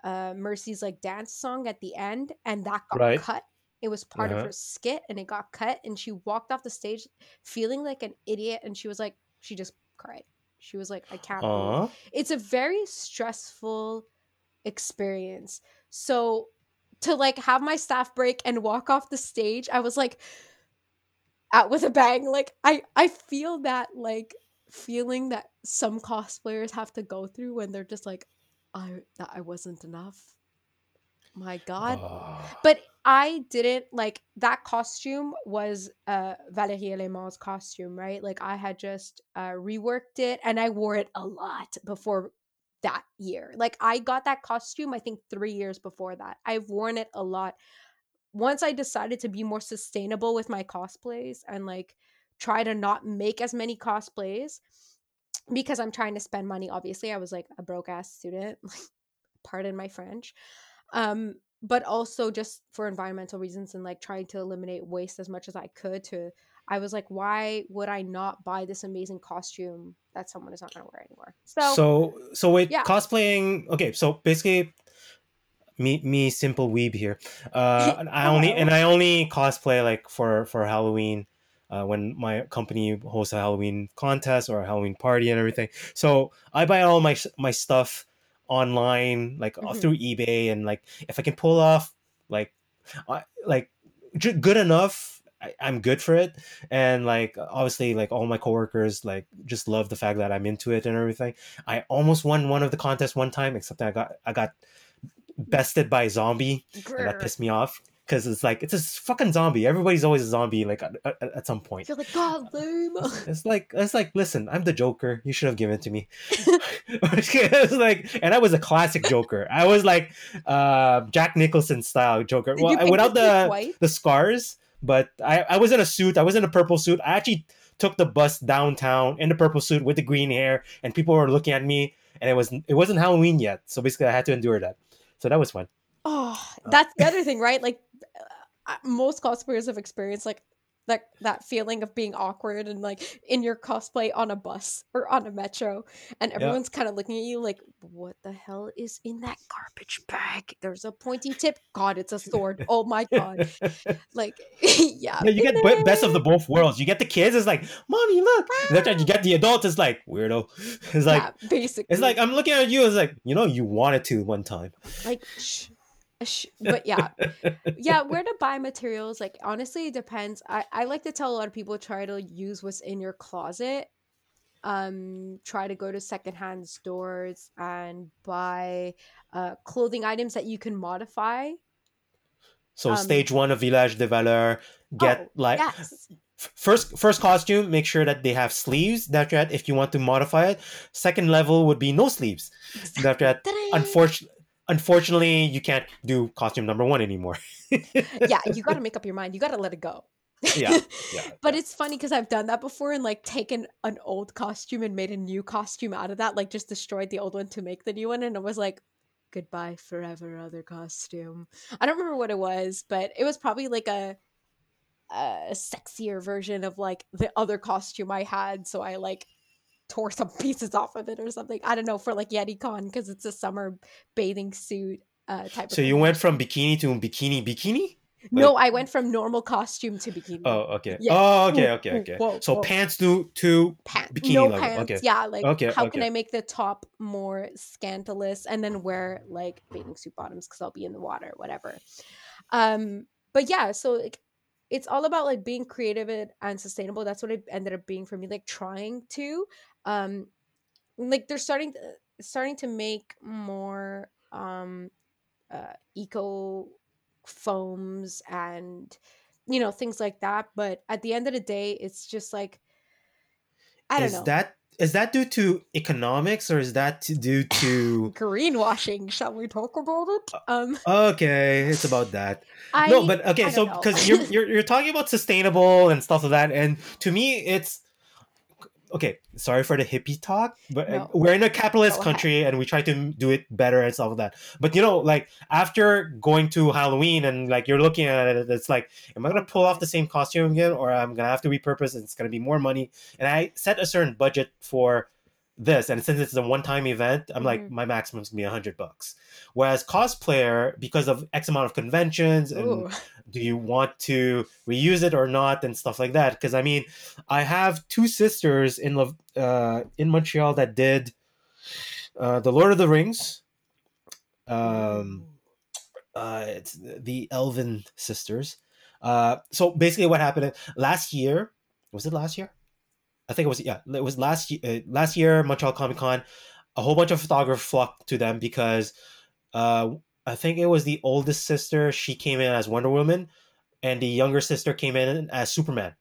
uh 0.04 0.34
Mercy's 0.36 0.82
like 0.82 1.02
dance 1.02 1.34
song 1.34 1.68
at 1.68 1.80
the 1.82 1.96
end 1.96 2.34
and 2.46 2.64
that 2.66 2.84
got 2.90 3.00
Right. 3.00 3.20
cut. 3.22 3.44
It 3.82 3.88
was 3.88 4.04
part 4.04 4.32
of 4.32 4.38
Uh-huh. 4.38 4.48
her 4.48 4.52
skit 4.52 5.04
and 5.10 5.18
it 5.20 5.28
got 5.28 5.52
cut 5.52 5.80
and 5.86 5.98
she 5.98 6.12
walked 6.12 6.52
off 6.52 6.64
the 6.64 6.70
stage 6.70 7.08
feeling 7.44 7.84
like 7.84 8.04
an 8.04 8.14
idiot 8.26 8.62
and 8.64 8.76
she 8.78 8.88
was 8.88 9.00
like 9.00 9.16
she 9.40 9.56
just 9.56 9.74
cried. 9.98 10.24
She 10.58 10.76
was 10.78 10.90
like 10.90 11.06
I 11.12 11.18
can't 11.18 11.46
it's 12.12 12.32
a 12.32 12.38
very 12.38 12.86
stressful 12.86 14.06
experience. 14.66 15.62
So 15.90 16.48
to 17.02 17.16
like 17.16 17.38
have 17.38 17.62
my 17.62 17.78
staff 17.78 18.14
break 18.14 18.42
and 18.46 18.62
walk 18.62 18.90
off 18.90 19.10
the 19.10 19.18
stage, 19.18 19.70
I 19.72 19.80
was 19.80 19.96
like 19.96 20.20
out 21.54 21.70
with 21.70 21.84
a 21.84 21.90
bang. 21.90 22.26
Like 22.26 22.54
I 22.64 22.84
I 22.96 23.08
feel 23.08 23.60
that 23.60 23.90
like 23.96 24.36
feeling 24.72 25.30
that 25.30 25.48
some 25.66 26.00
cosplayers 26.00 26.72
have 26.72 26.94
to 26.94 27.04
go 27.04 27.28
through 27.28 27.56
when 27.56 27.72
they're 27.72 27.84
just 27.84 28.06
like 28.06 28.28
I 28.74 29.02
that 29.18 29.30
I 29.34 29.42
wasn't 29.42 29.84
enough. 29.84 30.36
My 31.36 31.58
god. 31.66 32.02
But 32.64 32.82
I 33.06 33.46
didn't 33.50 33.86
like 33.94 34.22
that 34.38 34.64
costume 34.64 35.34
was 35.46 35.90
uh 36.08 36.36
Valérie 36.54 36.92
Element's 36.94 37.38
costume, 37.38 37.98
right? 37.98 38.22
Like 38.24 38.42
I 38.42 38.56
had 38.56 38.80
just 38.80 39.22
uh 39.36 39.52
reworked 39.52 40.20
it 40.20 40.40
and 40.44 40.60
I 40.60 40.70
wore 40.70 40.96
it 40.96 41.10
a 41.16 41.26
lot 41.26 41.78
before 41.86 42.32
that 42.84 43.04
year. 43.18 43.54
Like 43.56 43.78
I 43.80 44.00
got 44.00 44.26
that 44.26 44.42
costume 44.44 44.94
I 44.94 45.00
think 45.00 45.20
3 45.30 45.54
years 45.54 45.80
before 45.80 46.16
that. 46.16 46.38
I've 46.46 46.70
worn 46.70 46.98
it 46.98 47.10
a 47.14 47.24
lot. 47.24 47.56
Once 48.34 48.64
I 48.64 48.72
decided 48.72 49.20
to 49.22 49.30
be 49.30 49.44
more 49.44 49.62
sustainable 49.62 50.36
with 50.36 50.50
my 50.50 50.64
cosplays 50.64 51.40
and 51.48 51.66
like 51.66 51.96
try 52.40 52.64
to 52.64 52.76
not 52.76 53.06
make 53.06 53.42
as 53.42 53.54
many 53.54 53.76
cosplays 53.76 54.60
because 55.52 55.80
I'm 55.80 55.92
trying 55.92 56.14
to 56.14 56.20
spend 56.20 56.48
money 56.48 56.70
obviously. 56.70 57.12
I 57.12 57.18
was 57.18 57.32
like 57.32 57.48
a 57.58 57.64
broke 57.64 57.90
ass 57.90 58.12
student. 58.12 58.60
Pardon 59.44 59.76
my 59.76 59.88
French 59.88 60.34
um 60.94 61.36
but 61.62 61.84
also 61.84 62.32
just 62.32 62.62
for 62.72 62.88
environmental 62.88 63.38
reasons 63.38 63.76
and 63.76 63.84
like 63.84 64.00
trying 64.00 64.26
to 64.26 64.40
eliminate 64.40 64.86
waste 64.86 65.20
as 65.20 65.30
much 65.30 65.48
as 65.48 65.56
i 65.56 65.68
could 65.76 66.04
to 66.04 66.30
i 66.68 66.80
was 66.80 66.94
like 66.94 67.06
why 67.10 67.64
would 67.70 67.90
i 67.90 68.02
not 68.02 68.44
buy 68.44 68.66
this 68.66 68.84
amazing 68.84 69.20
costume 69.20 69.96
that 70.14 70.30
someone 70.30 70.54
is 70.54 70.62
not 70.62 70.74
going 70.74 70.86
to 70.86 70.90
wear 70.94 71.06
anymore 71.10 71.36
so, 71.46 71.74
So 71.74 72.14
so 72.34 72.50
wait, 72.50 72.72
yeah. 72.72 72.84
cosplaying. 72.84 73.68
Okay, 73.70 73.92
so 73.92 74.22
basically, 74.24 74.74
me 75.80 76.02
me 76.04 76.30
simple 76.30 76.70
weeb 76.70 76.94
here. 76.94 77.20
Uh, 77.54 77.96
and 78.00 78.10
I 78.10 78.28
only 78.28 78.54
and 78.54 78.70
I 78.70 78.84
only 78.84 79.28
cosplay 79.32 79.84
like 79.84 80.10
for 80.10 80.46
for 80.46 80.66
Halloween. 80.66 81.28
Uh, 81.72 81.86
when 81.86 82.18
my 82.18 82.42
company 82.50 82.98
hosts 82.98 83.32
a 83.32 83.36
Halloween 83.38 83.90
contest 83.96 84.50
or 84.50 84.60
a 84.62 84.66
Halloween 84.66 84.96
party 84.96 85.30
and 85.30 85.38
everything, 85.40 85.70
so 85.94 86.32
I 86.52 86.66
buy 86.66 86.82
all 86.82 87.00
my 87.00 87.16
my 87.38 87.52
stuff 87.52 88.08
online, 88.48 89.38
like 89.40 89.58
uh, 89.60 89.74
Mhm. 89.74 89.76
through 89.76 89.98
eBay, 89.98 90.52
and 90.52 90.66
like 90.66 90.82
if 91.08 91.20
I 91.20 91.22
can 91.22 91.36
pull 91.36 91.60
off 91.60 91.94
like, 92.28 92.54
I, 93.08 93.24
like 93.46 93.70
j- 94.18 94.34
good 94.34 94.58
enough, 94.58 95.22
I, 95.42 95.54
I'm 95.60 95.82
good 95.82 96.02
for 96.02 96.16
it. 96.16 96.36
And 96.72 97.06
like 97.06 97.38
obviously, 97.38 97.94
like 97.94 98.12
all 98.12 98.26
my 98.26 98.38
coworkers 98.38 99.06
like 99.06 99.28
just 99.46 99.68
love 99.68 99.90
the 99.90 99.96
fact 99.96 100.20
that 100.20 100.32
I'm 100.32 100.46
into 100.46 100.72
it 100.72 100.86
and 100.86 100.98
everything. 100.98 101.36
I 101.68 101.86
almost 101.90 102.26
won 102.26 102.50
one 102.50 102.64
of 102.64 102.72
the 102.72 102.78
contests 102.78 103.16
one 103.16 103.32
time, 103.32 103.56
except 103.56 103.82
I 103.82 103.92
got 103.92 104.14
I 104.26 104.34
got 104.34 104.52
bested 105.48 105.90
by 105.90 106.04
a 106.04 106.10
zombie, 106.10 106.66
and 106.76 107.08
that 107.08 107.20
pissed 107.20 107.40
me 107.40 107.50
off 107.50 107.82
because 108.10 108.26
it's 108.26 108.44
like 108.44 108.64
it's 108.64 108.74
a 108.74 108.80
fucking 108.80 109.32
zombie. 109.32 109.68
Everybody's 109.68 110.04
always 110.04 110.24
a 110.24 110.26
zombie, 110.26 110.66
like 110.66 110.82
at, 110.82 110.96
at, 111.22 111.46
some 111.46 111.62
point. 111.62 111.88
you're 111.88 111.98
like 111.98 112.12
god 112.12 112.52
lame 112.54 112.92
It's 113.28 113.46
like 113.46 113.72
it's 113.74 113.94
like 113.94 114.12
listen, 114.16 114.50
I'm 114.50 114.64
the 114.64 114.74
Joker. 114.74 115.22
You 115.24 115.32
should 115.32 115.46
have 115.46 115.56
given 115.56 115.76
it 115.76 115.84
to 115.84 115.92
me. 115.92 116.08
it's 116.90 117.72
like, 117.72 118.10
and 118.24 118.34
I 118.34 118.40
was 118.40 118.54
a 118.54 118.60
classic 118.60 119.04
Joker. 119.04 119.48
I 119.52 119.68
was 119.68 119.86
like 119.86 120.12
uh, 120.48 121.02
Jack 121.12 121.36
Nicholson 121.36 121.84
style 121.84 122.24
Joker. 122.24 122.56
Did 122.56 122.64
well, 122.64 122.92
without 122.92 123.14
the 123.14 123.48
white? 123.48 123.80
the 123.80 123.88
scars, 123.88 124.58
but 124.82 125.10
I 125.24 125.46
I 125.48 125.58
was 125.58 125.72
in 125.72 125.80
a 125.80 125.86
suit. 125.86 126.18
I 126.18 126.24
was 126.24 126.36
in 126.36 126.44
a 126.44 126.50
purple 126.50 126.80
suit. 126.80 127.00
I 127.06 127.18
actually 127.18 127.46
took 127.78 127.98
the 127.98 128.06
bus 128.06 128.40
downtown 128.40 129.18
in 129.20 129.30
the 129.30 129.36
purple 129.36 129.62
suit 129.62 129.84
with 129.84 129.96
the 129.96 130.02
green 130.02 130.32
hair, 130.32 130.64
and 130.82 130.96
people 130.96 131.14
were 131.14 131.30
looking 131.30 131.54
at 131.54 131.64
me. 131.64 131.96
And 132.22 132.30
it 132.30 132.34
was 132.34 132.52
it 132.68 132.74
wasn't 132.74 133.00
Halloween 133.00 133.40
yet, 133.40 133.62
so 133.66 133.82
basically 133.82 134.08
I 134.08 134.12
had 134.12 134.26
to 134.26 134.34
endure 134.34 134.60
that. 134.60 134.78
So 135.20 135.30
that 135.30 135.40
was 135.40 135.52
fun. 135.52 135.68
oh 136.06 136.42
Uh, 136.66 136.70
that's 136.72 136.94
the 136.98 137.04
other 137.08 137.24
thing 137.24 137.40
right 137.40 137.62
like 137.62 137.80
uh, 138.68 138.76
most 138.84 139.22
cosplayers 139.22 139.68
have 139.68 139.78
experienced 139.78 140.26
like 140.26 140.42
like 140.90 141.04
that 141.22 141.44
feeling 141.46 141.84
of 141.84 141.96
being 141.96 142.14
awkward 142.16 142.68
and 142.68 142.82
like 142.82 143.22
in 143.28 143.44
your 143.44 143.56
cosplay 143.56 144.10
on 144.14 144.32
a 144.32 144.36
bus 144.36 144.84
or 144.94 145.08
on 145.08 145.26
a 145.28 145.32
metro 145.32 145.86
and 146.20 146.32
everyone's 146.34 146.68
kind 146.68 146.88
of 146.90 146.96
looking 146.96 147.16
at 147.18 147.24
you 147.24 147.42
like 147.42 147.60
what 147.82 148.16
the 148.24 148.32
hell 148.34 148.70
is 148.78 149.00
in 149.06 149.22
that 149.22 149.38
garbage 149.56 150.02
bag 150.08 150.56
there's 150.62 150.84
a 150.84 150.92
pointy 150.92 151.32
tip 151.34 151.60
god 151.74 151.98
it's 151.98 152.12
a 152.12 152.20
sword 152.20 152.66
oh 152.70 152.84
my 152.84 153.06
god 153.14 153.50
like 154.14 154.34
yeah 154.62 155.20
Yeah, 155.24 155.32
you 155.32 155.42
get 155.44 155.56
be- 155.64 155.84
best 155.84 156.04
of 156.04 156.12
the 156.14 156.20
both 156.20 156.50
worlds. 156.50 156.80
You 156.80 156.86
get 156.86 157.00
the 157.00 157.06
kids, 157.06 157.36
it's 157.36 157.46
like, 157.48 157.64
mommy, 157.88 158.22
look. 158.22 158.48
And 158.72 159.00
you 159.00 159.06
get 159.06 159.24
the 159.24 159.34
adults, 159.36 159.66
it's 159.66 159.78
like, 159.78 160.00
weirdo. 160.08 160.48
It's 160.94 161.06
like, 161.06 161.22
yeah, 161.22 161.48
basically 161.50 161.86
it's 161.90 162.02
like 162.02 162.18
I'm 162.18 162.32
looking 162.34 162.54
at 162.54 162.70
you. 162.70 162.86
It's 162.86 162.96
like, 162.96 163.16
you 163.24 163.36
know, 163.36 163.46
you 163.46 163.64
wanted 163.64 164.04
to 164.06 164.24
one 164.24 164.44
time. 164.44 164.72
like 165.06 165.24
shh. 165.38 165.68
but 166.62 166.86
yeah 166.86 167.10
yeah 167.78 168.02
where 168.02 168.24
to 168.24 168.36
buy 168.40 168.58
materials 168.58 169.20
like 169.20 169.38
honestly 169.44 169.88
it 169.88 169.94
depends 169.94 170.44
I, 170.48 170.66
I 170.72 170.84
like 170.86 171.04
to 171.04 171.12
tell 171.12 171.32
a 171.32 171.36
lot 171.38 171.48
of 171.48 171.54
people 171.54 171.78
try 171.78 172.06
to 172.06 172.22
use 172.22 172.62
what's 172.62 172.82
in 172.82 173.00
your 173.00 173.14
closet 173.14 173.88
um 174.64 175.40
try 175.46 175.68
to 175.68 175.76
go 175.76 175.92
to 175.92 176.02
secondhand 176.02 176.68
stores 176.68 177.52
and 177.58 178.12
buy 178.26 178.96
uh 179.32 179.56
clothing 179.64 180.04
items 180.04 180.34
that 180.34 180.46
you 180.46 180.58
can 180.58 180.76
modify 180.76 181.52
So 182.76 182.92
Um, 182.92 182.98
stage 182.98 183.32
one 183.32 183.52
of 183.52 183.60
Village 183.60 183.98
de 183.98 184.08
Valeur, 184.08 184.60
get 184.98 185.20
Oh, 185.22 185.32
like 185.36 185.60
yes 185.60 186.08
first 186.38 186.98
first 186.98 187.20
costume. 187.22 187.70
Make 187.70 187.86
sure 187.86 188.06
that 188.06 188.24
they 188.24 188.34
have 188.34 188.54
sleeves. 188.54 189.08
That 189.08 189.30
that 189.32 189.52
if 189.52 189.68
you 189.68 189.76
want 189.76 189.92
to 189.92 190.00
modify 190.00 190.48
it. 190.48 190.60
Second 190.94 191.28
level 191.30 191.68
would 191.68 191.80
be 191.80 191.92
no 191.92 192.08
sleeves. 192.08 192.52
That 193.04 193.20
that 193.20 193.44
unfortunately. 193.74 194.39
Unfortunately, 194.70 195.46
you 195.46 195.62
can't 195.62 195.86
do 196.06 196.30
costume 196.36 196.66
number 196.66 196.86
one 196.86 197.02
anymore. 197.02 197.38
yeah 197.72 198.40
you 198.54 198.64
got 198.64 198.76
to 198.76 198.82
make 198.88 198.96
up 198.96 199.06
your 199.06 199.16
mind. 199.16 199.34
You 199.34 199.40
got 199.40 199.50
to 199.52 199.58
let 199.58 199.74
it 199.74 199.82
go. 199.82 200.06
Yeah, 200.56 200.80
yeah, 201.14 201.32
but 201.42 201.54
it's 201.54 201.74
funny 201.74 201.98
because 201.98 202.14
i've 202.14 202.30
done 202.30 202.48
that 202.48 202.62
before 202.62 202.94
and 202.94 203.04
like 203.04 203.24
taken 203.24 203.68
an 203.84 203.98
old 204.06 204.34
costume 204.34 204.84
and 204.84 204.96
made 204.96 205.12
a 205.12 205.18
new 205.18 205.44
costume 205.44 205.94
out 205.94 206.12
of 206.12 206.20
that 206.20 206.38
like 206.38 206.50
just 206.50 206.70
destroyed 206.70 207.10
the 207.10 207.20
old 207.20 207.34
one 207.34 207.50
to 207.50 207.62
make 207.62 207.84
the 207.84 207.92
new 207.92 208.08
one 208.08 208.24
and 208.24 208.38
it 208.38 208.42
was 208.42 208.58
like 208.58 208.82
goodbye 209.34 209.76
forever 209.76 210.38
other 210.38 210.64
costume. 210.64 211.46
I 211.80 211.86
don't 211.86 211.98
remember 211.98 212.16
what 212.16 212.32
it 212.32 212.38
was 212.38 212.86
but 212.88 213.12
it 213.18 213.26
was 213.26 213.38
probably 213.38 213.68
like 213.68 213.90
a 213.90 214.16
a 215.12 215.50
sexier 215.54 216.24
version 216.24 216.64
of 216.64 216.78
like 216.78 217.04
the 217.12 217.32
other 217.36 217.58
costume 217.58 218.12
i 218.12 218.24
had 218.24 218.68
so 218.68 218.82
i 218.82 218.96
like 218.96 219.26
tore 219.90 220.12
some 220.12 220.30
pieces 220.40 220.74
off 220.76 220.96
of 220.96 221.10
it 221.10 221.20
or 221.20 221.30
something 221.32 221.60
i 221.64 221.76
don't 221.76 221.88
know 221.88 221.98
for 221.98 222.14
like 222.14 222.30
YetiCon 222.30 222.86
because 222.86 223.10
it's 223.10 223.26
a 223.26 223.32
summer 223.32 223.78
bathing 224.16 224.54
suit 224.54 225.02
uh 225.28 225.48
type 225.50 225.72
So 225.72 225.82
you 225.82 225.96
thing. 225.96 226.02
went 226.02 226.18
from 226.18 226.38
bikini 226.38 226.80
to 226.82 226.88
bikini 226.96 227.46
bikini? 227.46 227.98
no 228.32 228.56
i 228.56 228.70
went 228.70 228.90
from 228.90 229.12
normal 229.12 229.42
costume 229.42 229.98
to 229.98 230.12
bikini 230.12 230.42
Oh, 230.46 230.76
okay. 230.76 230.98
Yeah. 231.00 231.14
Oh, 231.16 231.48
okay, 231.50 231.72
okay, 231.72 231.92
okay. 232.02 232.16
whoa, 232.18 232.40
so 232.42 232.56
whoa. 232.56 232.62
pants 232.62 232.98
to 232.98 233.32
to 233.36 233.78
pants, 233.86 234.12
Bikini 234.12 234.34
no 234.34 234.44
level, 234.48 234.60
pants. 234.60 234.82
okay. 234.92 235.00
Yeah, 235.02 235.26
like 235.28 235.46
Okay, 235.46 235.72
how 235.72 235.88
can. 235.90 236.04
I 236.04 236.10
make 236.10 236.30
the 236.32 236.42
top 236.42 236.86
more 237.00 237.48
scandalous 237.56 238.46
and 238.46 238.62
then 238.64 238.84
wear 238.84 239.22
like 239.30 239.62
bathing 239.72 239.96
suit 239.96 240.16
bottoms 240.18 240.48
because 240.48 240.62
I'll 240.62 240.72
be 240.72 240.84
in 240.86 240.92
the 240.94 241.00
water, 241.00 241.32
whatever. 241.38 241.78
Um, 242.52 243.06
but 243.34 243.50
yeah, 243.50 243.72
so 243.72 243.94
like 243.94 244.20
it's 244.70 244.88
all 244.88 245.06
about 245.06 245.26
like 245.26 245.44
being 245.44 245.66
creative 245.66 246.10
and 246.42 246.60
sustainable. 246.60 247.04
That's 247.06 247.24
what 247.24 247.32
it 247.32 247.44
ended 247.50 247.74
up 247.74 247.86
being 247.88 248.06
for 248.06 248.18
me. 248.18 248.28
Like 248.28 248.46
trying 248.46 249.04
to, 249.12 249.46
um, 249.86 250.28
like 250.98 251.28
they're 251.28 251.38
starting 251.38 251.74
to 251.74 251.80
starting 252.22 252.56
to 252.58 252.68
make 252.68 253.16
more 253.22 254.10
um 254.32 254.92
uh 255.52 255.74
eco 255.96 256.68
foams 257.26 258.22
and 258.30 258.98
you 259.48 259.60
know 259.60 259.72
things 259.72 260.00
like 260.00 260.20
that 260.20 260.50
but 260.56 260.84
at 260.90 261.02
the 261.02 261.14
end 261.14 261.28
of 261.28 261.34
the 261.34 261.40
day 261.40 261.72
it's 261.74 262.06
just 262.06 262.34
like 262.34 262.60
i 263.90 264.00
don't 264.00 264.08
is 264.08 264.14
know. 264.14 264.24
that 264.24 264.56
is 264.80 264.94
that 264.94 265.12
due 265.12 265.26
to 265.26 265.62
economics 265.76 266.50
or 266.50 266.58
is 266.58 266.74
that 266.74 267.02
due 267.20 267.44
to 267.44 268.12
greenwashing 268.18 269.12
shall 269.12 269.34
we 269.34 269.46
talk 269.46 269.76
about 269.76 270.08
it? 270.08 270.32
Um 270.48 270.80
okay 270.88 271.68
it's 271.68 271.84
about 271.84 272.12
that. 272.12 272.44
I, 272.74 272.90
no 272.90 273.06
but 273.06 273.26
okay 273.26 273.50
so 273.52 273.66
because 273.66 274.08
you're, 274.08 274.24
you're 274.24 274.48
you're 274.48 274.64
talking 274.64 274.90
about 274.90 275.10
sustainable 275.10 275.90
and 275.90 276.02
stuff 276.02 276.24
like 276.24 276.32
that 276.32 276.52
and 276.54 276.78
to 277.00 277.12
me 277.12 277.46
it's 277.46 277.82
okay 278.94 279.20
sorry 279.36 279.64
for 279.64 279.78
the 279.78 279.86
hippie 279.86 280.20
talk 280.22 280.58
but 280.72 280.90
uh, 280.90 280.98
No. 280.98 281.12
we're 281.14 281.34
in 281.34 281.44
a 281.44 281.50
capitalist 281.50 282.02
country 282.02 282.44
and 282.44 282.58
we 282.58 282.66
try 282.66 282.82
to 282.82 282.94
do 283.14 283.30
it 283.30 283.46
better 283.56 283.82
and 283.82 283.94
stuff 283.94 284.10
like 284.10 284.18
that. 284.18 284.36
But 284.60 284.76
you 284.76 284.82
know 284.82 284.98
like 285.00 285.30
after 285.52 286.06
going 286.20 286.50
to 286.50 286.72
halloween 286.72 287.26
and 287.26 287.50
like 287.50 287.68
you're 287.68 287.80
looking 287.82 288.06
at 288.08 288.28
it 288.28 288.50
it's 288.50 288.68
like 288.70 288.90
am 289.16 289.26
i 289.26 289.30
gonna 289.30 289.46
pull 289.46 289.64
off 289.64 289.80
the 289.80 289.86
same 289.86 290.08
costume 290.08 290.52
again 290.54 290.72
or 290.72 290.92
i'm 290.92 291.14
gonna 291.14 291.30
have 291.30 291.42
to 291.42 291.50
repurpose 291.50 291.94
and 291.94 292.04
it's 292.04 292.16
gonna 292.16 292.30
be 292.30 292.40
more 292.40 292.60
money? 292.60 292.90
And 293.20 293.28
i 293.28 293.52
set 293.56 293.80
a 293.80 293.86
certain 293.86 294.16
budget 294.16 294.50
for 294.60 295.10
this 295.62 295.90
and 295.90 296.02
since 296.02 296.20
it's 296.22 296.34
a 296.36 296.42
one-time 296.42 296.88
event 296.88 297.30
i'm 297.36 297.44
like 297.44 297.62
Mhm. 297.64 297.70
my 297.70 297.84
maximum 297.86 298.22
is 298.22 298.30
gonna 298.30 298.38
be 298.38 298.44
100 298.46 298.78
bucks. 298.78 299.16
Whereas 299.54 299.84
cosplayer 299.84 300.80
because 300.80 301.10
of 301.10 301.28
x 301.34 301.50
amount 301.50 301.66
of 301.66 301.74
conventions 301.74 302.54
and 302.54 302.66
Ooh. 302.66 302.90
do 303.30 303.42
you 303.42 303.58
want 303.58 304.00
to 304.00 304.46
reuse 304.66 305.04
it 305.04 305.14
or 305.14 305.28
not 305.28 305.64
and 305.66 305.76
stuff 305.78 306.00
like 306.00 306.14
that 306.14 306.32
because 306.34 306.54
i 306.54 306.62
mean 306.62 306.86
i 307.28 307.42
have 307.42 307.86
two 307.90 308.08
sisters 308.08 308.80
in 308.80 308.98
uh, 309.36 309.82
in 309.98 310.10
montreal 310.10 310.54
that 310.54 310.76
did 310.76 311.14
uh, 312.18 312.40
the 312.40 312.52
lord 312.52 312.72
of 312.72 312.78
the 312.78 312.88
rings. 312.88 313.42
Um 314.48 315.26
uh 316.16 316.44
it's 316.48 316.74
the 316.74 317.28
elven 317.32 317.84
sisters. 317.96 318.58
Uh 319.02 319.38
so 319.52 319.72
basically 319.72 320.08
what 320.08 320.20
happened 320.22 320.54
last 320.76 321.14
year 321.14 321.52
was 321.92 322.06
it 322.06 322.14
last 322.14 322.38
year 322.38 322.52
i 323.30 323.34
think 323.34 323.46
it 323.46 323.50
was 323.50 323.62
yeah 323.62 323.80
it 323.94 324.04
was 324.04 324.18
last 324.18 324.52
year 324.52 324.60
uh, 324.64 324.80
last 324.88 325.16
year 325.16 325.44
montreal 325.44 325.72
comic 325.72 325.98
con 325.98 326.22
a 326.76 326.82
whole 326.82 326.96
bunch 326.96 327.12
of 327.12 327.22
photographers 327.22 327.64
flocked 327.66 328.08
to 328.08 328.18
them 328.18 328.40
because 328.40 328.94
uh 329.54 329.90
i 330.26 330.36
think 330.36 330.58
it 330.58 330.66
was 330.66 330.84
the 330.84 331.00
oldest 331.04 331.46
sister 331.46 331.92
she 331.92 332.16
came 332.16 332.40
in 332.40 332.52
as 332.52 332.68
wonder 332.68 332.90
woman 332.90 333.28
and 333.82 334.02
the 334.02 334.08
younger 334.08 334.42
sister 334.42 334.74
came 334.74 334.96
in 334.96 335.30
as 335.30 335.52
superman 335.52 335.94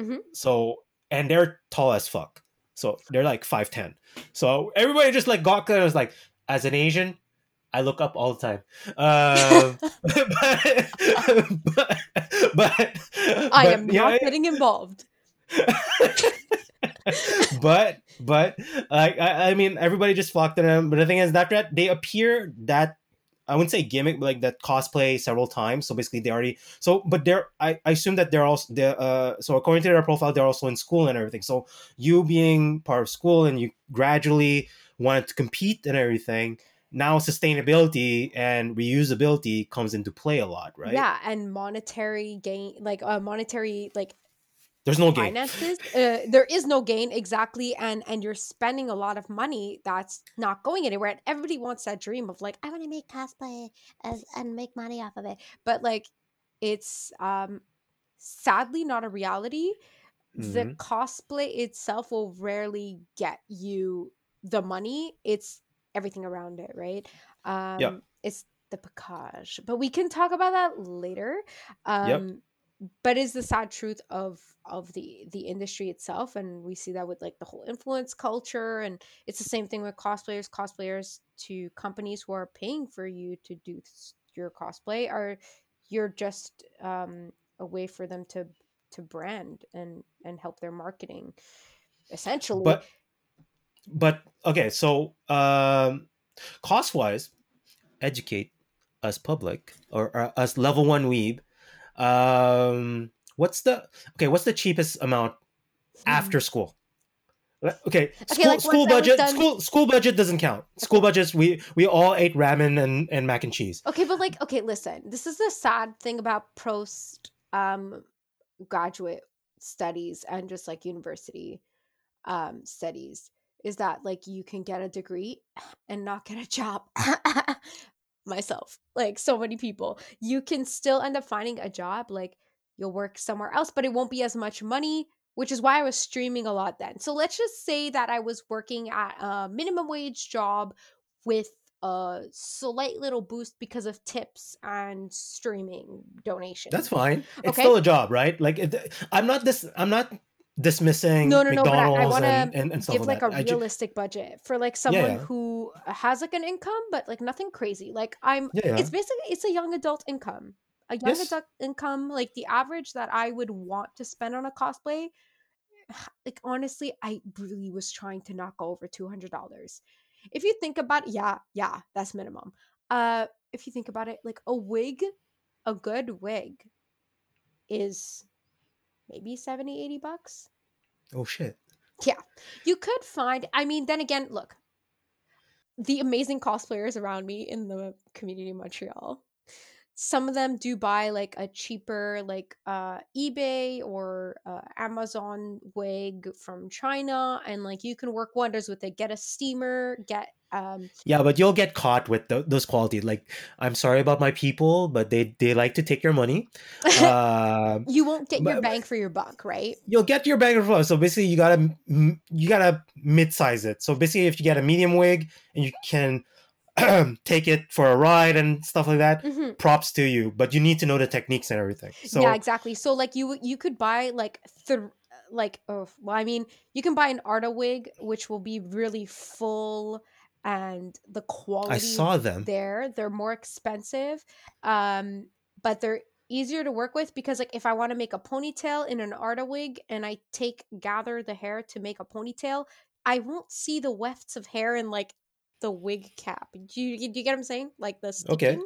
Mhm. 0.00 0.18
so 0.32 0.76
and 1.10 1.28
they're 1.28 1.60
tall 1.70 1.92
as 1.92 2.06
fuck 2.06 2.42
so 2.74 2.98
they're 3.10 3.24
like 3.24 3.44
5'10 3.44 3.94
so 4.32 4.70
everybody 4.76 5.10
just 5.10 5.26
like 5.26 5.42
got 5.42 5.66
there 5.66 5.82
was 5.82 5.94
like 5.94 6.12
as 6.48 6.64
an 6.64 6.74
asian 6.74 7.16
I 7.72 7.82
look 7.82 8.00
up 8.00 8.16
all 8.16 8.32
the 8.32 8.40
time. 8.40 8.60
Um, 8.96 9.78
but, 10.02 10.88
but, 11.64 11.98
but, 12.54 12.98
i 13.52 13.66
am 13.72 13.90
yeah, 13.90 14.08
not 14.08 14.20
getting 14.20 14.46
involved 14.46 15.04
but 17.62 17.98
but 18.20 18.56
like 18.90 19.18
I, 19.18 19.50
I 19.50 19.54
mean 19.54 19.78
everybody 19.78 20.14
just 20.14 20.32
flocked 20.32 20.56
to 20.56 20.62
them. 20.62 20.90
But 20.90 20.96
the 20.96 21.06
thing 21.06 21.18
is 21.18 21.32
that 21.32 21.50
that 21.50 21.74
they 21.74 21.88
appear 21.88 22.52
that 22.64 22.96
i 23.46 23.54
wouldn't 23.54 23.70
say 23.70 23.82
gimmick 23.82 24.20
but 24.20 24.26
like 24.26 24.40
that 24.42 24.60
cosplay 24.62 25.18
several 25.18 25.46
times. 25.46 25.86
So 25.86 25.94
basically 25.94 26.20
they 26.20 26.30
already 26.30 26.58
so 26.80 27.02
but 27.06 27.24
they're 27.24 27.46
i, 27.60 27.80
I 27.84 27.92
assume 27.92 28.16
that 28.16 28.30
they're 28.30 28.44
also 28.44 28.74
they're, 28.74 29.00
uh 29.00 29.40
so 29.40 29.56
according 29.56 29.82
to 29.84 29.88
their 29.88 30.02
profile 30.02 30.32
they're 30.32 30.44
also 30.44 30.66
in 30.66 30.76
school 30.76 31.08
and 31.08 31.16
everything. 31.16 31.42
So 31.42 31.66
you 31.96 32.24
being 32.24 32.80
part 32.80 33.02
of 33.02 33.08
school 33.08 33.46
and 33.46 33.60
you 33.60 33.70
gradually 33.90 34.68
wanted 34.98 35.28
to 35.28 35.34
compete 35.34 35.86
and 35.86 35.96
everything 35.96 36.58
now 36.90 37.18
sustainability 37.18 38.32
and 38.34 38.76
reusability 38.76 39.68
comes 39.68 39.92
into 39.94 40.10
play 40.10 40.38
a 40.38 40.46
lot 40.46 40.72
right? 40.76 40.92
Yeah 40.92 41.16
and 41.24 41.52
monetary 41.52 42.38
gain 42.42 42.74
like 42.80 43.02
uh 43.02 43.20
monetary 43.20 43.90
like 43.94 44.14
there's 44.84 44.98
no 44.98 45.12
gain. 45.12 45.36
Finances 45.36 45.80
uh, 45.94 46.18
there 46.28 46.44
is 46.44 46.66
no 46.66 46.80
gain 46.82 47.10
exactly 47.10 47.74
and 47.76 48.04
and 48.06 48.22
you're 48.22 48.34
spending 48.34 48.88
a 48.90 48.94
lot 48.94 49.18
of 49.18 49.28
money 49.28 49.80
that's 49.84 50.22
not 50.36 50.62
going 50.62 50.86
anywhere 50.86 51.10
and 51.10 51.20
everybody 51.26 51.58
wants 51.58 51.84
that 51.84 52.00
dream 52.00 52.30
of 52.30 52.40
like 52.40 52.56
i 52.62 52.70
want 52.70 52.82
to 52.82 52.88
make 52.88 53.08
cosplay 53.08 53.68
as, 54.04 54.24
and 54.36 54.54
make 54.54 54.76
money 54.76 55.02
off 55.02 55.16
of 55.16 55.24
it 55.24 55.38
but 55.64 55.82
like 55.82 56.06
it's 56.60 57.12
um 57.20 57.62
sadly 58.18 58.84
not 58.84 59.04
a 59.04 59.08
reality. 59.08 59.72
The 60.34 60.66
Mhm. 60.66 60.78
cosplay 60.78 61.58
itself 61.58 62.10
will 62.12 62.34
rarely 62.38 63.00
get 63.16 63.40
you 63.48 64.12
the 64.44 64.62
money 64.62 65.16
it's 65.24 65.62
everything 65.94 66.24
around 66.24 66.60
it 66.60 66.72
right? 66.74 67.08
Um 67.44 68.02
it's 68.22 68.44
the 68.70 68.78
package 68.78 69.60
but 69.66 69.78
we 69.78 69.88
can 69.90 70.08
talk 70.08 70.32
about 70.32 70.52
that 70.52 70.78
later. 70.88 71.42
Um 71.86 72.22
Yep. 72.22 72.38
But 73.02 73.18
is 73.18 73.32
the 73.32 73.42
sad 73.42 73.70
truth 73.70 74.00
of 74.10 74.40
of 74.64 74.92
the 74.92 75.26
the 75.32 75.40
industry 75.40 75.90
itself 75.90 76.36
and 76.36 76.62
we 76.62 76.74
see 76.74 76.92
that 76.92 77.08
with 77.08 77.20
like 77.20 77.38
the 77.38 77.44
whole 77.44 77.64
influence 77.66 78.14
culture 78.14 78.80
and 78.80 79.02
it's 79.26 79.38
the 79.38 79.44
same 79.44 79.66
thing 79.66 79.82
with 79.82 79.96
cosplayers. 79.96 80.48
Cosplayers 80.48 81.20
to 81.38 81.70
companies 81.70 82.22
who 82.22 82.32
are 82.32 82.46
paying 82.46 82.86
for 82.86 83.06
you 83.06 83.36
to 83.44 83.54
do 83.56 83.80
your 84.36 84.50
cosplay 84.50 85.10
are 85.10 85.38
you're 85.88 86.08
just 86.08 86.64
um 86.82 87.30
a 87.58 87.66
way 87.66 87.86
for 87.86 88.06
them 88.06 88.24
to 88.28 88.46
to 88.92 89.02
brand 89.02 89.64
and 89.74 90.04
and 90.24 90.38
help 90.38 90.60
their 90.60 90.72
marketing 90.72 91.32
essentially. 92.10 92.64
But 92.64 92.84
but 93.86 94.22
okay 94.44 94.68
so 94.68 95.14
um 95.28 96.06
cost 96.62 96.94
wise 96.94 97.30
educate 98.00 98.52
us 99.02 99.18
public 99.18 99.72
or, 99.90 100.10
or 100.14 100.32
us 100.36 100.58
level 100.58 100.84
one 100.84 101.06
weeb 101.06 101.40
um 101.98 103.10
what's 103.36 103.62
the 103.62 103.84
okay 104.16 104.28
what's 104.28 104.44
the 104.44 104.52
cheapest 104.52 104.96
amount 105.02 105.34
after 106.06 106.40
school 106.40 106.76
Le- 107.60 107.76
okay 107.88 108.12
school, 108.28 108.46
like, 108.46 108.60
school 108.60 108.86
once 108.86 108.92
I 108.92 108.94
was 108.94 109.00
budget 109.00 109.16
done- 109.18 109.34
school 109.34 109.60
school 109.60 109.86
budget 109.86 110.16
doesn't 110.16 110.38
count 110.38 110.64
school 110.78 111.00
budgets 111.00 111.34
we 111.34 111.60
we 111.74 111.86
all 111.86 112.14
ate 112.14 112.34
ramen 112.34 112.82
and, 112.82 113.08
and 113.10 113.26
mac 113.26 113.42
and 113.44 113.52
cheese 113.52 113.82
Okay, 113.86 114.04
but 114.04 114.20
like, 114.20 114.40
okay, 114.42 114.60
listen. 114.60 115.02
This 115.06 115.26
is 115.26 115.38
the 115.38 115.50
sad 115.50 115.98
thing 116.00 116.18
about 116.20 116.54
post 116.54 117.32
um 117.52 118.04
graduate 118.68 119.22
studies 119.58 120.24
and 120.28 120.48
just 120.48 120.68
like 120.68 120.84
university 120.84 121.60
um 122.26 122.60
studies 122.64 123.30
is 123.64 123.76
that 123.76 124.00
like 124.04 124.26
you 124.26 124.44
can 124.44 124.62
get 124.62 124.82
a 124.82 124.88
degree 124.88 125.40
and 125.88 126.04
not 126.04 126.24
get 126.24 126.38
a 126.38 126.48
job. 126.48 126.82
Myself, 128.28 128.78
like 128.94 129.18
so 129.18 129.38
many 129.38 129.56
people, 129.56 129.98
you 130.20 130.42
can 130.42 130.64
still 130.64 131.00
end 131.00 131.16
up 131.16 131.24
finding 131.24 131.58
a 131.58 131.68
job. 131.68 132.10
Like 132.10 132.36
you'll 132.76 132.92
work 132.92 133.18
somewhere 133.18 133.52
else, 133.52 133.70
but 133.70 133.84
it 133.84 133.92
won't 133.92 134.10
be 134.10 134.22
as 134.22 134.36
much 134.36 134.62
money 134.62 135.08
which 135.38 135.52
is 135.52 135.62
why 135.62 135.78
I 135.78 135.84
was 135.84 135.94
streaming 135.94 136.48
a 136.48 136.52
lot 136.52 136.80
then. 136.80 136.98
So 136.98 137.14
let's 137.14 137.38
just 137.38 137.64
say 137.64 137.90
that 137.90 138.10
I 138.10 138.18
was 138.18 138.42
working 138.50 138.90
at 138.90 139.14
a 139.20 139.48
minimum 139.48 139.86
wage 139.86 140.28
job 140.30 140.74
with 141.24 141.46
a 141.80 142.22
slight 142.32 142.96
little 142.96 143.20
boost 143.20 143.54
because 143.60 143.86
of 143.86 144.04
tips 144.04 144.56
and 144.64 145.12
streaming 145.12 146.02
donations. 146.24 146.72
That's 146.72 146.88
fine. 146.88 147.22
It's 147.44 147.50
Okay. 147.50 147.62
still 147.62 147.76
a 147.76 147.80
job, 147.80 148.10
right? 148.10 148.40
Like 148.40 148.58
it, 148.58 148.92
I'm 149.12 149.28
not 149.28 149.44
this. 149.44 149.64
I'm 149.76 149.90
not 149.90 150.12
dismissing 150.60 151.28
No, 151.28 151.42
no, 151.42 151.50
no. 151.50 151.64
But 151.64 151.74
I, 151.74 151.84
McDonald's 151.86 152.00
I 152.00 152.06
want 152.06 152.24
and, 152.24 152.52
to 152.52 152.74
and, 152.74 152.86
give 152.86 153.06
like 153.06 153.22
like 153.22 153.32
a. 153.32 153.36
I 153.36 153.42
ju- 153.42 153.54
realistic 153.54 153.94
budget 153.94 154.40
for 154.42 154.58
like 154.58 154.76
someone 154.76 155.02
yeah. 155.02 155.18
who 155.18 155.72
has 155.86 156.20
like 156.20 156.34
an 156.34 156.44
income, 156.44 156.82
but 156.90 157.06
like 157.08 157.20
nothing 157.20 157.50
crazy. 157.50 157.92
Like 157.92 158.16
I'm, 158.22 158.50
yeah, 158.54 158.62
yeah. 158.66 158.76
it's 158.76 158.90
basically 158.90 159.30
it's 159.30 159.44
a 159.44 159.52
young 159.52 159.74
adult 159.74 160.04
income, 160.06 160.54
a 160.90 160.96
young 160.96 161.16
Yes. 161.16 161.26
adult 161.26 161.44
income. 161.60 162.08
Like 162.08 162.34
the 162.34 162.46
average 162.46 162.92
that 162.94 163.08
I 163.12 163.30
would 163.30 163.50
want 163.50 163.90
to 163.96 164.04
spend 164.04 164.34
on 164.34 164.46
a 164.46 164.50
cosplay. 164.50 165.08
Like 166.26 166.40
honestly, 166.44 166.92
I 167.02 167.22
really 167.38 167.70
was 167.70 167.90
trying 167.90 168.20
to 168.22 168.34
not 168.34 168.56
go 168.58 168.66
over 168.66 168.86
two 168.86 169.08
hundred 169.08 169.30
dollars. 169.30 169.80
If 170.32 170.44
you 170.44 170.54
think 170.60 170.76
about, 170.76 171.06
it, 171.06 171.14
yeah, 171.14 171.38
yeah, 171.54 171.80
that's 171.94 172.12
minimum. 172.12 172.52
Uh, 172.90 173.26
if 173.52 173.66
you 173.66 173.72
think 173.72 173.88
about 173.88 174.08
it, 174.08 174.18
like 174.24 174.40
a 174.46 174.54
wig, 174.54 175.02
a 175.64 175.74
good 175.74 176.20
wig, 176.20 176.60
is 177.68 178.24
maybe 179.10 179.36
70, 179.36 179.84
80 179.84 179.98
bucks. 179.98 180.48
oh 181.14 181.24
shit. 181.24 181.56
Yeah, 182.04 182.14
you 182.64 182.76
could 182.76 183.02
find. 183.02 183.48
I 183.52 183.64
mean, 183.64 183.86
then 183.86 184.00
again, 184.00 184.28
look, 184.30 184.54
the 185.78 186.00
amazing 186.00 186.40
cosplayers 186.40 187.00
around 187.00 187.26
me 187.26 187.42
in 187.42 187.68
the 187.68 187.94
community 188.14 188.50
in 188.50 188.56
Montreal. 188.56 189.22
Some 189.94 190.28
of 190.28 190.34
them 190.36 190.56
do 190.56 190.76
buy 190.76 191.10
like 191.10 191.34
a 191.38 191.48
cheaper, 191.48 192.22
like 192.24 192.56
uh, 192.66 192.98
eBay 193.16 193.82
or 193.82 194.36
uh, 194.46 194.60
Amazon 194.76 195.58
wig 195.74 196.28
from 196.36 196.70
China, 196.70 197.40
and 197.44 197.64
like 197.64 197.82
you 197.82 197.96
can 197.96 198.12
work 198.12 198.36
wonders 198.36 198.68
with 198.68 198.84
it. 198.84 198.96
Get 198.96 199.10
a 199.10 199.16
steamer, 199.16 199.98
get 200.06 200.28
um, 200.52 200.88
Yeah, 201.04 201.22
but 201.22 201.38
you'll 201.38 201.52
get 201.52 201.74
caught 201.74 202.08
with 202.08 202.28
tho- 202.28 202.44
those 202.46 202.64
qualities. 202.64 203.04
Like, 203.04 203.28
I'm 203.58 203.74
sorry 203.74 204.00
about 204.00 204.18
my 204.20 204.30
people, 204.30 204.88
but 204.88 205.10
they 205.10 205.34
they 205.38 205.52
like 205.54 205.74
to 205.74 205.82
take 205.82 206.02
your 206.02 206.12
money. 206.14 206.48
Um 207.02 207.84
you 207.88 208.04
won't 208.04 208.28
get 208.28 208.40
your 208.42 208.54
but- 208.54 208.62
bang 208.62 208.82
for 208.82 208.96
your 208.96 209.10
buck, 209.10 209.44
right? 209.44 209.76
you'll 209.86 210.02
get 210.02 210.26
your 210.26 210.36
bag 210.36 210.56
of 210.56 210.66
buck. 210.68 210.84
So 210.84 210.96
basically, 210.96 211.26
you 211.26 211.36
gotta 211.36 211.70
you 211.86 212.48
gotta 212.48 212.82
mid 212.96 213.32
size 213.34 213.64
it. 213.64 213.82
So 213.82 213.94
basically, 213.94 214.26
if 214.26 214.40
you 214.40 214.44
get 214.44 214.56
a 214.56 214.62
medium 214.62 214.94
wig 214.96 215.28
and 215.54 215.64
you 215.64 215.72
can 215.84 216.24
take 217.24 217.48
it 217.48 217.70
for 217.70 217.90
a 217.90 217.96
ride 217.96 218.36
and 218.36 218.64
stuff 218.64 218.86
like 218.86 218.98
that, 218.98 219.24
hmm 219.24 219.50
props 219.58 219.92
to 219.92 220.02
you. 220.02 220.32
But 220.34 220.54
you 220.54 220.60
need 220.60 220.78
to 220.80 220.86
know 220.86 220.98
the 220.98 221.06
techniques 221.06 221.50
and 221.50 221.58
everything. 221.60 221.92
So 222.04 222.20
yeah, 222.20 222.34
exactly. 222.34 222.74
So 222.74 222.94
like 222.94 223.14
you 223.14 223.36
you 223.42 223.56
could 223.56 223.76
buy 223.78 224.10
like 224.10 224.40
th- 224.66 224.80
like 225.30 225.60
oh 225.68 225.88
well, 226.00 226.16
I 226.16 226.24
mean 226.24 226.46
you 226.74 226.82
can 226.82 226.94
buy 226.94 227.08
an 227.08 227.20
Arda 227.24 227.50
wig 227.50 227.90
which 228.00 228.30
will 228.30 228.38
be 228.40 228.60
really 228.60 229.04
full 229.06 230.02
and 230.44 230.98
the 231.08 231.22
quality 231.22 231.74
I 231.74 231.78
saw 231.78 232.16
them. 232.16 232.44
there 232.44 232.88
they're 232.94 233.10
more 233.10 233.32
expensive 233.32 234.24
um 234.62 235.26
but 235.62 235.80
they're 235.80 236.00
easier 236.30 236.62
to 236.62 236.70
work 236.70 236.94
with 236.94 237.14
because 237.14 237.38
like 237.38 237.54
if 237.54 237.64
I 237.66 237.72
want 237.72 237.90
to 237.90 237.96
make 237.96 238.12
a 238.12 238.18
ponytail 238.18 238.86
in 238.86 239.00
an 239.00 239.12
Arda 239.12 239.44
wig 239.44 239.80
and 239.88 240.04
I 240.04 240.18
take 240.32 240.64
gather 240.78 241.22
the 241.22 241.34
hair 241.34 241.62
to 241.68 241.80
make 241.80 242.00
a 242.00 242.04
ponytail 242.04 242.66
I 243.06 243.20
won't 243.20 243.50
see 243.50 243.80
the 243.80 243.90
wefts 243.90 244.36
of 244.36 244.46
hair 244.46 244.76
in 244.76 244.90
like 244.90 245.14
the 245.60 245.70
wig 245.70 246.14
cap. 246.16 246.48
Do 246.52 246.80
you, 246.80 246.98
do 247.12 247.18
you 247.18 247.24
get 247.24 247.32
what 247.32 247.38
I'm 247.38 247.42
saying? 247.44 247.70
Like 247.78 248.00
the 248.00 248.12
Okay. 248.28 248.58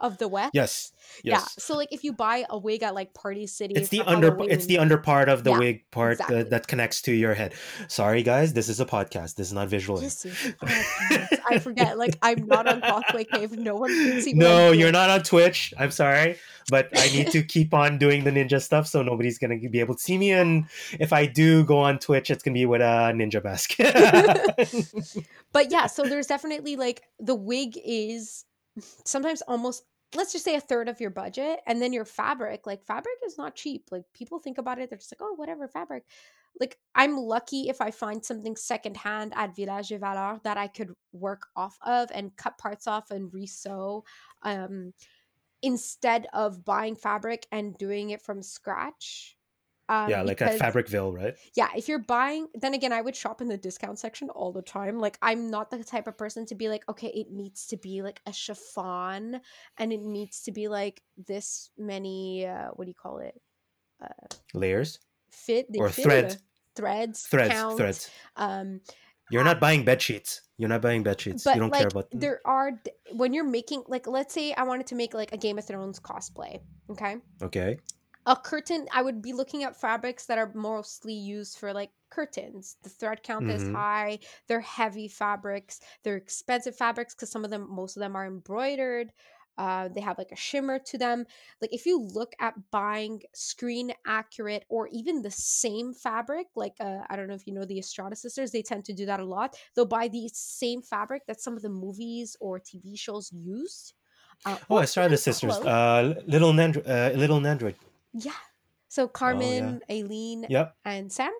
Of 0.00 0.18
the 0.18 0.28
weft. 0.28 0.54
Yes, 0.54 0.92
Yeah. 1.22 1.40
So 1.58 1.76
like 1.76 1.88
if 1.92 2.04
you 2.04 2.12
buy 2.12 2.44
a 2.48 2.56
wig 2.58 2.82
at 2.82 2.94
like 2.94 3.12
Party 3.14 3.46
City, 3.46 3.74
It's 3.76 3.88
the 3.90 4.00
under 4.02 4.36
it's 4.48 4.66
the 4.66 4.78
under 4.78 4.96
part 4.98 5.28
of 5.28 5.44
the 5.44 5.50
Yeah, 5.50 5.58
wig 5.58 5.84
part 5.90 6.10
uh, 6.10 6.12
exactly. 6.12 6.36
that, 6.36 6.50
that 6.50 6.66
connects 6.68 7.02
to 7.02 7.12
your 7.12 7.34
head. 7.34 7.54
Sorry 7.88 8.22
guys, 8.22 8.52
this 8.54 8.68
is 8.68 8.80
a 8.80 8.86
podcast. 8.86 9.34
This 9.36 9.48
is 9.48 9.52
not 9.52 9.68
visual. 9.68 9.98
aid. 9.98 10.06
This 10.06 10.24
is. 10.24 10.54
I 11.50 11.58
forget. 11.58 11.98
Like 11.98 12.16
I'm 12.22 12.46
not 12.46 12.66
on 12.66 12.80
Cosplay 12.80 13.28
Cave. 13.28 13.52
No 13.58 13.76
one 13.76 13.90
can 13.90 14.22
see. 14.22 14.32
No, 14.32 14.72
you're 14.72 14.92
not 14.92 15.10
on 15.10 15.22
Twitch. 15.22 15.74
I'm 15.78 15.90
sorry, 15.90 16.36
but 16.70 16.88
I 16.96 17.06
need 17.08 17.30
to 17.32 17.42
keep 17.54 17.74
on 17.74 17.98
doing 17.98 18.24
the 18.24 18.30
ninja 18.30 18.60
stuff, 18.62 18.86
so 18.86 19.02
nobody's 19.02 19.38
gonna 19.38 19.58
be 19.58 19.80
able 19.80 19.94
to 19.96 20.00
see 20.00 20.16
me. 20.16 20.30
And 20.32 20.64
if 20.98 21.12
I 21.12 21.26
do 21.26 21.64
go 21.64 21.78
on 21.78 21.98
Twitch, 21.98 22.30
it's 22.30 22.42
gonna 22.42 22.54
be 22.54 22.66
with 22.66 22.80
a 22.80 23.12
ninja 23.14 23.42
mask. 23.44 23.76
But 25.52 25.70
yeah, 25.72 25.86
so 25.86 26.04
there's 26.04 26.26
definitely 26.28 26.76
like 26.76 27.02
the 27.18 27.34
wig 27.34 27.78
is 27.84 28.44
sometimes 29.04 29.42
almost 29.42 29.82
let's 30.14 30.32
just 30.32 30.44
say 30.44 30.56
a 30.56 30.60
third 30.60 30.88
of 30.88 31.00
your 31.00 31.10
budget, 31.10 31.60
and 31.66 31.80
then 31.80 31.92
your 31.92 32.04
fabric. 32.04 32.66
Like 32.66 32.84
fabric 32.84 33.14
is 33.24 33.38
not 33.38 33.54
cheap. 33.54 33.88
Like 33.90 34.04
people 34.14 34.38
think 34.38 34.58
about 34.58 34.78
it, 34.78 34.90
they're 34.90 34.98
just 34.98 35.12
like, 35.12 35.22
oh, 35.22 35.34
whatever 35.36 35.68
fabric. 35.68 36.04
Like 36.58 36.78
I'm 36.94 37.16
lucky 37.16 37.68
if 37.68 37.80
I 37.80 37.90
find 37.90 38.24
something 38.24 38.56
secondhand 38.56 39.32
at 39.36 39.54
Village 39.54 39.88
de 39.88 39.98
Valeur 39.98 40.40
that 40.42 40.56
I 40.56 40.66
could 40.66 40.92
work 41.12 41.46
off 41.56 41.78
of 41.86 42.10
and 42.12 42.36
cut 42.36 42.58
parts 42.58 42.86
off 42.86 43.10
and 43.10 43.30
resew. 43.32 44.02
Um, 44.42 44.92
instead 45.62 46.26
of 46.32 46.64
buying 46.64 46.96
fabric 46.96 47.46
and 47.52 47.76
doing 47.76 48.10
it 48.10 48.22
from 48.22 48.42
scratch. 48.42 49.36
Um, 49.90 50.08
yeah, 50.08 50.22
like 50.22 50.40
at 50.40 50.56
Fabricville, 50.60 51.12
right? 51.12 51.34
yeah, 51.56 51.66
if 51.76 51.88
you're 51.88 51.98
buying, 51.98 52.46
then 52.54 52.74
again, 52.74 52.92
I 52.92 53.00
would 53.00 53.16
shop 53.16 53.40
in 53.40 53.48
the 53.48 53.56
discount 53.56 53.98
section 53.98 54.30
all 54.30 54.52
the 54.52 54.62
time. 54.62 55.00
Like, 55.00 55.18
I'm 55.20 55.50
not 55.50 55.68
the 55.68 55.82
type 55.82 56.06
of 56.06 56.16
person 56.16 56.46
to 56.46 56.54
be 56.54 56.68
like, 56.68 56.88
okay, 56.88 57.08
it 57.08 57.32
needs 57.32 57.66
to 57.66 57.76
be 57.76 58.00
like 58.00 58.20
a 58.24 58.32
chiffon 58.32 59.40
and 59.78 59.92
it 59.92 60.00
needs 60.00 60.42
to 60.42 60.52
be 60.52 60.68
like 60.68 61.02
this 61.26 61.70
many, 61.76 62.46
uh, 62.46 62.68
what 62.74 62.84
do 62.84 62.90
you 62.90 62.94
call 62.94 63.18
it? 63.18 63.34
Layers, 64.54 65.00
Fit 65.28 65.66
Or 65.76 65.88
fit, 65.88 66.04
threads. 66.04 66.38
Threads. 66.76 67.26
threads, 67.26 67.52
count, 67.52 67.76
threads. 67.76 68.10
Um, 68.36 68.80
You're 69.28 69.42
not 69.42 69.58
buying 69.58 69.84
bed 69.84 70.00
sheets. 70.00 70.42
You're 70.56 70.68
not 70.68 70.82
buying 70.82 71.02
bed 71.02 71.20
sheets. 71.20 71.42
but 71.42 71.56
you 71.56 71.60
don't 71.60 71.70
like, 71.70 71.80
care 71.80 71.88
about 71.88 72.10
them. 72.12 72.20
there 72.20 72.40
are, 72.44 72.80
when 73.10 73.32
you're 73.32 73.42
making, 73.42 73.82
like, 73.88 74.06
let's 74.06 74.32
say 74.32 74.52
I 74.52 74.62
wanted 74.62 74.86
to 74.86 74.94
make 74.94 75.14
like 75.14 75.32
a 75.32 75.36
Game 75.36 75.58
of 75.58 75.66
Thrones 75.66 75.98
cosplay, 75.98 76.60
okay? 76.90 77.16
Okay. 77.42 77.78
A 78.26 78.36
curtain 78.36 78.86
i 78.92 79.02
would 79.02 79.22
be 79.22 79.32
looking 79.32 79.64
at 79.64 79.76
fabrics 79.80 80.26
that 80.26 80.38
are 80.38 80.52
mostly 80.54 81.14
used 81.14 81.56
for 81.58 81.72
like 81.72 81.92
curtains 82.10 82.76
the 82.82 82.90
thread 82.90 83.22
count 83.22 83.48
is 83.48 83.68
Mhm. 83.68 83.72
high 83.72 84.18
they're 84.46 84.60
heavy 84.60 85.08
fabrics 85.08 85.80
they're 86.02 86.16
expensive 86.16 86.76
fabrics 86.76 87.14
because 87.14 87.30
some 87.30 87.44
of 87.44 87.50
them 87.50 87.66
most 87.70 87.96
of 87.96 88.00
them 88.00 88.16
are 88.16 88.26
embroidered 88.26 89.12
uh, 89.58 89.88
they 89.88 90.00
have 90.00 90.16
like 90.16 90.32
a 90.32 90.36
shimmer 90.36 90.78
to 90.78 90.96
them 90.96 91.26
like 91.60 91.72
if 91.72 91.84
you 91.84 92.00
look 92.00 92.32
at 92.40 92.54
buying 92.70 93.20
screen 93.34 93.92
accurate 94.06 94.64
or 94.70 94.88
even 94.88 95.20
the 95.22 95.30
same 95.30 95.92
fabric 95.92 96.46
like 96.56 96.74
uh, 96.80 97.02
i 97.10 97.16
don't 97.16 97.28
know 97.28 97.34
if 97.34 97.46
you 97.46 97.52
know 97.52 97.64
the 97.64 97.78
estrada 97.78 98.16
sisters 98.16 98.52
they 98.52 98.62
tend 98.62 98.84
to 98.84 98.92
do 98.94 99.04
that 99.06 99.20
a 99.20 99.24
lot 99.24 99.54
they'll 99.74 99.84
buy 99.86 100.08
the 100.08 100.28
same 100.32 100.80
fabric 100.82 101.26
that 101.26 101.40
some 101.40 101.56
of 101.56 101.62
the 101.62 101.68
movies 101.68 102.36
or 102.40 102.58
tv 102.58 102.98
shows 102.98 103.30
used 103.32 103.92
uh, 104.46 104.58
Oh, 104.68 104.76
or 104.76 104.78
I 104.78 104.84
started 104.84 105.12
the 105.12 105.16
even 105.16 105.18
sisters. 105.18 105.60
Uh, 105.64 106.14
little 106.26 106.52
Nandroid. 106.52 106.86
Uh, 106.88 107.16
little 107.16 107.40
Nandroid. 107.40 107.76
Yeah. 108.12 108.32
So 108.88 109.06
Carmen, 109.06 109.80
Aileen, 109.90 110.46
Yep. 110.50 110.76
and 110.84 111.12
Sam, 111.12 111.32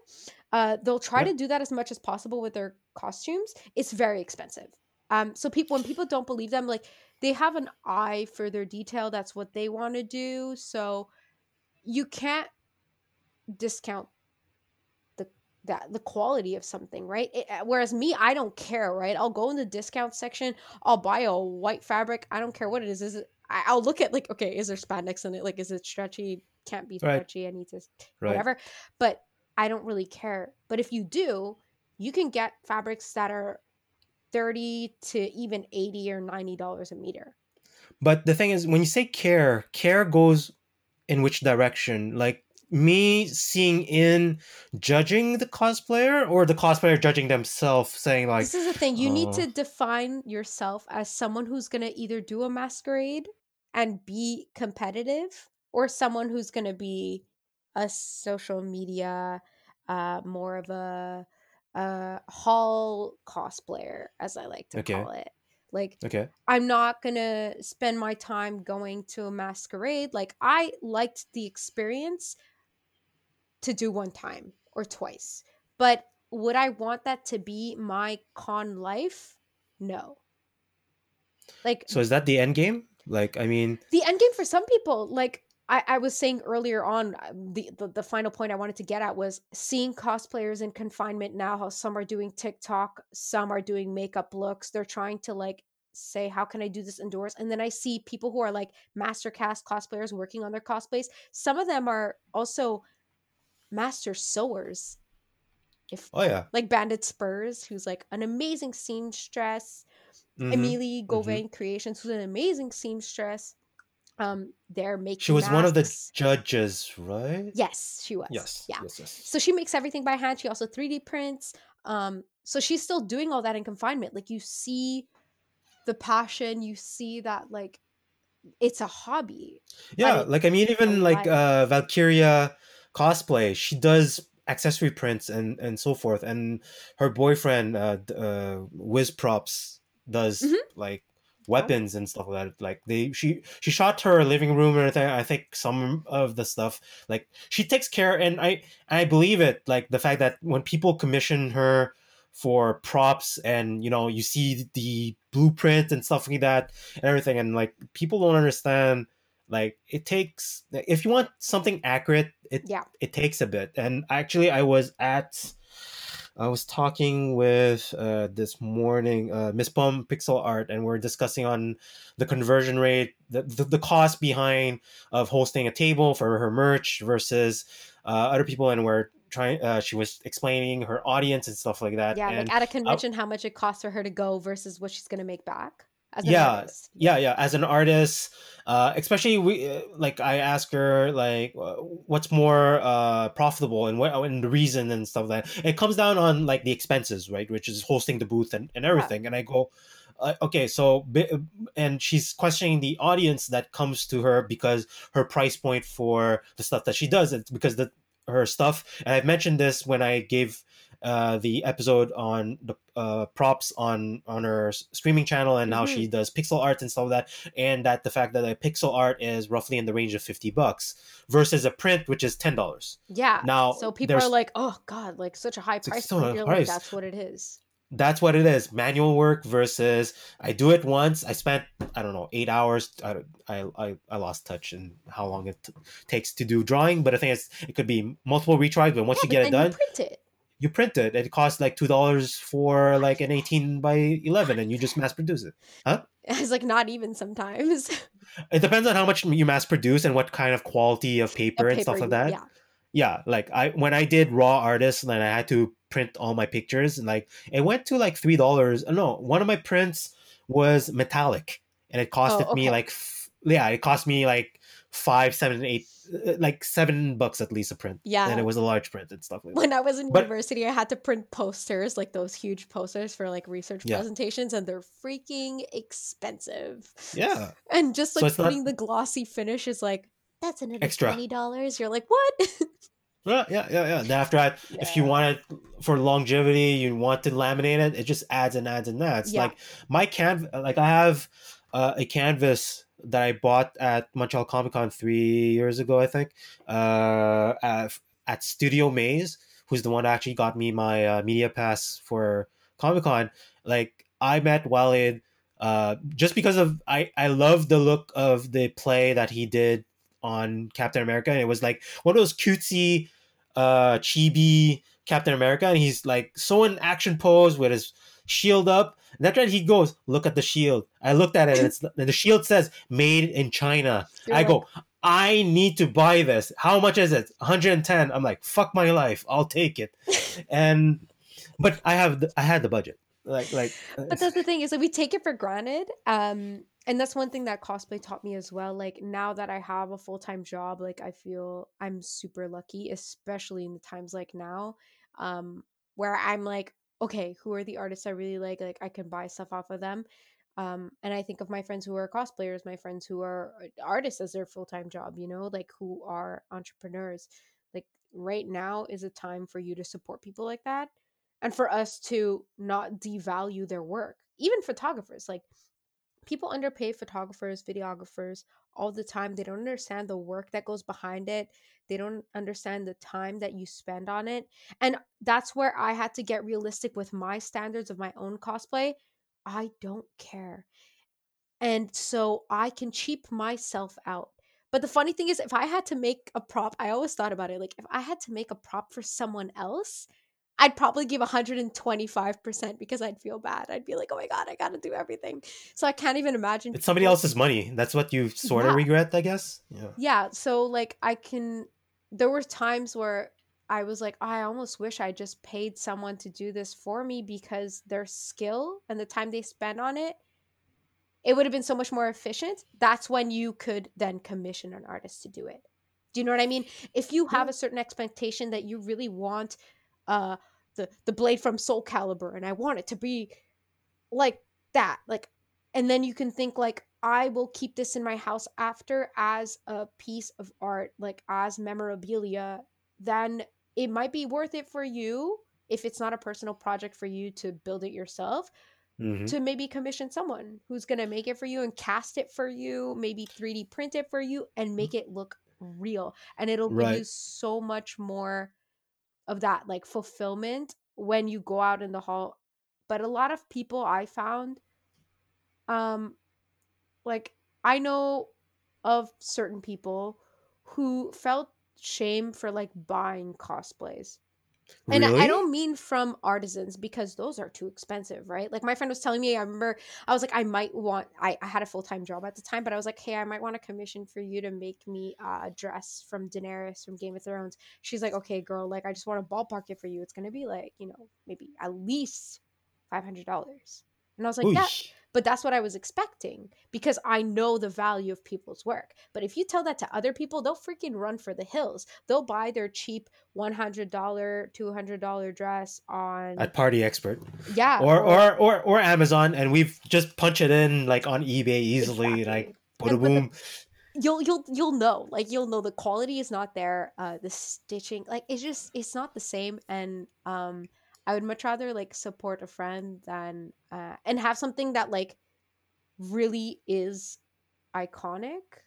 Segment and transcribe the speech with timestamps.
[0.53, 1.29] uh, they'll try Yep.
[1.31, 3.55] to do that as much as possible with their costumes.
[3.75, 4.69] It's very expensive.
[5.11, 6.85] Um, so people when people don't believe them, like
[7.21, 9.11] they have an eye for their detail.
[9.11, 10.55] That's what they want to do.
[10.55, 11.09] So
[11.83, 12.49] you can't
[13.57, 14.09] discount
[15.17, 15.27] the
[15.65, 17.31] that the quality of something, right?
[17.35, 19.17] It, uh, whereas me, I don't care, right?
[19.17, 20.55] I'll go in the discount section.
[20.85, 22.29] I'll buy a white fabric.
[22.31, 23.03] I don't care what it is.
[23.03, 23.29] Is it?
[23.49, 25.43] I'll look at like, okay, is there spandex in it?
[25.43, 26.45] Like, is it stretchy?
[26.67, 27.17] Can't be Right.
[27.17, 27.47] stretchy.
[27.47, 27.81] I need to
[28.21, 28.31] Right.
[28.31, 28.59] whatever.
[28.99, 29.25] But
[29.57, 30.53] I don't really care.
[30.69, 31.57] But if you do,
[31.99, 33.61] you can get fabrics that are
[34.33, 37.37] 30 to even 80 or 90 dollars a meter.
[38.01, 40.53] But the thing is, when you say care, care goes
[41.09, 42.17] in which direction?
[42.17, 44.39] Like me seeing in
[44.79, 48.97] judging the cosplayer or the cosplayer judging themselves, saying like, this is the thing.
[48.97, 49.33] You need oh.
[49.33, 53.29] to define yourself as someone who's going to either do a masquerade
[53.75, 57.25] and be competitive or someone who's going to be
[57.77, 59.41] a social media
[59.89, 61.27] uh more of a
[61.75, 64.81] uh hall cosplayer as I like to Okay.
[64.81, 65.29] call it.
[65.73, 70.13] Like okay, I'm not gonna spend my time going to a masquerade.
[70.13, 72.37] Like I liked the experience
[73.63, 74.53] to do one time.
[74.73, 75.43] or twice.
[75.79, 79.37] But would I want that to be my con life?
[79.81, 80.19] No.
[81.65, 82.89] Like So is that the end game?
[83.07, 86.85] Like, I mean, the end game for some people, like I, I was saying earlier
[86.85, 90.63] on, uh, the, the the final point I wanted to get at was seeing cosplayers
[90.63, 91.57] in confinement now.
[91.57, 94.71] How some are doing TikTok, some are doing makeup looks.
[94.71, 95.63] They're trying to like
[95.93, 97.35] say, how can I do this indoors?
[97.39, 101.07] And then I see people who are like master cast cosplayers working on their cosplays.
[101.31, 102.83] Some of them are also
[103.71, 104.99] master sewers.
[105.93, 109.85] If oh yeah, like Bandit Spurs, who's like an amazing seamstress.
[110.41, 110.53] Mhm.
[110.53, 113.55] Emily Gauvin Creations, who's an amazing seamstress.
[114.21, 115.21] Um, they're making.
[115.21, 117.51] She was one of the judges, right?
[117.55, 118.29] Yes, she was.
[118.31, 118.67] Yes.
[118.69, 118.77] Yeah.
[118.83, 118.99] Yes.
[119.01, 119.21] Yes.
[119.25, 120.39] So she makes everything by hand.
[120.39, 121.55] She also 3D prints.
[121.85, 124.15] Um, so she's still doing all that in confinement.
[124.15, 125.07] Like you see
[125.87, 127.81] the passion, you see that like
[128.61, 129.63] it's a hobby.
[129.97, 132.55] Yeah, it- like I mean, even like uh Valkyria
[132.95, 136.61] cosplay, she does accessory prints and and so forth, and
[136.99, 140.57] her boyfriend, uh, uh Wiz Props, does Mhm.
[140.77, 141.05] like
[141.51, 141.53] Oh.
[141.53, 142.63] weapons and stuff like that.
[142.63, 145.09] Like they, she she shot her living room and everything.
[145.09, 149.63] I think some of the stuff, like she takes care, and I I believe it.
[149.67, 151.95] Like the fact that when people commission her
[152.33, 157.39] for props and you know you see the blueprint and stuff like that and everything
[157.39, 159.07] and like people don't understand
[159.49, 162.85] like it takes if you want something accurate it Yeah.
[163.01, 165.53] it takes a bit and actually i was at
[166.41, 171.47] i was talking with uh this morning uh miss Bum pixel art and we're discussing
[171.47, 171.77] on
[172.17, 174.81] the conversion rate the, the, the cost behind
[175.13, 177.65] of hosting a table for her merch versus
[178.05, 181.97] uh other people and we're trying uh she was explaining her audience and stuff like
[181.97, 184.39] that Yeah, and like at a convention, how much it costs for her to go
[184.39, 185.85] versus what she's gonna make back
[186.23, 186.91] Yeah, artist.
[186.95, 188.35] yeah yeah as an artist
[188.67, 191.53] uh especially we uh, like i ask her like
[192.07, 195.97] what's more uh profitable and what and the reason and stuff like that it comes
[195.97, 199.35] down on like the expenses right which is hosting the booth and, and everything and
[199.35, 199.71] i go
[200.19, 201.07] uh, okay so
[201.77, 206.63] and she's questioning the audience that comes to her because her price point for the
[206.63, 207.91] stuff that she does it's because the
[208.29, 210.63] her stuff and i've mentioned this when i gave
[211.03, 215.95] uh, the episode on the uh, props on on her streaming channel and how Mhm.
[215.95, 218.93] she does pixel art and stuff like that and that the fact that a pixel
[218.95, 220.95] art is roughly in the range of 50 bucks
[221.31, 223.41] versus a print which is $10 Yeah.
[223.45, 226.47] Now, so people are like, oh god, like such a high price so price.
[226.47, 227.61] like, that's what it is.
[227.93, 231.65] that's what it is manual work versus i do it once i spent
[231.97, 233.17] i don't know eight hours i
[233.49, 235.73] i i, lost touch in how long it t-
[236.07, 239.19] takes to do drawing but i think it's, it could be multiple retries but once
[239.25, 240.21] Yeah, you get it done print it.
[240.61, 244.71] You print it it costs like two dollars for like an 18 by 11 and
[244.71, 245.55] you just mass produce it
[245.85, 246.03] Huh?
[246.25, 247.91] It's like not even sometimes.
[248.53, 251.67] it depends on how much you mass produce and what kind of quality of paper,
[251.69, 252.45] A and stuff like that Yeah.
[252.93, 256.47] yeah like i when i did raw artists and i had to print all my
[256.47, 260.15] pictures and like it went to like three dollars uh, no one of my prints
[260.49, 264.60] was metallic and it costed Oh, me like f- yeah it cost me like
[264.93, 265.87] five seven eight
[266.27, 268.29] uh, like seven bucks at least a print Yeah.
[268.29, 270.25] and it was a large print and stuff like that When I was in But-
[270.25, 273.97] university, I had to print posters, like those huge posters for like research Yeah.
[273.99, 276.93] presentations, and they're freaking expensive.
[277.15, 280.09] yeah And just So like not- putting the glossy finish is like
[280.43, 281.09] that's another Extra.
[281.13, 281.79] twenty dollars.
[281.79, 282.35] You're like, what?
[283.27, 284.03] yeah yeah yeah, yeah.
[284.03, 285.45] then after that if you want it
[285.83, 289.43] for longevity you want to laminate it it just adds and adds and adds Yeah.
[289.43, 289.59] like
[289.91, 291.29] my canvas like i have
[291.75, 296.31] uh, a canvas that i bought at montreal comic con three years ago i think
[296.69, 301.49] uh, at, at studio maze who's the one that actually got me my uh, media
[301.49, 302.49] pass for
[302.79, 303.31] comic con
[303.65, 305.23] like i met Walid
[305.61, 309.85] uh, just because of I, I love the look of the play that he did
[310.23, 313.11] on Captain America, and it was like one of those cutesy,
[313.57, 317.93] uh, chibi Captain America, and he's like so in action pose with his
[318.31, 318.99] shield up.
[319.19, 319.49] And that's right.
[319.49, 322.47] He goes, "Look at the shield." I looked at it, and, it's, and the shield
[322.47, 324.67] says "Made in China." I go,
[325.03, 326.53] "I need to buy this.
[326.57, 327.31] How much is it?
[327.39, 329.25] 110." I'm like, "Fuck my life.
[329.29, 329.95] I'll take it."
[330.49, 331.01] and
[331.59, 332.99] but I have the, I had the budget.
[333.25, 333.73] Like like.
[333.97, 337.29] but that's the thing is that we take it for granted um and that's one
[337.29, 340.81] thing that cosplay taught me as well like now that i have a full-time job
[340.81, 344.75] like i feel i'm super lucky especially in the times like now
[345.19, 345.63] um
[345.97, 349.27] where i'm like okay who are the artists i really like like i can buy
[349.27, 350.05] stuff off of them
[350.57, 353.67] um and i think of my friends who are cosplayers my friends who are uh,
[353.85, 357.29] artists as their full-time job you know like who are entrepreneurs
[357.75, 360.89] like right now is a time for you to support people like that
[361.43, 365.43] and for us to not devalue their work even photographers like
[366.31, 368.45] people underpay photographers, videographers
[368.77, 369.35] all the time.
[369.35, 371.49] They don't understand the work that goes behind it.
[371.89, 374.47] They don't understand the time that you spend on it.
[374.81, 378.95] And that's where I had to get realistic with my standards of my own cosplay.
[379.45, 380.67] I don't care.
[381.61, 384.31] And so I can cheap myself out.
[384.71, 387.33] But the funny thing is, if I had to make a prop, I always thought
[387.33, 390.07] about it like if I had to make a prop for someone else,
[390.63, 393.67] I'd probably give 125% because I'd feel bad.
[393.71, 395.43] I'd be like, oh my God, I got to do everything.
[395.75, 396.75] So I can't even imagine.
[396.75, 397.73] It's somebody else's money.
[397.75, 398.71] That's what you sort Yeah.
[398.71, 399.63] of regret, I guess.
[399.71, 399.89] Yeah.
[399.97, 400.29] Yeah.
[400.33, 401.67] So, like, I can.
[402.13, 403.31] There were times where
[403.71, 407.23] I was like, I almost wish I just paid someone to do this for me
[407.23, 410.15] because their skill and the time they spend on it,
[411.25, 412.65] it would have been so much more efficient.
[412.81, 415.63] That's when you could then commission an artist to do it.
[416.13, 416.65] Do you know what I mean?
[416.95, 419.57] If you have a certain expectation that you really want
[420.09, 420.37] uh
[420.81, 423.33] the the blade from Soul Calibur and I want it to be
[424.13, 424.41] like
[424.75, 425.29] that, like
[425.75, 429.59] and then you can think like I will keep this in my house after as
[429.67, 432.61] a piece of art, like as memorabilia,
[432.99, 433.45] then
[433.77, 437.31] it might be worth it for you if it's not a personal project for you
[437.31, 438.51] to build it yourself
[438.99, 439.29] Mhm.
[439.29, 442.49] to maybe commission someone who's going to make it for you and cast it for
[442.49, 446.15] you, maybe 3D print it for you and make it look real.
[446.39, 448.53] And it'll give you so much more
[449.31, 452.39] of that like fulfillment when you go out in the hall.
[452.89, 454.61] But a lot of people I found
[455.69, 456.17] um
[457.05, 457.33] like
[457.65, 458.29] I know
[458.85, 460.19] of certain people
[460.65, 464.19] who felt shame for like buying cosplays.
[464.91, 465.21] And I- Really?
[465.23, 468.51] I don't mean from artisans because those are too expensive, right?
[468.51, 471.37] Like my friend was telling me, I remember I was like, I might want, I,
[471.43, 473.25] I had a full time job at the time, but I was like, hey, I
[473.25, 476.97] might want a commission for you to make me uh, a dress from Daenerys from
[476.97, 477.57] Game of Thrones.
[477.83, 480.03] She's like, okay, girl, like I just want to ballpark it for you.
[480.03, 482.41] It's going to be like, you know, maybe at least
[482.91, 483.83] $500.
[484.19, 484.93] And I was like, that, Oosh.
[485.13, 488.93] But that's what I was expecting because I know the value of people's work.
[489.13, 491.87] But if you tell that to other people, they'll freaking run for the hills.
[492.07, 497.21] They'll buy their cheap $100, $200 dress on At Party Expert.
[497.55, 501.61] yeah, Or, or or or Amazon and we've just punch it in like on eBay
[501.61, 502.25] easily Exactly.
[502.25, 502.55] like
[503.01, 503.31] boom
[503.95, 505.09] you'll you'll you'll know.
[505.11, 506.93] Like you'll know the quality is not there.
[506.97, 510.67] Uh the stitching like it's just it's not the same and um
[511.11, 515.17] I would much rather like support a friend than uh and have something that like
[515.99, 517.19] really is
[517.75, 518.63] iconic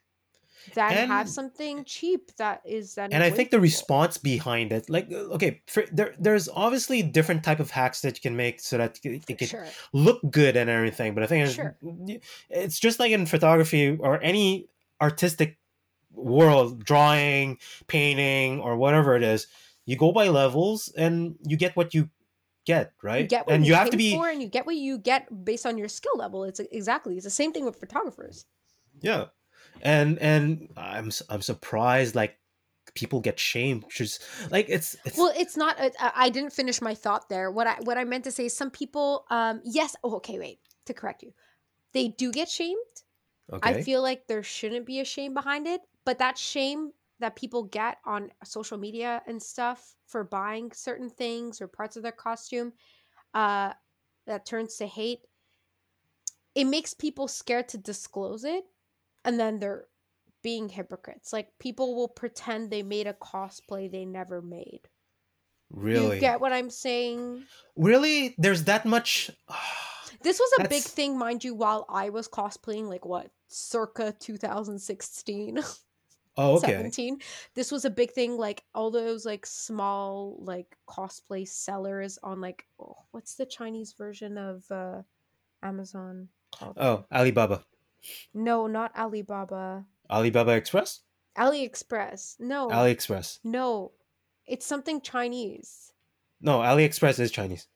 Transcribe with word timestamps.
than 0.74 1.08
have 1.08 1.30
something 1.30 1.84
cheap 1.86 2.36
that 2.38 2.62
is 2.66 2.96
then 2.96 3.12
and 3.14 3.24
I 3.24 3.30
think 3.30 3.52
the 3.52 3.60
response 3.60 4.18
behind 4.18 4.72
it, 4.72 4.90
like 4.90 5.08
uh, 5.12 5.36
okay, 5.36 5.62
for, 5.68 5.84
there 5.92 6.16
there's 6.20 6.48
obviously 6.50 7.02
different 7.02 7.44
type 7.44 7.60
of 7.60 7.72
hacks 7.72 8.02
that 8.02 8.18
you 8.18 8.22
can 8.22 8.36
make 8.36 8.60
so 8.60 8.78
that 8.78 9.00
it, 9.04 9.24
it 9.28 9.38
can 9.38 9.48
sure 9.48 9.66
look 9.94 10.20
good 10.30 10.56
and 10.56 10.70
everything. 10.70 11.14
But 11.16 11.24
I 11.24 11.28
think 11.28 11.48
it's, 11.82 12.26
it's 12.50 12.80
just 12.80 13.00
like 13.00 13.12
in 13.12 13.26
photography 13.26 13.98
or 14.00 14.22
any 14.22 14.68
artistic 15.02 15.58
world, 16.12 16.86
drawing, 16.86 17.58
painting, 17.88 18.60
or 18.60 18.78
whatever 18.78 19.16
it 19.16 19.24
is. 19.24 19.48
You 19.86 19.98
go 19.98 20.14
by 20.14 20.30
levels 20.30 20.94
and 20.96 21.36
you 21.46 21.58
get 21.58 21.76
what 21.76 21.94
you 21.94 22.10
get, 22.66 22.94
right? 23.02 23.22
you 23.22 23.28
get 23.28 23.48
what 23.48 23.56
and 23.56 23.66
you, 23.66 23.74
have 23.74 23.90
to 23.90 23.98
be 23.98 24.16
for 24.16 24.30
and 24.30 24.42
you 24.42 24.48
get 24.48 24.66
what 24.66 24.76
you 24.76 24.98
get 24.98 25.46
based 25.46 25.66
on 25.66 25.78
your 25.78 25.88
skill 25.88 26.14
level. 26.16 26.44
It's 26.44 26.60
exactly 26.60 27.16
it's 27.16 27.24
the 27.24 27.30
same 27.30 27.52
thing 27.52 27.66
with 27.66 27.80
photographers. 27.80 28.46
Yeah, 29.02 29.26
and 29.82 30.18
and 30.20 30.70
I'm 30.78 31.12
I'm 31.30 31.42
surprised 31.42 32.16
like 32.16 32.38
people 32.96 33.22
get 33.22 33.40
shamed, 33.40 33.84
which 33.86 34.02
is 34.02 34.20
like 34.52 34.68
it's 34.70 34.96
it's 35.06 35.18
well 35.18 35.34
it's 35.36 35.58
not 35.58 35.80
uh, 35.80 35.90
I- 36.00 36.12
i 36.16 36.30
didn't 36.30 36.54
finish 36.54 36.82
my 36.82 36.96
thought 36.96 37.30
there. 37.30 37.52
What 37.52 37.68
i 37.68 37.76
what 37.84 37.98
i 37.98 38.04
meant 38.04 38.24
to 38.26 38.32
say 38.32 38.46
is 38.46 38.56
some 38.56 38.72
people 38.72 39.26
um 39.30 39.62
yes 39.64 39.96
oh 40.04 40.16
okay 40.18 40.40
wait 40.40 40.60
to 40.86 40.94
correct 40.94 41.24
you. 41.24 41.34
They 41.94 42.08
do 42.10 42.32
get 42.32 42.50
shamed. 42.50 42.78
Okay. 43.52 43.70
i 43.78 43.82
feel 43.84 44.02
like 44.02 44.26
there 44.28 44.42
shouldn't 44.42 44.86
be 44.86 45.02
a 45.02 45.06
shame 45.06 45.34
behind 45.34 45.68
it 45.68 45.82
but 46.06 46.20
that 46.20 46.38
shame 46.38 46.92
that 47.24 47.36
people 47.36 47.64
get 47.64 47.98
on 48.06 48.30
social 48.44 48.78
media 48.78 49.22
and 49.28 49.42
stuff 49.42 49.96
for 50.06 50.24
buying 50.24 50.72
certain 50.74 51.10
things 51.10 51.62
or 51.62 51.68
parts 51.68 51.96
of 51.96 52.04
their 52.04 52.12
costume 52.12 52.74
uh 53.34 53.72
that 54.28 54.46
turns 54.46 54.76
to 54.76 54.86
hate 54.86 55.20
it 56.56 56.66
makes 56.66 56.94
people 56.94 57.28
scared 57.28 57.68
to 57.70 57.78
disclose 57.78 58.44
it 58.44 58.64
and 59.26 59.40
then 59.40 59.60
they're 59.60 59.86
being 60.44 60.68
hypocrites 60.68 61.32
like 61.32 61.48
people 61.60 61.96
will 61.96 62.10
pretend 62.10 62.70
they 62.70 62.84
made 62.84 63.08
a 63.08 63.14
cosplay 63.14 63.90
they 63.90 64.06
never 64.06 64.42
made 64.42 64.90
really, 65.74 66.16
you 66.16 66.22
get 66.22 66.40
what 66.40 66.54
I'm 66.54 66.70
saying? 66.70 67.44
really, 67.76 68.36
there's 68.38 68.64
that 68.66 68.86
much. 68.86 69.30
This 70.22 70.40
was 70.40 70.66
a 70.66 70.70
big 70.70 70.84
thing, 70.84 71.18
mind 71.18 71.44
you, 71.44 71.54
while 71.54 71.86
I 71.90 72.08
was 72.08 72.30
cosplaying, 72.30 72.88
like 72.88 73.04
what, 73.04 73.30
circa 73.50 74.16
2016, 74.18 75.60
oh, 76.38 76.58
okay. 76.58 76.72
17. 76.74 77.20
This 77.56 77.72
was 77.72 77.86
a 77.86 77.90
big 77.90 78.12
thing, 78.12 78.38
like 78.38 78.64
all 78.74 78.92
those 78.92 79.26
like 79.26 79.46
small 79.46 80.38
like 80.42 80.78
cosplay 80.88 81.48
sellers 81.48 82.18
on 82.24 82.42
like 82.42 82.66
oh, 82.80 82.96
what's 83.12 83.36
the 83.36 83.46
Chinese 83.46 83.94
version 83.94 84.38
of 84.38 84.70
uh 84.72 85.02
Amazon 85.62 86.28
called? 86.58 86.78
Oh, 86.80 87.06
Alibaba, 87.12 87.64
No, 88.34 88.68
not 88.68 88.96
Alibaba. 88.98 89.86
Alibaba 90.10 90.52
Express, 90.52 91.02
AliExpress. 91.38 92.40
No. 92.40 92.70
AliExpress. 92.70 93.40
no. 93.44 93.92
It's 94.46 94.66
something 94.66 95.00
Chinese. 95.00 95.94
No, 96.42 96.60
AliExpress 96.60 97.18
is 97.20 97.32
Chinese. 97.32 97.68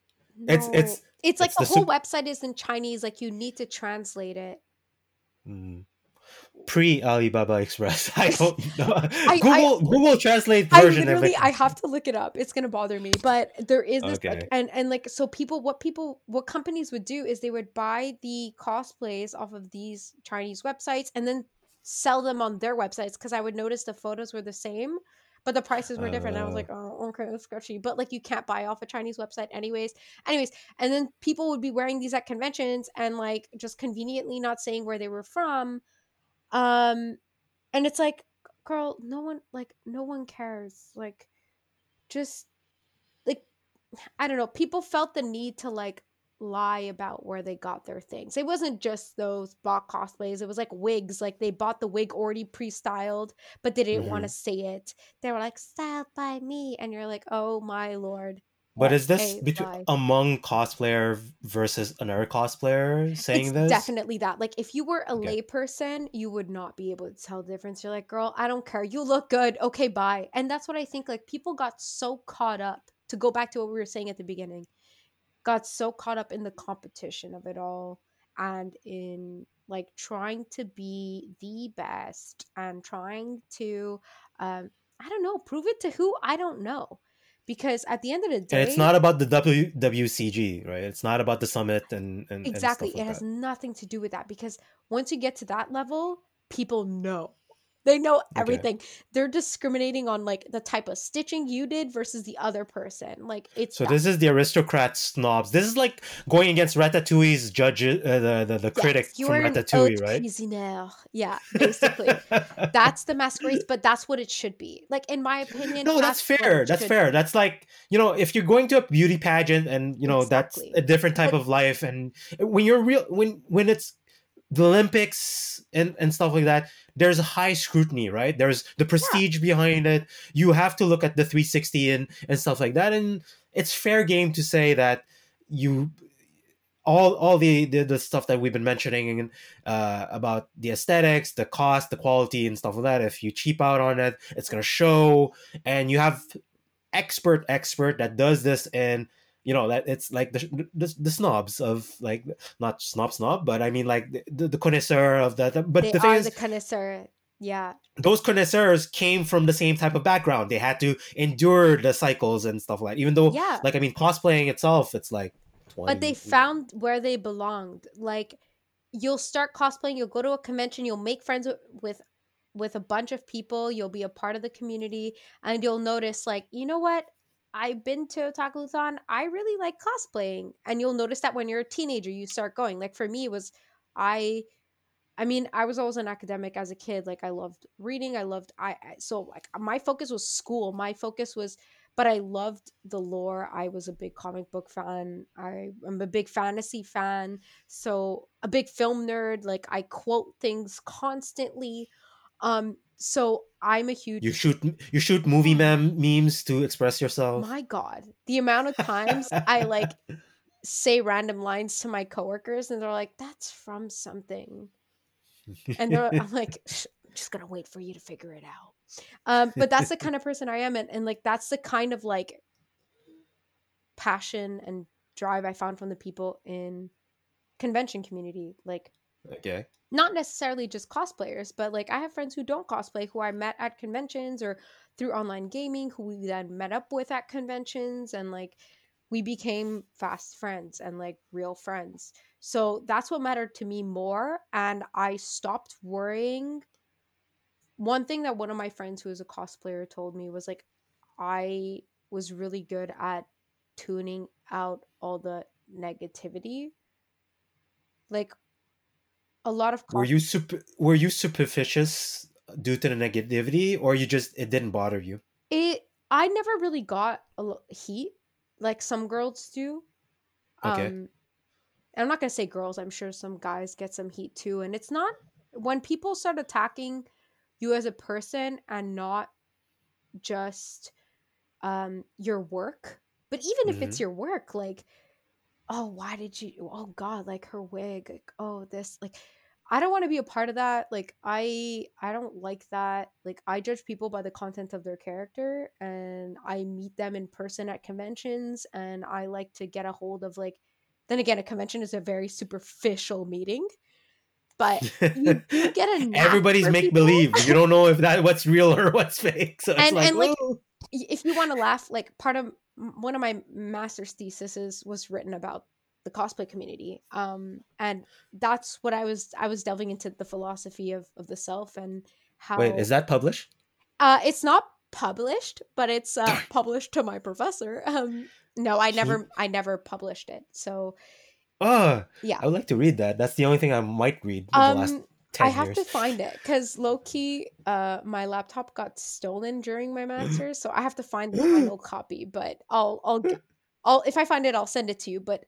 It's- 0.50 0.68
No. 0.68 0.74
it's- 0.74 1.02
it's 1.24 1.40
like 1.40 1.50
it's 1.52 1.58
the, 1.60 1.66
the 1.66 1.74
whole 1.80 1.86
website 1.86 2.28
is 2.28 2.44
in 2.44 2.54
Chinese, 2.54 3.02
like 3.04 3.22
you 3.22 3.32
need 3.32 3.56
to 3.58 3.66
translate 3.66 4.38
it. 4.38 4.62
Mm. 5.48 5.86
Pre 6.68 7.02
Alibaba 7.02 7.56
Express. 7.56 8.12
I 8.18 8.30
don't 8.30 8.60
know. 8.78 8.94
I- 8.94 9.40
Google 9.40 9.82
Google 9.82 10.18
Translate 10.18 10.68
I 10.72 10.82
version. 10.82 11.04
of 11.04 11.08
literally 11.08 11.30
it. 11.32 11.42
I 11.42 11.50
have 11.50 11.74
to 11.82 11.88
look 11.88 12.08
it 12.08 12.16
up. 12.16 12.38
It's 12.38 12.54
gonna 12.54 12.70
bother 12.70 13.00
me. 13.00 13.12
But 13.24 13.52
there 13.68 13.82
is 13.82 14.04
this 14.04 14.20
like 14.24 14.48
and 14.52 14.70
and 14.72 14.90
like 14.90 15.10
so 15.10 15.26
people 15.28 15.62
what 15.62 15.80
people 15.80 16.22
what 16.28 16.46
companies 16.46 16.92
would 16.92 17.06
do 17.06 17.26
is 17.26 17.40
they 17.40 17.52
would 17.52 17.74
buy 17.74 18.14
the 18.22 18.52
cosplays 18.60 19.34
off 19.34 19.54
of 19.54 19.72
these 19.72 20.14
Chinese 20.24 20.62
websites 20.62 21.08
and 21.16 21.26
then 21.28 21.46
sell 21.84 22.22
them 22.22 22.42
on 22.42 22.60
their 22.60 22.76
websites 22.78 23.14
because 23.14 23.34
I 23.34 23.42
would 23.42 23.56
notice 23.56 23.84
the 23.86 23.94
photos 23.94 24.34
were 24.34 24.42
the 24.42 24.54
same. 24.54 24.98
But 25.46 25.56
the 25.56 25.62
prices 25.62 25.98
were 25.98 26.10
different. 26.10 26.36
and 26.36 26.44
I 26.44 26.46
was 26.46 26.54
Oh. 26.54 26.58
like, 26.58 26.70
oh, 26.70 27.08
okay, 27.08 27.24
that's 27.32 27.46
sketchy. 27.46 27.78
But 27.78 27.98
like, 27.98 28.12
you 28.12 28.20
can't 28.20 28.46
buy 28.46 28.66
off 28.66 28.82
a 28.82 28.86
Chinese 28.86 29.18
website, 29.18 29.48
anyways. 29.52 29.94
Anyways, 30.28 30.52
and 30.78 30.92
then 30.92 31.08
people 31.22 31.50
would 31.52 31.62
be 31.62 31.72
wearing 31.72 32.00
these 32.02 32.14
at 32.14 32.26
conventions 32.26 32.90
and 32.98 33.18
like 33.18 33.48
just 33.58 33.78
conveniently 33.78 34.42
not 34.42 34.60
saying 34.60 34.84
where 34.84 34.98
they 35.00 35.08
were 35.08 35.24
from. 35.24 35.80
Um, 36.52 37.18
and 37.74 37.86
it's 37.86 38.00
like, 38.00 38.24
girl, 38.66 38.98
no 39.02 39.22
one 39.22 39.42
like 39.54 39.74
no 39.86 40.04
one 40.04 40.26
cares. 40.26 40.92
Like, 40.96 41.28
just 42.10 42.46
like 43.26 43.44
I 44.20 44.28
don't 44.28 44.38
know. 44.38 44.48
People 44.48 44.82
felt 44.82 45.14
the 45.14 45.22
need 45.22 45.58
to 45.60 45.70
like 45.70 46.04
lie 46.40 46.80
about 46.80 47.26
where 47.26 47.42
they 47.42 47.56
got 47.56 47.86
their 47.86 48.00
things. 48.00 48.38
It 48.38 48.46
wasn't 48.46 48.80
just 48.80 49.18
those 49.18 49.56
bought 49.64 49.88
cosplays. 49.88 50.42
It 50.42 50.48
was 50.48 50.58
like 50.58 50.72
wigs. 50.72 51.22
Like 51.22 51.40
they 51.40 51.52
bought 51.52 51.80
the 51.80 51.88
wig 51.88 52.14
already 52.14 52.44
pre-styled, 52.44 53.34
but 53.64 53.76
they 53.76 53.84
didn't 53.84 54.10
want 54.10 54.24
to 54.24 54.30
say 54.30 54.54
it. 54.54 54.94
They 55.22 55.32
were 55.32 55.40
like 55.40 55.58
styled 55.58 56.08
by 56.16 56.40
me, 56.40 56.76
and 56.80 56.94
you're 56.94 57.08
like, 57.08 57.24
oh 57.32 57.60
my 57.62 57.96
lord. 57.96 58.42
But 58.78 58.94
is 58.94 59.08
this 59.08 59.36
between 59.36 59.68
among 59.88 60.40
cosplayer 60.42 61.18
versus 61.42 61.96
another 62.00 62.26
cosplayer 62.26 63.18
saying 63.18 63.52
it's 63.52 63.52
this? 63.54 63.92
definitely 63.92 64.18
that. 64.20 64.40
Like 64.40 64.54
if 64.58 64.74
you 64.74 64.86
were 64.86 65.04
a 65.08 65.14
Okay. 65.14 65.34
layperson, 65.34 66.10
you 66.14 66.30
would 66.30 66.50
not 66.50 66.78
be 66.78 66.92
able 66.92 67.10
to 67.10 67.14
tell 67.16 67.44
the 67.44 67.52
difference. 67.52 67.84
You're 67.84 67.92
like, 67.92 68.08
girl, 68.08 68.34
I 68.38 68.48
don't 68.48 68.66
care. 68.66 68.84
You 68.84 69.04
look 69.04 69.30
good. 69.30 69.58
Okay, 69.62 69.88
bye. 69.90 70.30
And 70.34 70.50
that's 70.50 70.68
what 70.68 70.78
I 70.78 70.86
think. 70.86 71.10
Like 71.10 71.28
people 71.28 71.54
got 71.54 71.82
so 71.82 72.18
caught 72.26 72.62
up 72.62 72.90
to 73.10 73.18
go 73.18 73.32
back 73.32 73.52
to 73.52 73.60
what 73.60 73.68
we 73.68 73.74
were 73.74 73.86
saying 73.86 74.10
at 74.10 74.18
the 74.18 74.24
beginning, 74.24 74.66
got 75.44 75.68
so 75.68 75.92
caught 75.92 76.18
up 76.20 76.32
in 76.32 76.44
the 76.44 76.52
competition 76.52 77.36
of 77.36 77.46
it 77.48 77.58
all 77.58 78.02
and 78.38 78.78
in 78.86 79.48
like 79.70 79.88
trying 79.98 80.46
to 80.52 80.66
be 80.66 81.32
the 81.42 81.74
best 81.78 82.48
and 82.58 82.84
trying 82.84 83.42
to 83.52 84.02
um 84.40 84.72
I 85.00 85.10
don't 85.10 85.24
know, 85.24 85.38
prove 85.40 85.68
it 85.68 85.80
to 85.82 85.92
who? 85.92 86.16
I 86.24 86.38
don't 86.38 86.62
know. 86.62 87.00
Because 87.48 87.86
at 87.88 88.02
the 88.02 88.12
end 88.12 88.26
of 88.26 88.32
the 88.32 88.42
day, 88.42 88.62
And 88.62 88.68
it's 88.70 88.78
not 88.78 88.94
about 88.96 89.20
the 89.20 89.26
w- 89.26 89.72
WCG, 89.72 90.68
right? 90.68 90.84
It's 90.84 91.04
not 91.04 91.22
about 91.22 91.40
the 91.40 91.48
summit 91.48 91.92
and 91.92 92.28
and 92.30 92.46
exactly 92.46 92.90
And 92.90 93.00
stuff 93.00 93.06
it 93.06 93.08
has 93.08 93.20
that. 93.22 93.26
nothing 93.26 93.74
to 93.76 93.86
do 93.86 94.02
with 94.02 94.12
that 94.12 94.28
because 94.28 94.60
once 94.90 95.12
you 95.12 95.18
get 95.18 95.38
to 95.38 95.46
that 95.46 95.72
level 95.72 96.20
people 96.50 96.86
know 96.86 97.32
they 97.88 97.98
know 97.98 98.22
everything 98.36 98.80
they're 99.14 99.28
discriminating 99.28 100.08
on 100.08 100.26
like 100.32 100.46
the 100.52 100.60
type 100.60 100.88
of 100.90 100.98
stitching 100.98 101.48
you 101.48 101.66
did 101.66 101.92
versus 101.92 102.24
the 102.30 102.38
other 102.38 102.64
person 102.66 103.14
like 103.34 103.48
it's 103.56 103.76
So 103.78 103.84
that. 103.86 103.90
this 103.94 104.06
is 104.06 104.18
the 104.20 104.28
aristocrat 104.28 104.98
snobs. 104.98 105.50
This 105.52 105.66
is 105.66 105.76
like 105.78 106.04
going 106.30 106.50
against 106.50 106.76
Ratatouille's 106.78 107.50
judge, 107.50 107.82
uh, 107.84 107.96
the, 108.28 108.46
the 108.48 108.58
the 108.68 108.72
critic 108.72 109.06
yes, 109.08 109.20
you 109.20 109.26
from 109.28 109.36
Ratatouille, 109.48 110.02
right? 110.02 110.22
cuisinière. 110.22 110.92
yeah 111.14 111.40
basically 111.66 112.10
that's 112.74 113.06
the 113.06 113.16
masquerade, 113.16 113.64
but 113.68 113.82
that's 113.82 114.08
what 114.10 114.20
it 114.20 114.30
should 114.30 114.58
be 114.58 114.84
like 114.90 115.06
in 115.10 115.24
my 115.24 115.38
opinion 115.48 115.86
no, 115.86 116.00
that's 116.02 116.22
what 116.30 116.40
fair. 116.40 116.66
That's 116.66 116.86
fair. 116.86 117.06
be. 117.08 117.12
That's 117.18 117.34
like 117.34 117.68
you 117.90 117.98
know, 117.98 118.12
if 118.24 118.36
you're 118.36 118.44
going 118.54 118.68
to 118.70 118.78
a 118.78 118.82
beauty 118.98 119.18
pageant 119.18 119.66
and 119.68 119.84
you 120.02 120.08
know 120.08 120.22
Exactly. 120.22 120.72
that's 120.74 120.84
a 120.84 120.86
different 120.92 121.16
type 121.16 121.32
But- 121.32 121.42
of 121.42 121.48
life, 121.48 121.80
and 121.84 122.12
when 122.40 122.66
you're 122.66 122.82
real, 122.92 123.06
when 123.10 123.42
when 123.48 123.70
it's 123.70 123.94
the 124.52 124.64
Olympics 124.66 125.64
and 125.74 125.96
and 126.00 126.14
stuff 126.14 126.34
like 126.34 126.46
that, 126.46 126.70
there's 126.98 127.20
a 127.20 127.24
high 127.24 127.54
scrutiny, 127.54 128.10
right? 128.10 128.38
There's 128.38 128.64
the 128.78 128.86
prestige 128.86 129.40
behind 129.40 129.86
it. 129.86 130.08
You 130.34 130.52
have 130.52 130.76
to 130.78 130.86
look 130.86 131.04
at 131.04 131.16
the 131.16 131.24
360 131.24 131.92
and 131.92 132.08
and 132.28 132.40
stuff 132.40 132.60
like 132.60 132.74
that, 132.74 132.92
and 132.94 133.22
it's 133.54 133.74
fair 133.74 134.04
game 134.04 134.34
to 134.34 134.44
say 134.44 134.74
that 134.74 135.04
you 135.48 135.92
all 136.84 137.14
all 137.16 137.38
the 137.38 137.66
the, 137.66 137.84
the 137.84 138.00
stuff 138.00 138.28
that 138.28 138.42
we've 138.42 138.54
been 138.54 138.64
mentioning 138.64 139.30
uh, 139.66 140.08
about 140.10 140.50
the 140.58 140.72
aesthetics, 140.72 141.34
the 141.34 141.46
cost, 141.46 141.92
the 141.92 141.98
quality, 141.98 142.48
and 142.48 142.58
stuff 142.58 142.76
like 142.76 142.84
that. 142.84 143.02
If 143.02 143.22
you 143.22 143.32
cheap 143.32 143.62
out 143.62 143.80
on 143.80 144.00
it, 144.00 144.18
it's 144.36 144.50
gonna 144.50 144.64
show, 144.64 145.34
and 145.66 145.92
you 145.92 146.00
have 146.00 146.24
expert 146.94 147.46
expert 147.48 148.00
that 148.00 148.18
does 148.18 148.42
this 148.42 148.66
and 148.68 149.08
you 149.48 149.54
know 149.54 149.70
that 149.70 149.88
it's 149.88 150.12
like 150.12 150.34
the, 150.34 150.68
the, 150.76 150.94
the 151.00 151.10
snobs 151.10 151.62
of 151.62 151.90
like 152.02 152.26
not 152.60 152.82
snob 152.82 153.14
snob 153.14 153.46
but 153.46 153.62
i 153.62 153.70
mean 153.70 153.86
like 153.86 154.06
the, 154.30 154.50
the 154.50 154.58
connoisseur 154.58 155.16
of 155.16 155.38
that 155.38 155.54
but 155.72 155.84
they 155.84 155.92
the 155.94 156.00
thing 156.02 156.12
are 156.12 156.16
is 156.16 156.26
the 156.26 156.32
connoisseur 156.32 157.08
yeah. 157.40 157.74
those 157.96 158.20
connoisseurs 158.20 158.88
came 158.88 159.24
from 159.24 159.46
the 159.46 159.54
same 159.54 159.76
type 159.76 159.94
of 159.94 160.04
background. 160.04 160.50
They 160.50 160.58
had 160.58 160.80
to 160.80 160.96
endure 161.16 161.78
the 161.78 161.94
cycles 161.94 162.46
and 162.46 162.60
stuff 162.60 162.82
like 162.82 162.96
that. 162.96 163.02
Even 163.02 163.14
though 163.14 163.32
yeah. 163.32 163.60
like 163.64 163.76
i 163.76 163.80
mean 163.80 163.94
cosplaying 163.94 164.48
itself 164.48 164.96
it's 164.96 165.12
like 165.12 165.36
20, 165.76 165.94
but 165.94 166.02
they 166.02 166.16
found 166.16 166.72
where 166.74 167.00
they 167.00 167.16
belonged. 167.16 167.86
Like 167.96 168.34
you'll 168.92 169.20
start 169.20 169.54
cosplaying 169.54 169.98
you'll 169.98 170.08
go 170.08 170.24
to 170.24 170.32
a 170.32 170.38
convention 170.40 170.84
you'll 170.84 170.98
make 170.98 171.22
friends 171.22 171.48
with 171.84 172.02
with 172.56 172.76
a 172.76 172.80
bunch 172.80 173.12
of 173.12 173.28
people 173.28 173.72
you'll 173.72 173.88
be 173.88 174.02
a 174.02 174.10
part 174.10 174.36
of 174.36 174.42
the 174.42 174.50
community 174.50 175.14
and 175.44 175.64
you'll 175.64 175.78
notice 175.78 176.26
like 176.26 176.48
you 176.50 176.66
know 176.66 176.80
what 176.80 177.06
i've 177.54 177.84
been 177.84 178.08
to 178.08 178.20
otakuthon 178.32 178.98
i 179.10 179.24
really 179.26 179.58
like 179.60 179.76
cosplaying 179.80 180.52
and 180.66 180.80
you'll 180.80 180.94
notice 180.94 181.22
that 181.22 181.34
when 181.34 181.50
you're 181.50 181.62
a 181.62 181.64
teenager 181.64 182.10
you 182.12 182.28
start 182.28 182.56
going 182.56 182.80
like 182.80 182.96
for 182.96 183.08
me 183.08 183.26
it 183.26 183.32
was 183.32 183.52
i 183.96 184.44
i 185.18 185.26
mean 185.26 185.48
i 185.54 185.66
was 185.66 185.80
always 185.80 185.98
an 185.98 186.08
academic 186.08 186.58
as 186.58 186.72
a 186.72 186.76
kid 186.76 187.08
like 187.08 187.24
i 187.24 187.30
loved 187.30 187.66
reading 187.80 188.16
i 188.18 188.24
loved 188.24 188.52
i 188.58 188.72
I- 188.72 188.96
so 189.00 189.22
like 189.22 189.48
my 189.58 189.80
focus 189.80 190.12
was 190.12 190.28
school 190.28 190.72
my 190.74 190.94
focus 190.94 191.36
was 191.36 191.58
but 191.96 192.06
I 192.06 192.20
loved 192.20 192.72
the 192.86 193.00
lore. 193.00 193.50
I 193.52 193.70
was 193.70 193.88
a 193.88 193.92
big 193.92 194.14
comic 194.14 194.52
book 194.52 194.70
fan. 194.70 195.26
I 195.36 195.72
am 195.88 196.00
a 196.00 196.06
big 196.06 196.30
fantasy 196.30 196.84
fan. 196.84 197.40
So 197.66 198.28
a 198.44 198.48
big 198.48 198.70
film 198.70 199.08
nerd. 199.08 199.46
Like 199.46 199.66
I 199.70 199.82
quote 199.82 200.36
things 200.40 200.80
constantly. 200.80 201.90
Um, 202.42 202.78
so 202.98 203.44
I'm 203.62 203.90
a 203.90 203.94
huge 203.94 204.24
you 204.24 204.34
shoot 204.34 204.60
you 204.92 205.00
shoot 205.00 205.26
movie 205.26 205.56
mem- 205.64 206.00
memes 206.00 206.44
to 206.46 206.64
express 206.64 207.00
yourself 207.02 207.48
my 207.48 207.62
God. 207.62 208.04
The 208.26 208.38
amount 208.38 208.68
of 208.68 208.76
times 208.76 209.30
I 209.32 209.64
like 209.64 209.92
say 210.64 211.02
random 211.02 211.42
lines 211.42 211.80
to 211.80 211.88
my 211.88 212.04
coworkers 212.04 212.72
and 212.72 212.82
they're 212.82 212.92
like, 212.92 213.12
that's 213.18 213.52
from 213.52 213.90
something. 213.90 214.68
And 215.80 215.92
they're, 215.92 216.14
I'm 216.14 216.32
like, 216.32 216.58
I'm 216.70 217.14
just 217.14 217.32
gonna 217.32 217.46
wait 217.46 217.68
for 217.68 217.80
you 217.80 217.94
to 217.94 218.00
figure 218.00 218.34
it 218.34 218.44
out. 218.44 218.74
Um, 219.26 219.54
but 219.56 219.70
that's 219.70 219.90
the 219.90 219.98
kind 219.98 220.16
of 220.16 220.24
person 220.24 220.50
I 220.50 220.58
am, 220.58 220.76
and, 220.76 220.90
and 220.90 221.06
like 221.06 221.22
that's 221.24 221.50
the 221.50 221.58
kind 221.58 221.94
of 221.94 222.04
like 222.04 222.42
passion 223.96 224.62
and 224.66 224.86
drive 225.16 225.46
I 225.46 225.54
found 225.54 225.80
from 225.80 225.90
the 225.90 225.96
people 225.96 226.40
in 226.46 226.90
convention 227.60 228.04
community. 228.04 228.56
Like 228.66 228.92
okay 229.32 229.66
not 229.92 230.14
necessarily 230.14 230.68
just 230.68 230.90
cosplayers, 230.90 231.54
but 231.56 231.72
like 231.72 231.90
I 231.90 232.00
have 232.00 232.14
friends 232.14 232.36
who 232.36 232.44
don't 232.44 232.68
cosplay 232.68 233.10
who 233.10 233.22
I 233.22 233.32
met 233.32 233.56
at 233.60 233.78
conventions 233.78 234.44
or 234.44 234.58
through 234.98 235.14
online 235.14 235.48
gaming 235.48 235.90
who 235.90 236.04
we 236.04 236.28
then 236.28 236.58
met 236.58 236.74
up 236.74 236.92
with 236.92 237.12
at 237.12 237.30
conventions 237.30 238.14
and 238.14 238.32
like 238.32 238.58
we 239.10 239.22
became 239.22 239.84
fast 239.94 240.38
friends 240.38 240.82
and 240.82 241.00
like 241.00 241.18
real 241.32 241.56
friends. 241.56 242.12
So 242.40 242.84
that's 242.86 243.10
what 243.10 243.22
mattered 243.22 243.56
to 243.56 243.66
me 243.66 243.82
more 243.82 244.40
and 244.52 244.84
I 244.94 245.16
stopped 245.16 245.78
worrying. 245.82 246.64
One 247.78 248.04
thing 248.04 248.24
that 248.24 248.36
one 248.36 248.50
of 248.50 248.58
my 248.58 248.70
friends 248.70 249.02
who 249.02 249.10
is 249.10 249.22
a 249.22 249.26
cosplayer 249.26 249.90
told 249.90 250.16
me 250.16 250.30
was 250.30 250.48
like 250.48 250.66
I 251.18 251.80
was 252.12 252.34
really 252.34 252.62
good 252.62 252.94
at 253.00 253.26
tuning 253.78 254.28
out 254.52 254.82
all 255.00 255.20
the 255.20 255.46
negativity. 255.74 256.72
Like 258.10 258.34
a 259.48 259.52
lot 259.52 259.74
of 259.74 259.84
were 259.94 260.04
you 260.04 260.20
super 260.20 260.60
were 260.78 260.96
you 260.96 261.10
superstitious 261.10 262.28
due 262.62 262.76
to 262.78 262.90
the 262.90 262.96
negativity 262.96 263.78
or 263.82 263.96
you 263.96 264.06
just 264.06 264.38
it 264.38 264.50
didn't 264.50 264.72
bother 264.72 265.00
you? 265.00 265.22
It 265.50 265.88
i 266.12 266.28
never 266.28 266.52
really 266.60 266.82
got 266.82 267.22
a 267.38 267.54
heat 267.70 268.12
like 268.60 268.82
some 268.82 269.08
girls 269.08 269.50
do. 269.54 269.84
Okay. 270.66 270.88
um 270.88 271.10
and 271.94 272.04
i'm 272.04 272.08
not 272.08 272.20
gonna 272.20 272.30
say 272.30 272.46
girls 272.46 272.78
i'm 272.78 272.90
sure 272.90 273.12
some 273.12 273.38
guys 273.38 273.76
get 273.76 273.94
some 273.94 274.10
heat 274.10 274.36
too 274.36 274.62
and 274.62 274.74
it's 274.74 274.90
not 274.90 275.14
when 275.54 275.82
people 275.82 276.16
start 276.16 276.40
attacking 276.40 277.04
you 277.60 277.74
as 277.74 277.86
a 277.86 277.92
person 277.92 278.60
and 278.68 278.96
not 278.96 279.30
just 280.22 280.92
um 281.62 282.04
your 282.18 282.42
work 282.42 283.00
but 283.30 283.40
even 283.40 283.76
if 283.76 283.82
it's 283.82 284.00
your 284.00 284.12
work 284.12 284.56
like 284.56 284.84
oh 285.70 285.86
why 285.86 286.16
did 286.16 286.40
you 286.42 286.54
oh 286.60 286.88
god 286.96 287.28
like 287.28 287.46
her 287.48 287.62
wig 287.62 288.10
like 288.10 288.32
oh 288.40 288.66
this 288.66 288.98
like 289.02 289.16
i 289.70 289.80
don't 289.80 289.92
want 289.92 290.04
to 290.04 290.10
be 290.10 290.18
a 290.18 290.24
part 290.24 290.50
of 290.50 290.56
that 290.56 290.88
like 290.92 291.14
i 291.24 291.86
i 292.02 292.12
don't 292.12 292.36
like 292.36 292.66
that 292.72 293.10
like 293.26 293.42
i 293.48 293.60
judge 293.60 293.84
people 293.86 294.10
by 294.10 294.22
the 294.22 294.32
content 294.32 294.74
of 294.74 294.84
their 294.84 294.98
character 294.98 295.70
and 295.82 296.38
i 296.46 296.64
meet 296.64 296.96
them 296.98 297.16
in 297.16 297.28
person 297.28 297.70
at 297.70 297.84
conventions 297.84 298.66
and 298.74 299.04
i 299.06 299.26
like 299.26 299.52
to 299.54 299.66
get 299.68 299.86
a 299.86 299.92
hold 299.92 300.24
of 300.24 300.38
like 300.38 300.56
then 301.10 301.20
again 301.20 301.38
a 301.38 301.44
convention 301.44 301.82
is 301.82 301.94
a 301.94 302.00
very 302.00 302.28
superficial 302.28 303.26
meeting 303.26 303.66
but 304.58 304.82
you 305.16 305.42
do 305.50 305.72
get 305.72 305.88
a 305.90 306.12
everybody's 306.16 306.70
make 306.70 306.94
believe 306.94 307.32
you 307.46 307.54
don't 307.54 307.70
know 307.70 307.88
if 307.88 307.98
that 308.00 308.24
what's 308.24 308.46
real 308.46 308.74
or 308.76 308.92
what's 308.92 309.20
fake 309.20 309.62
so 309.62 309.74
it's 309.74 309.82
And- 309.82 309.96
like, 309.96 310.08
and, 310.08 310.18
like, 310.18 310.36
if 310.92 311.26
you 311.26 311.36
want 311.36 311.52
to 311.52 311.58
laugh 311.58 311.90
like 311.92 312.18
part 312.18 312.36
of 312.36 312.52
one 312.76 313.16
of 313.16 313.22
my 313.22 313.42
master's 313.54 314.12
theses 314.14 314.84
was 314.86 315.10
written 315.10 315.34
about 315.34 315.66
the 316.08 316.12
cosplay 316.20 316.48
community 316.48 317.02
um 317.12 317.42
and 317.80 318.06
that's 318.34 318.80
what 318.84 318.94
i 318.94 319.04
was 319.04 319.34
i 319.38 319.48
was 319.54 319.64
delving 319.64 319.92
into 319.92 320.10
the 320.10 320.24
philosophy 320.34 320.94
of 320.94 321.04
of 321.18 321.28
the 321.28 321.36
self 321.36 321.76
and 321.76 322.06
how 322.38 322.58
wait 322.62 322.76
is 322.80 322.90
that 322.90 323.08
published 323.08 323.54
uh 324.00 324.20
it's 324.24 324.44
not 324.52 324.64
published 324.92 325.62
but 325.76 325.90
it's 325.90 326.16
uh 326.18 326.40
published 326.50 326.94
to 326.94 327.04
my 327.04 327.20
professor 327.20 327.84
um 327.86 328.28
no 328.56 328.80
i 328.80 328.92
never 328.92 329.28
i 329.38 329.48
never 329.48 329.78
published 329.78 330.30
it 330.30 330.44
so 330.52 330.96
oh 331.60 332.04
Yeah. 332.24 332.40
i 332.42 332.46
would 332.46 332.54
like 332.54 332.68
to 332.68 332.78
read 332.78 332.98
that 333.04 333.18
that's 333.18 333.36
the 333.36 333.46
only 333.46 333.58
thing 333.58 333.74
i 333.74 333.82
might 333.82 334.24
read 334.24 334.48
in 334.54 334.60
the 334.60 334.74
last 334.74 334.94
um 334.96 335.04
10 335.34 335.48
I 335.48 335.50
have 335.52 335.68
years 335.68 335.78
to 335.78 335.84
find 335.86 336.20
it 336.22 336.34
because 336.42 336.80
low 336.80 336.98
key, 336.98 337.50
uh, 337.68 338.00
my 338.04 338.26
laptop 338.26 338.74
got 338.74 338.98
stolen 338.98 339.62
during 339.62 339.94
my 339.94 340.06
master's, 340.14 340.58
so 340.58 340.72
I 340.74 340.82
have 340.82 340.96
to 340.96 341.04
find 341.04 341.32
the 341.34 341.44
final 341.44 341.78
copy. 341.78 342.26
But 342.26 342.64
I'll, 342.72 343.02
I'll, 343.04 343.22
I'll, 343.86 344.04
if 344.08 344.18
I 344.18 344.26
find 344.26 344.46
it, 344.48 344.56
I'll 344.56 344.66
send 344.78 344.90
it 344.90 345.00
to 345.02 345.12
you. 345.12 345.20
But 345.20 345.46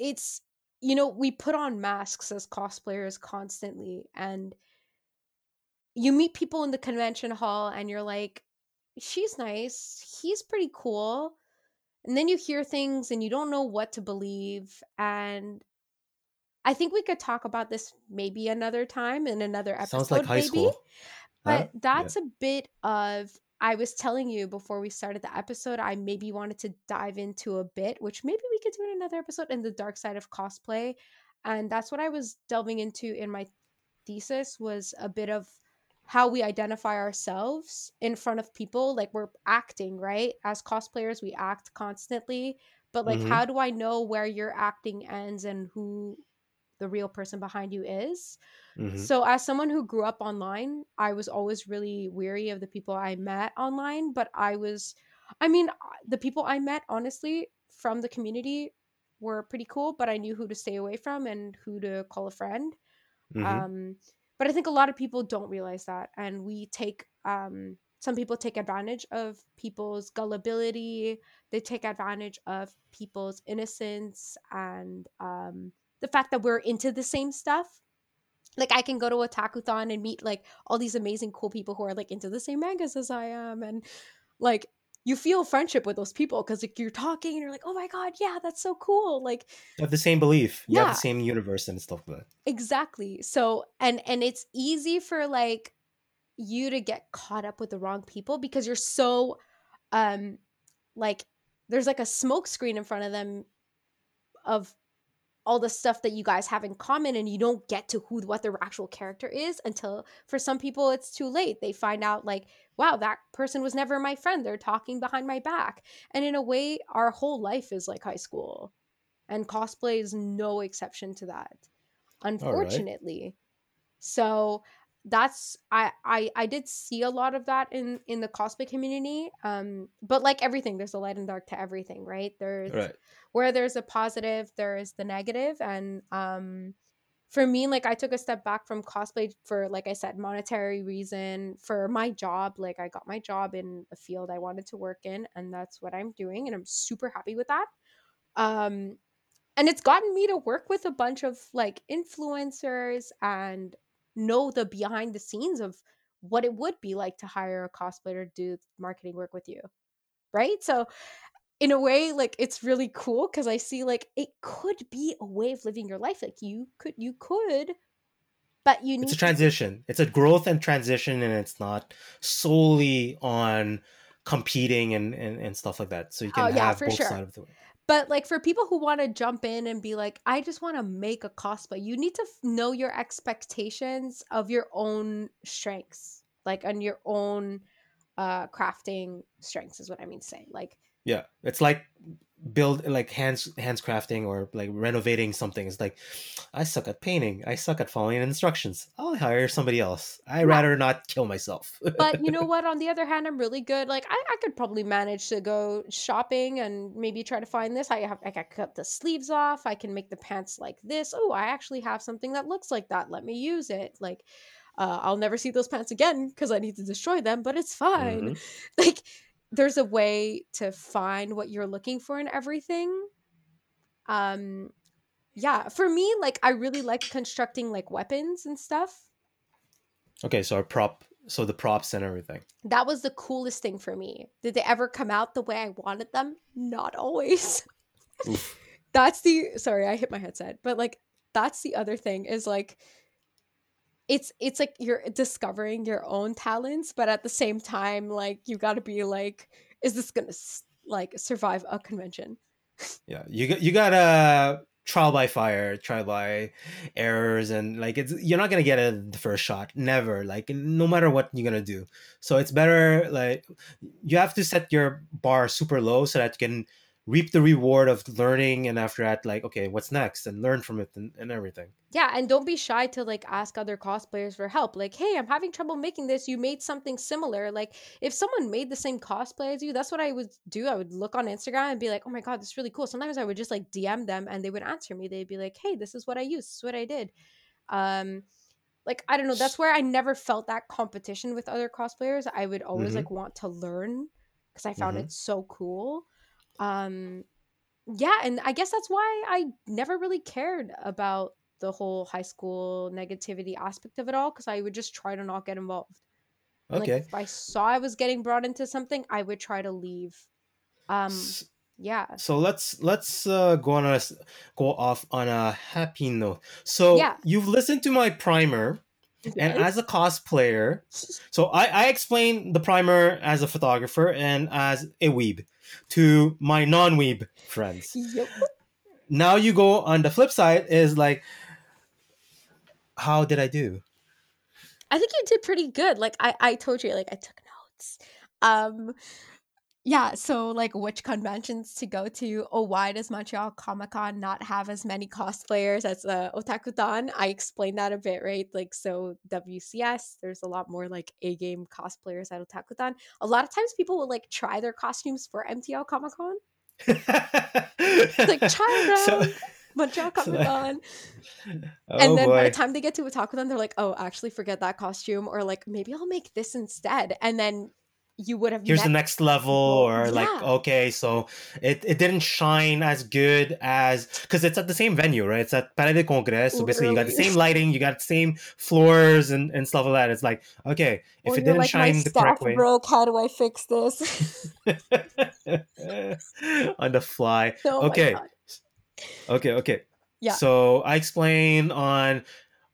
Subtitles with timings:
[0.00, 0.40] it's
[0.80, 4.54] you know we put on masks as cosplayers constantly and
[5.94, 8.42] you meet people in the convention hall and you're like
[8.98, 11.34] she's nice he's pretty cool
[12.06, 15.62] and then you hear things and you don't know what to believe and
[16.64, 20.24] i think we could talk about this maybe another time in another episode Sounds like
[20.24, 20.74] high maybe school.
[21.44, 21.66] but Huh?
[21.74, 23.30] that's a bit of
[23.60, 27.58] I was telling you before we started the episode, I maybe wanted to dive into
[27.58, 30.30] a bit, which maybe we could do in another episode in the dark side of
[30.30, 30.94] cosplay.
[31.44, 33.46] And that's what I was delving into in my
[34.06, 35.48] thesis was a bit of
[36.06, 38.96] how we identify ourselves in front of people.
[38.96, 40.34] Like we're acting, right?
[40.44, 42.58] As cosplayers, we act constantly.
[42.92, 43.22] But like Mhm.
[43.22, 46.18] how do I know where your acting ends and who
[46.80, 48.38] the real person behind you is?
[48.76, 49.06] Mhm.
[49.06, 52.94] So, as someone who grew up online, I was always really weary of the people
[52.94, 54.12] I met online.
[54.12, 54.94] But I was,
[55.40, 55.70] I mean,
[56.06, 58.74] the people I met, honestly, from the community
[59.20, 62.26] were pretty cool, but I knew who to stay away from and who to call
[62.26, 62.76] a friend.
[63.34, 63.60] Mhm.
[63.60, 63.96] Um,
[64.38, 66.10] but I think a lot of people don't realize that.
[66.16, 71.18] And we take, um, some people take advantage of people's gullibility,
[71.50, 77.32] they take advantage of people's innocence and um, the fact that we're into the same
[77.32, 77.66] stuff
[78.56, 81.84] like I can go to Otakuthon and meet like all these amazing cool people who
[81.84, 83.84] are like into the same mangas as I am and
[84.40, 84.66] like
[85.04, 87.86] you feel friendship with those people because like you're talking and you're like oh my
[87.86, 89.46] god yeah that's so cool like
[89.78, 90.64] You have the same belief.
[90.68, 90.92] You have Yeah.
[90.94, 92.26] the same universe and stuff like that.
[92.44, 95.72] exactly so and and it's easy for like
[96.36, 99.38] you to get caught up with the wrong people because you're so
[99.92, 100.38] um
[100.96, 101.24] like
[101.68, 103.44] there's like a smoke screen in front of them
[104.44, 104.74] of
[105.46, 108.20] all the stuff that you guys have in common and you don't get to who
[108.22, 111.60] what their actual character is until for some people it's too late.
[111.60, 114.44] They find out like wow that person was never my friend.
[114.44, 115.84] They're talking behind my back.
[116.12, 118.72] And in a way our whole life is like high school.
[119.28, 121.56] And cosplay is no exception to that
[122.22, 123.34] unfortunately.
[124.00, 124.62] So
[125.06, 129.30] that's I, I i did see a lot of that in in the cosplay community
[129.44, 132.94] um but like everything there's a light and dark to everything right there's Right.
[133.32, 136.74] where there's a positive there is the negative and um
[137.30, 140.82] for me like i took a step back from cosplay for like i said monetary
[140.82, 144.76] reason for my job like i got my job in a field i wanted to
[144.76, 147.66] work in and that's what i'm doing and i'm super happy with that
[148.36, 148.96] um
[149.56, 153.76] and it's gotten me to work with a bunch of like influencers and
[154.16, 155.76] know the behind the scenes of
[156.20, 159.60] what it would be like to hire a cosplayer to do marketing work with you
[160.32, 160.86] right so
[161.60, 165.24] in a way like it's really cool because i see like it could be a
[165.24, 167.72] way of living your life like you could you could
[168.64, 169.84] but you need It's a to- transition.
[169.88, 173.80] It's a growth and transition, and it's not solely on
[174.24, 176.12] competing and, and, and stuff like that.
[176.12, 177.06] So you oh, can Oh, yeah, have both sure.
[177.06, 177.56] sides of the way.
[177.90, 180.76] But like for people who want to jump in and be like i just want
[180.76, 186.22] to make a cosplay you need to f- know your expectations of your own strengths
[186.46, 187.60] like on your own
[188.16, 191.82] uh crafting strengths is what i mean to say like Yeah, it's like
[192.52, 195.66] build like hands hands crafting or like renovating something.
[195.66, 195.98] It's like
[196.54, 197.44] I suck at painting.
[197.46, 198.88] I suck at following instructions.
[198.98, 200.20] I'll hire somebody else.
[200.26, 200.44] I Yeah.
[200.44, 201.78] rather not kill myself.
[201.98, 204.56] but you know what on the other hand i'm really good like I, I could
[204.56, 208.44] probably manage to go shopping and maybe try to find this i have i can
[208.50, 212.02] cut the sleeves off i can make the pants like this oh i actually have
[212.02, 214.24] something that looks like that let me use it like
[214.78, 217.74] uh, i'll never see those pants again because i need to destroy them but it's
[217.74, 218.38] fine Mhm.
[218.78, 218.98] like
[219.52, 222.90] there's a way to find what you're looking for in everything
[224.06, 224.70] um
[225.34, 229.06] yeah for me like i really like constructing like weapons and stuff
[230.22, 232.40] Okay, so our prop, so the props and everything.
[232.64, 234.28] that was the coolest thing for me.
[234.42, 236.36] Did they ever come out the way I wanted them?
[236.54, 237.66] Not always.
[238.92, 240.58] That's the sorry, I hit my headset.
[240.62, 240.98] But like
[241.32, 242.76] that's the other thing is like
[244.10, 248.58] it's it's like you're discovering your own talents, but at the same time like you
[248.58, 249.48] got to be like
[249.82, 250.26] is this to
[250.86, 252.36] like survive a convention?
[253.06, 256.52] Yeah, you you gotta trial by fire, trial by
[256.96, 260.24] errors, and like it's you're not gonna get it the first shot, never.
[260.24, 261.86] Like no matter what you're gonna do,
[262.20, 263.44] so it's better like
[264.02, 266.66] you have to set your bar super low so that you can
[267.06, 270.80] reap the reward of learning, and after that, like okay, what's next, and learn from
[270.80, 271.68] it and, and everything.
[271.92, 274.76] Yeah, and don't be shy to like ask other cosplayers for help.
[274.76, 276.28] Like, hey, I'm having trouble making this.
[276.28, 277.50] You made something similar.
[277.50, 280.68] Like, if someone made the same cosplay as you, that's what I would do.
[280.68, 282.86] I would look on Instagram and be like, oh my God, this is really cool.
[282.86, 285.08] Sometimes I would just like DM them and they would answer me.
[285.08, 286.48] They'd be like, hey, this is what I used.
[286.48, 287.12] This is what I did.
[287.70, 288.22] Um,
[288.86, 289.34] like, I don't know.
[289.34, 292.26] That's where I never felt that competition with other cosplayers.
[292.32, 292.96] I would always Mhm.
[292.96, 294.08] like want to learn
[294.52, 295.04] because I found Mhm.
[295.04, 296.06] it so cool.
[296.58, 297.24] Um,
[297.86, 302.90] yeah, and I guess that's why I never really cared about the whole high school
[302.92, 305.96] negativity aspect of it all because I would just try to not get involved.
[306.72, 306.92] Okay.
[306.92, 310.16] Like if I saw I was getting brought into something, I would try to leave.
[310.88, 311.44] Um, S-
[311.78, 314.00] yeah, So let's let's uh, go on a
[314.56, 316.40] go off on a happy note.
[316.64, 317.16] So Yeah.
[317.24, 318.80] you've listened to my primer,
[319.24, 324.86] and as a cosplayer, so I, I explain the primer as a photographer and as
[325.00, 325.46] a weeb
[325.90, 327.92] to my non-weeb friends.
[327.94, 328.28] Yep.
[329.08, 331.22] Now you go on the flip side is like,
[332.96, 333.80] how did I do?
[334.90, 335.98] I think you did pretty good.
[335.98, 337.98] Like I, I told you, like I took notes.
[338.42, 338.94] Um,
[339.84, 340.14] yeah.
[340.14, 342.46] So like, which conventions to go to?
[342.52, 347.10] Oh, why does Montreal Comic Con not have as many cosplayers as uh, Otakuthon?
[347.16, 348.46] I explained that a bit, right?
[348.52, 352.94] Like, so WCS, there's a lot more like A game cosplayers at Otakuthon.
[353.22, 356.34] A lot of times, people will like try their costumes for MTL Comic Con,
[356.86, 359.34] like try So- around
[359.76, 360.80] Montreal so- Comic Con.
[361.90, 364.60] oh and then by the time they get to Otakuthon, they're like, "Oh, actually, forget
[364.60, 367.70] that costume," or like, "Maybe I'll make this instead." And then
[368.26, 371.26] you would have here's the next level or like okay so
[371.62, 375.40] it, it didn't shine as good as because it's at the same venue right?
[375.40, 378.04] It's at Palais de Congrès so basically you got the same lighting you got the
[378.04, 380.10] same floors and, and stuff like that.
[380.10, 382.86] It's like okay if or it didn't like, shine the correct way broke.
[382.86, 384.52] How do I fix this?
[386.78, 387.54] on the fly.
[387.64, 388.14] Oh Okay.
[389.28, 389.82] Okay okay.
[390.20, 390.34] Yeah.
[390.34, 392.24] so i explain on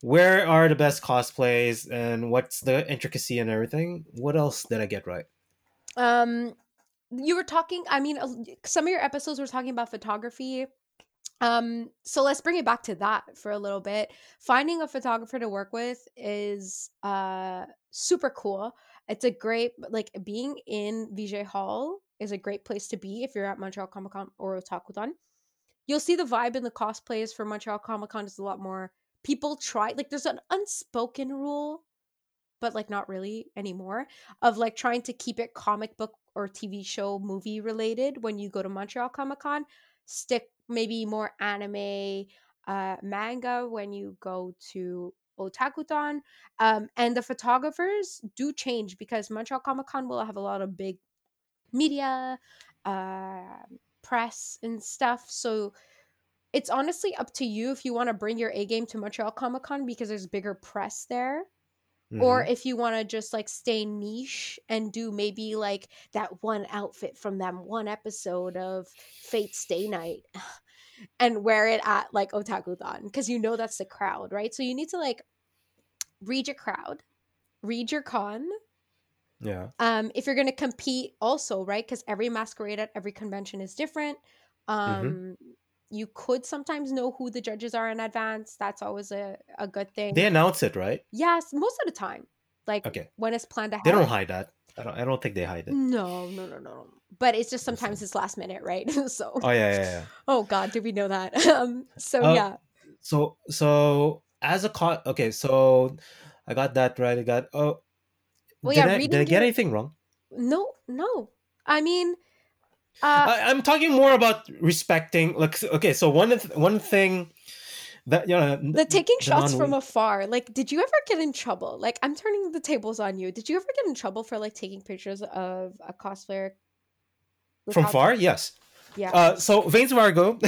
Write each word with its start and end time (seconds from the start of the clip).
where 0.01 0.47
are 0.47 0.69
the 0.69 0.75
best 0.75 1.03
cosplays 1.03 1.89
and 1.91 2.31
what's 2.31 2.61
the 2.61 2.91
intricacy 2.91 3.39
and 3.39 3.49
everything. 3.49 4.05
What 4.13 4.37
else 4.37 4.65
did 4.65 4.81
i 4.81 4.87
get 4.87 5.07
right 5.07 5.27
Um, 5.97 6.55
you 7.11 7.37
were 7.37 7.45
talking. 7.45 7.85
I 7.89 8.01
mean, 8.01 8.19
some 8.65 8.87
of 8.87 8.91
your 8.91 9.03
episodes 9.03 9.39
were 9.39 9.47
talking 9.47 9.71
about 9.71 9.91
photography. 9.91 10.67
Um, 11.41 11.91
so 12.03 12.23
let's 12.23 12.41
bring 12.41 12.57
it 12.57 12.65
back 12.65 12.83
to 12.85 12.95
that 12.97 13.37
for 13.37 13.51
a 13.51 13.59
little 13.59 13.81
bit. 13.81 14.11
Finding 14.41 14.81
a 14.83 14.89
photographer 14.89 15.39
to 15.39 15.49
work 15.49 15.73
with 15.73 16.07
is 16.17 16.91
uh 17.03 17.67
super 17.91 18.31
cool. 18.31 18.73
It's 19.09 19.25
a 19.25 19.31
great 19.31 19.73
like 19.91 20.11
being 20.25 20.59
in 20.67 21.11
VJ 21.15 21.47
Hall 21.47 21.99
is 22.19 22.33
a 22.33 22.39
great 22.39 22.65
place 22.65 22.89
to 22.89 22.97
be 22.97 23.23
if 23.23 23.35
you're 23.35 23.47
at 23.47 23.59
Montreal 23.59 23.87
Comic 23.87 24.13
Con 24.13 24.29
or 24.39 24.59
Otakuthon. 24.61 25.11
You'll 25.87 26.01
see 26.01 26.17
the 26.17 26.25
vibe 26.25 26.57
in 26.57 26.65
the 26.65 26.71
cosplays 26.71 27.35
for 27.35 27.45
Montreal 27.45 27.79
Comic 27.79 28.11
Con 28.11 28.25
is 28.25 28.39
a 28.39 28.43
lot 28.43 28.59
more 28.59 28.93
people 29.23 29.57
try 29.57 29.93
like 29.97 30.09
there's 30.09 30.27
an 30.27 30.41
unspoken 30.51 31.29
rule 31.29 31.83
but 32.67 32.75
like 32.75 32.91
not 32.91 33.09
really 33.09 33.47
anymore 33.57 34.09
of 34.43 34.59
like 34.59 34.75
trying 34.75 35.01
to 35.01 35.13
keep 35.13 35.39
it 35.39 35.55
comic 35.55 35.97
book 35.97 36.15
or 36.35 36.49
TV 36.49 36.85
show 36.85 37.17
movie 37.21 37.61
related 37.61 38.21
when 38.25 38.41
you 38.41 38.51
go 38.51 38.61
to 38.61 38.69
Montreal 38.69 39.09
Comic 39.09 39.39
Con. 39.39 39.65
Stick 40.05 40.51
maybe 40.69 41.07
more 41.07 41.31
anime, 41.39 42.25
uh, 42.67 42.97
manga 43.05 43.69
when 43.69 43.93
you 43.93 44.17
go 44.19 44.53
to 44.73 45.15
Otakuthon. 45.39 46.19
Um, 46.59 46.89
and 46.97 47.17
the 47.17 47.23
photographers 47.23 48.21
do 48.35 48.53
change 48.53 48.99
because 48.99 49.31
Montreal 49.31 49.61
Comic 49.61 49.87
Con 49.87 50.09
will 50.09 50.25
have 50.25 50.37
a 50.37 50.41
lot 50.41 50.61
of 50.61 50.77
big 50.77 50.97
media, 51.73 52.37
uh, 52.85 53.63
press, 54.03 54.59
and 54.65 54.83
stuff. 54.83 55.27
So 55.29 55.73
it's 56.53 56.69
honestly 56.69 57.15
up 57.15 57.33
to 57.35 57.45
you 57.45 57.71
if 57.71 57.85
you 57.85 57.95
want 57.95 58.09
to 58.09 58.15
bring 58.15 58.39
your 58.39 58.51
A 58.53 58.67
game 58.67 58.87
to 58.87 58.99
Montreal 58.99 59.31
Comic 59.31 59.63
Con 59.63 59.87
because 59.87 60.09
there's 60.09 60.27
bigger 60.27 60.55
press 60.55 61.07
there 61.09 61.45
or 62.19 62.43
Mhm. 62.43 62.47
if 62.47 62.65
you 62.65 62.77
want 62.77 62.97
to 62.97 63.05
just 63.05 63.33
like 63.33 63.49
stay 63.49 63.85
niche 63.85 64.59
and 64.69 64.93
do 64.93 65.13
maybe 65.13 65.57
like 65.57 65.89
that 66.13 66.43
one 66.43 66.67
outfit 66.71 67.17
from 67.19 67.39
them 67.39 67.65
one 67.65 67.89
episode 67.89 68.57
of 68.57 68.89
Fate 69.23 69.55
Stay 69.55 69.89
Night 69.89 70.21
and 71.21 71.45
wear 71.45 71.69
it 71.69 71.81
at 71.85 72.13
like 72.15 72.33
Otakuthon 72.33 73.05
because 73.05 73.29
you 73.29 73.39
know 73.39 73.57
that's 73.57 73.79
the 73.79 73.85
crowd, 73.85 74.33
right? 74.33 74.55
So 74.55 74.63
you 74.63 74.75
need 74.75 74.91
to 74.91 74.99
like 74.99 75.23
read 76.21 76.49
your 76.49 76.57
crowd, 76.57 77.03
read 77.63 77.93
your 77.93 78.03
con. 78.03 78.49
yeah 79.41 79.71
Um, 79.79 80.11
if 80.15 80.27
you're 80.27 80.35
gonna 80.35 80.53
compete, 80.53 81.13
also 81.21 81.63
right, 81.65 81.85
because 81.85 82.03
every 82.09 82.29
masquerade 82.29 82.79
at 82.81 82.91
every 82.95 83.13
convention 83.13 83.61
is 83.61 83.75
different. 83.75 84.19
Um, 84.69 85.37
you 85.91 86.07
could 86.15 86.45
sometimes 86.45 86.93
know 86.93 87.13
who 87.13 87.31
the 87.31 87.41
judges 87.41 87.75
are 87.75 87.89
in 87.91 88.01
advance. 88.01 88.57
That's 88.59 88.83
always 88.83 89.13
a, 89.13 89.37
a 89.59 89.69
good 89.69 89.91
thing. 89.91 90.15
they 90.15 90.27
announce 90.27 90.63
it 90.63 90.77
right 90.77 91.01
Yes, 91.13 91.53
most 91.53 91.79
of 91.81 91.87
the 91.87 91.93
time. 91.93 92.27
Like 92.67 92.87
Okay. 92.87 93.09
when 93.17 93.33
it's 93.35 93.45
planned 93.45 93.73
ahead. 93.73 93.85
They 93.85 93.93
don't 93.93 94.09
hide 94.09 94.29
that. 94.29 94.51
I 94.79 94.83
don't. 94.83 94.99
I 94.99 95.05
don't 95.05 95.23
think 95.23 95.35
they 95.35 95.45
hide 95.45 95.69
it. 95.69 95.73
No, 95.73 96.29
no, 96.31 96.47
no, 96.47 96.59
no, 96.59 96.71
no. 96.71 96.87
But 97.19 97.35
it's 97.35 97.49
just 97.49 97.65
sometimes 97.65 98.03
it's 98.03 98.15
last 98.15 98.37
minute, 98.37 98.63
right? 98.63 98.91
so 99.07 99.33
Oh 99.43 99.51
yeah, 99.51 99.71
yeah, 99.71 99.83
yeah. 99.83 100.05
oh 100.29 100.43
god, 100.43 100.73
did 100.73 100.85
we 100.85 100.93
know 100.93 101.09
that? 101.09 101.35
um 101.47 101.87
so 101.97 102.23
Uh, 102.23 102.35
yeah. 102.35 102.57
So 103.01 103.37
so 103.49 104.23
as 104.43 104.65
a 104.65 104.69
co- 104.69 105.01
okay, 105.07 105.31
so 105.31 105.97
I 106.47 106.55
got 106.55 106.75
that 106.75 106.99
right. 106.99 107.19
I 107.19 107.23
got 107.23 107.47
oh. 107.55 107.81
Well, 108.63 108.75
did 108.75 108.85
yeah, 108.85 108.95
I, 108.95 108.99
did 108.99 109.15
I 109.15 109.25
get 109.25 109.43
anything 109.43 109.71
wrong? 109.71 109.95
No, 110.31 110.73
no. 110.89 111.31
I 111.67 111.81
mean 111.81 112.15
uh 113.03 113.27
I, 113.29 113.51
I'm 113.51 113.63
talking 113.63 113.93
more 113.93 114.13
about 114.13 114.49
respecting. 114.61 115.35
Like 115.35 115.63
okay, 115.65 115.93
so 115.93 116.11
one 116.11 116.31
one 116.55 116.79
thing 116.79 117.31
that 118.07 118.29
you 118.29 118.37
know 118.37 118.57
the 118.57 118.85
taking 118.85 119.17
shots 119.21 119.53
non- 119.53 119.61
from 119.61 119.73
afar. 119.75 120.27
Like 120.27 120.53
did 120.55 120.73
you 120.73 120.81
ever 120.81 120.99
get 121.07 121.19
in 121.19 121.33
trouble? 121.33 121.79
Like 121.79 121.99
I'm 122.03 122.15
turning 122.15 122.53
the 122.53 122.61
tables 122.61 123.01
on 123.01 123.19
you. 123.19 123.33
Did 123.33 123.49
you 123.49 123.57
ever 123.57 123.67
get 123.75 123.87
in 123.87 123.95
trouble 123.95 124.23
for 124.23 124.39
like 124.39 124.55
taking 124.55 124.81
pictures 124.81 125.23
of 125.23 125.75
a 125.87 125.93
cosplayer 125.93 126.53
from 127.73 127.87
far. 127.87 128.15
Yes. 128.15 128.53
Yeah. 128.97 129.11
Uh, 129.11 129.37
so 129.37 129.63
Vanes 129.63 129.93
Vargo, 129.93 130.41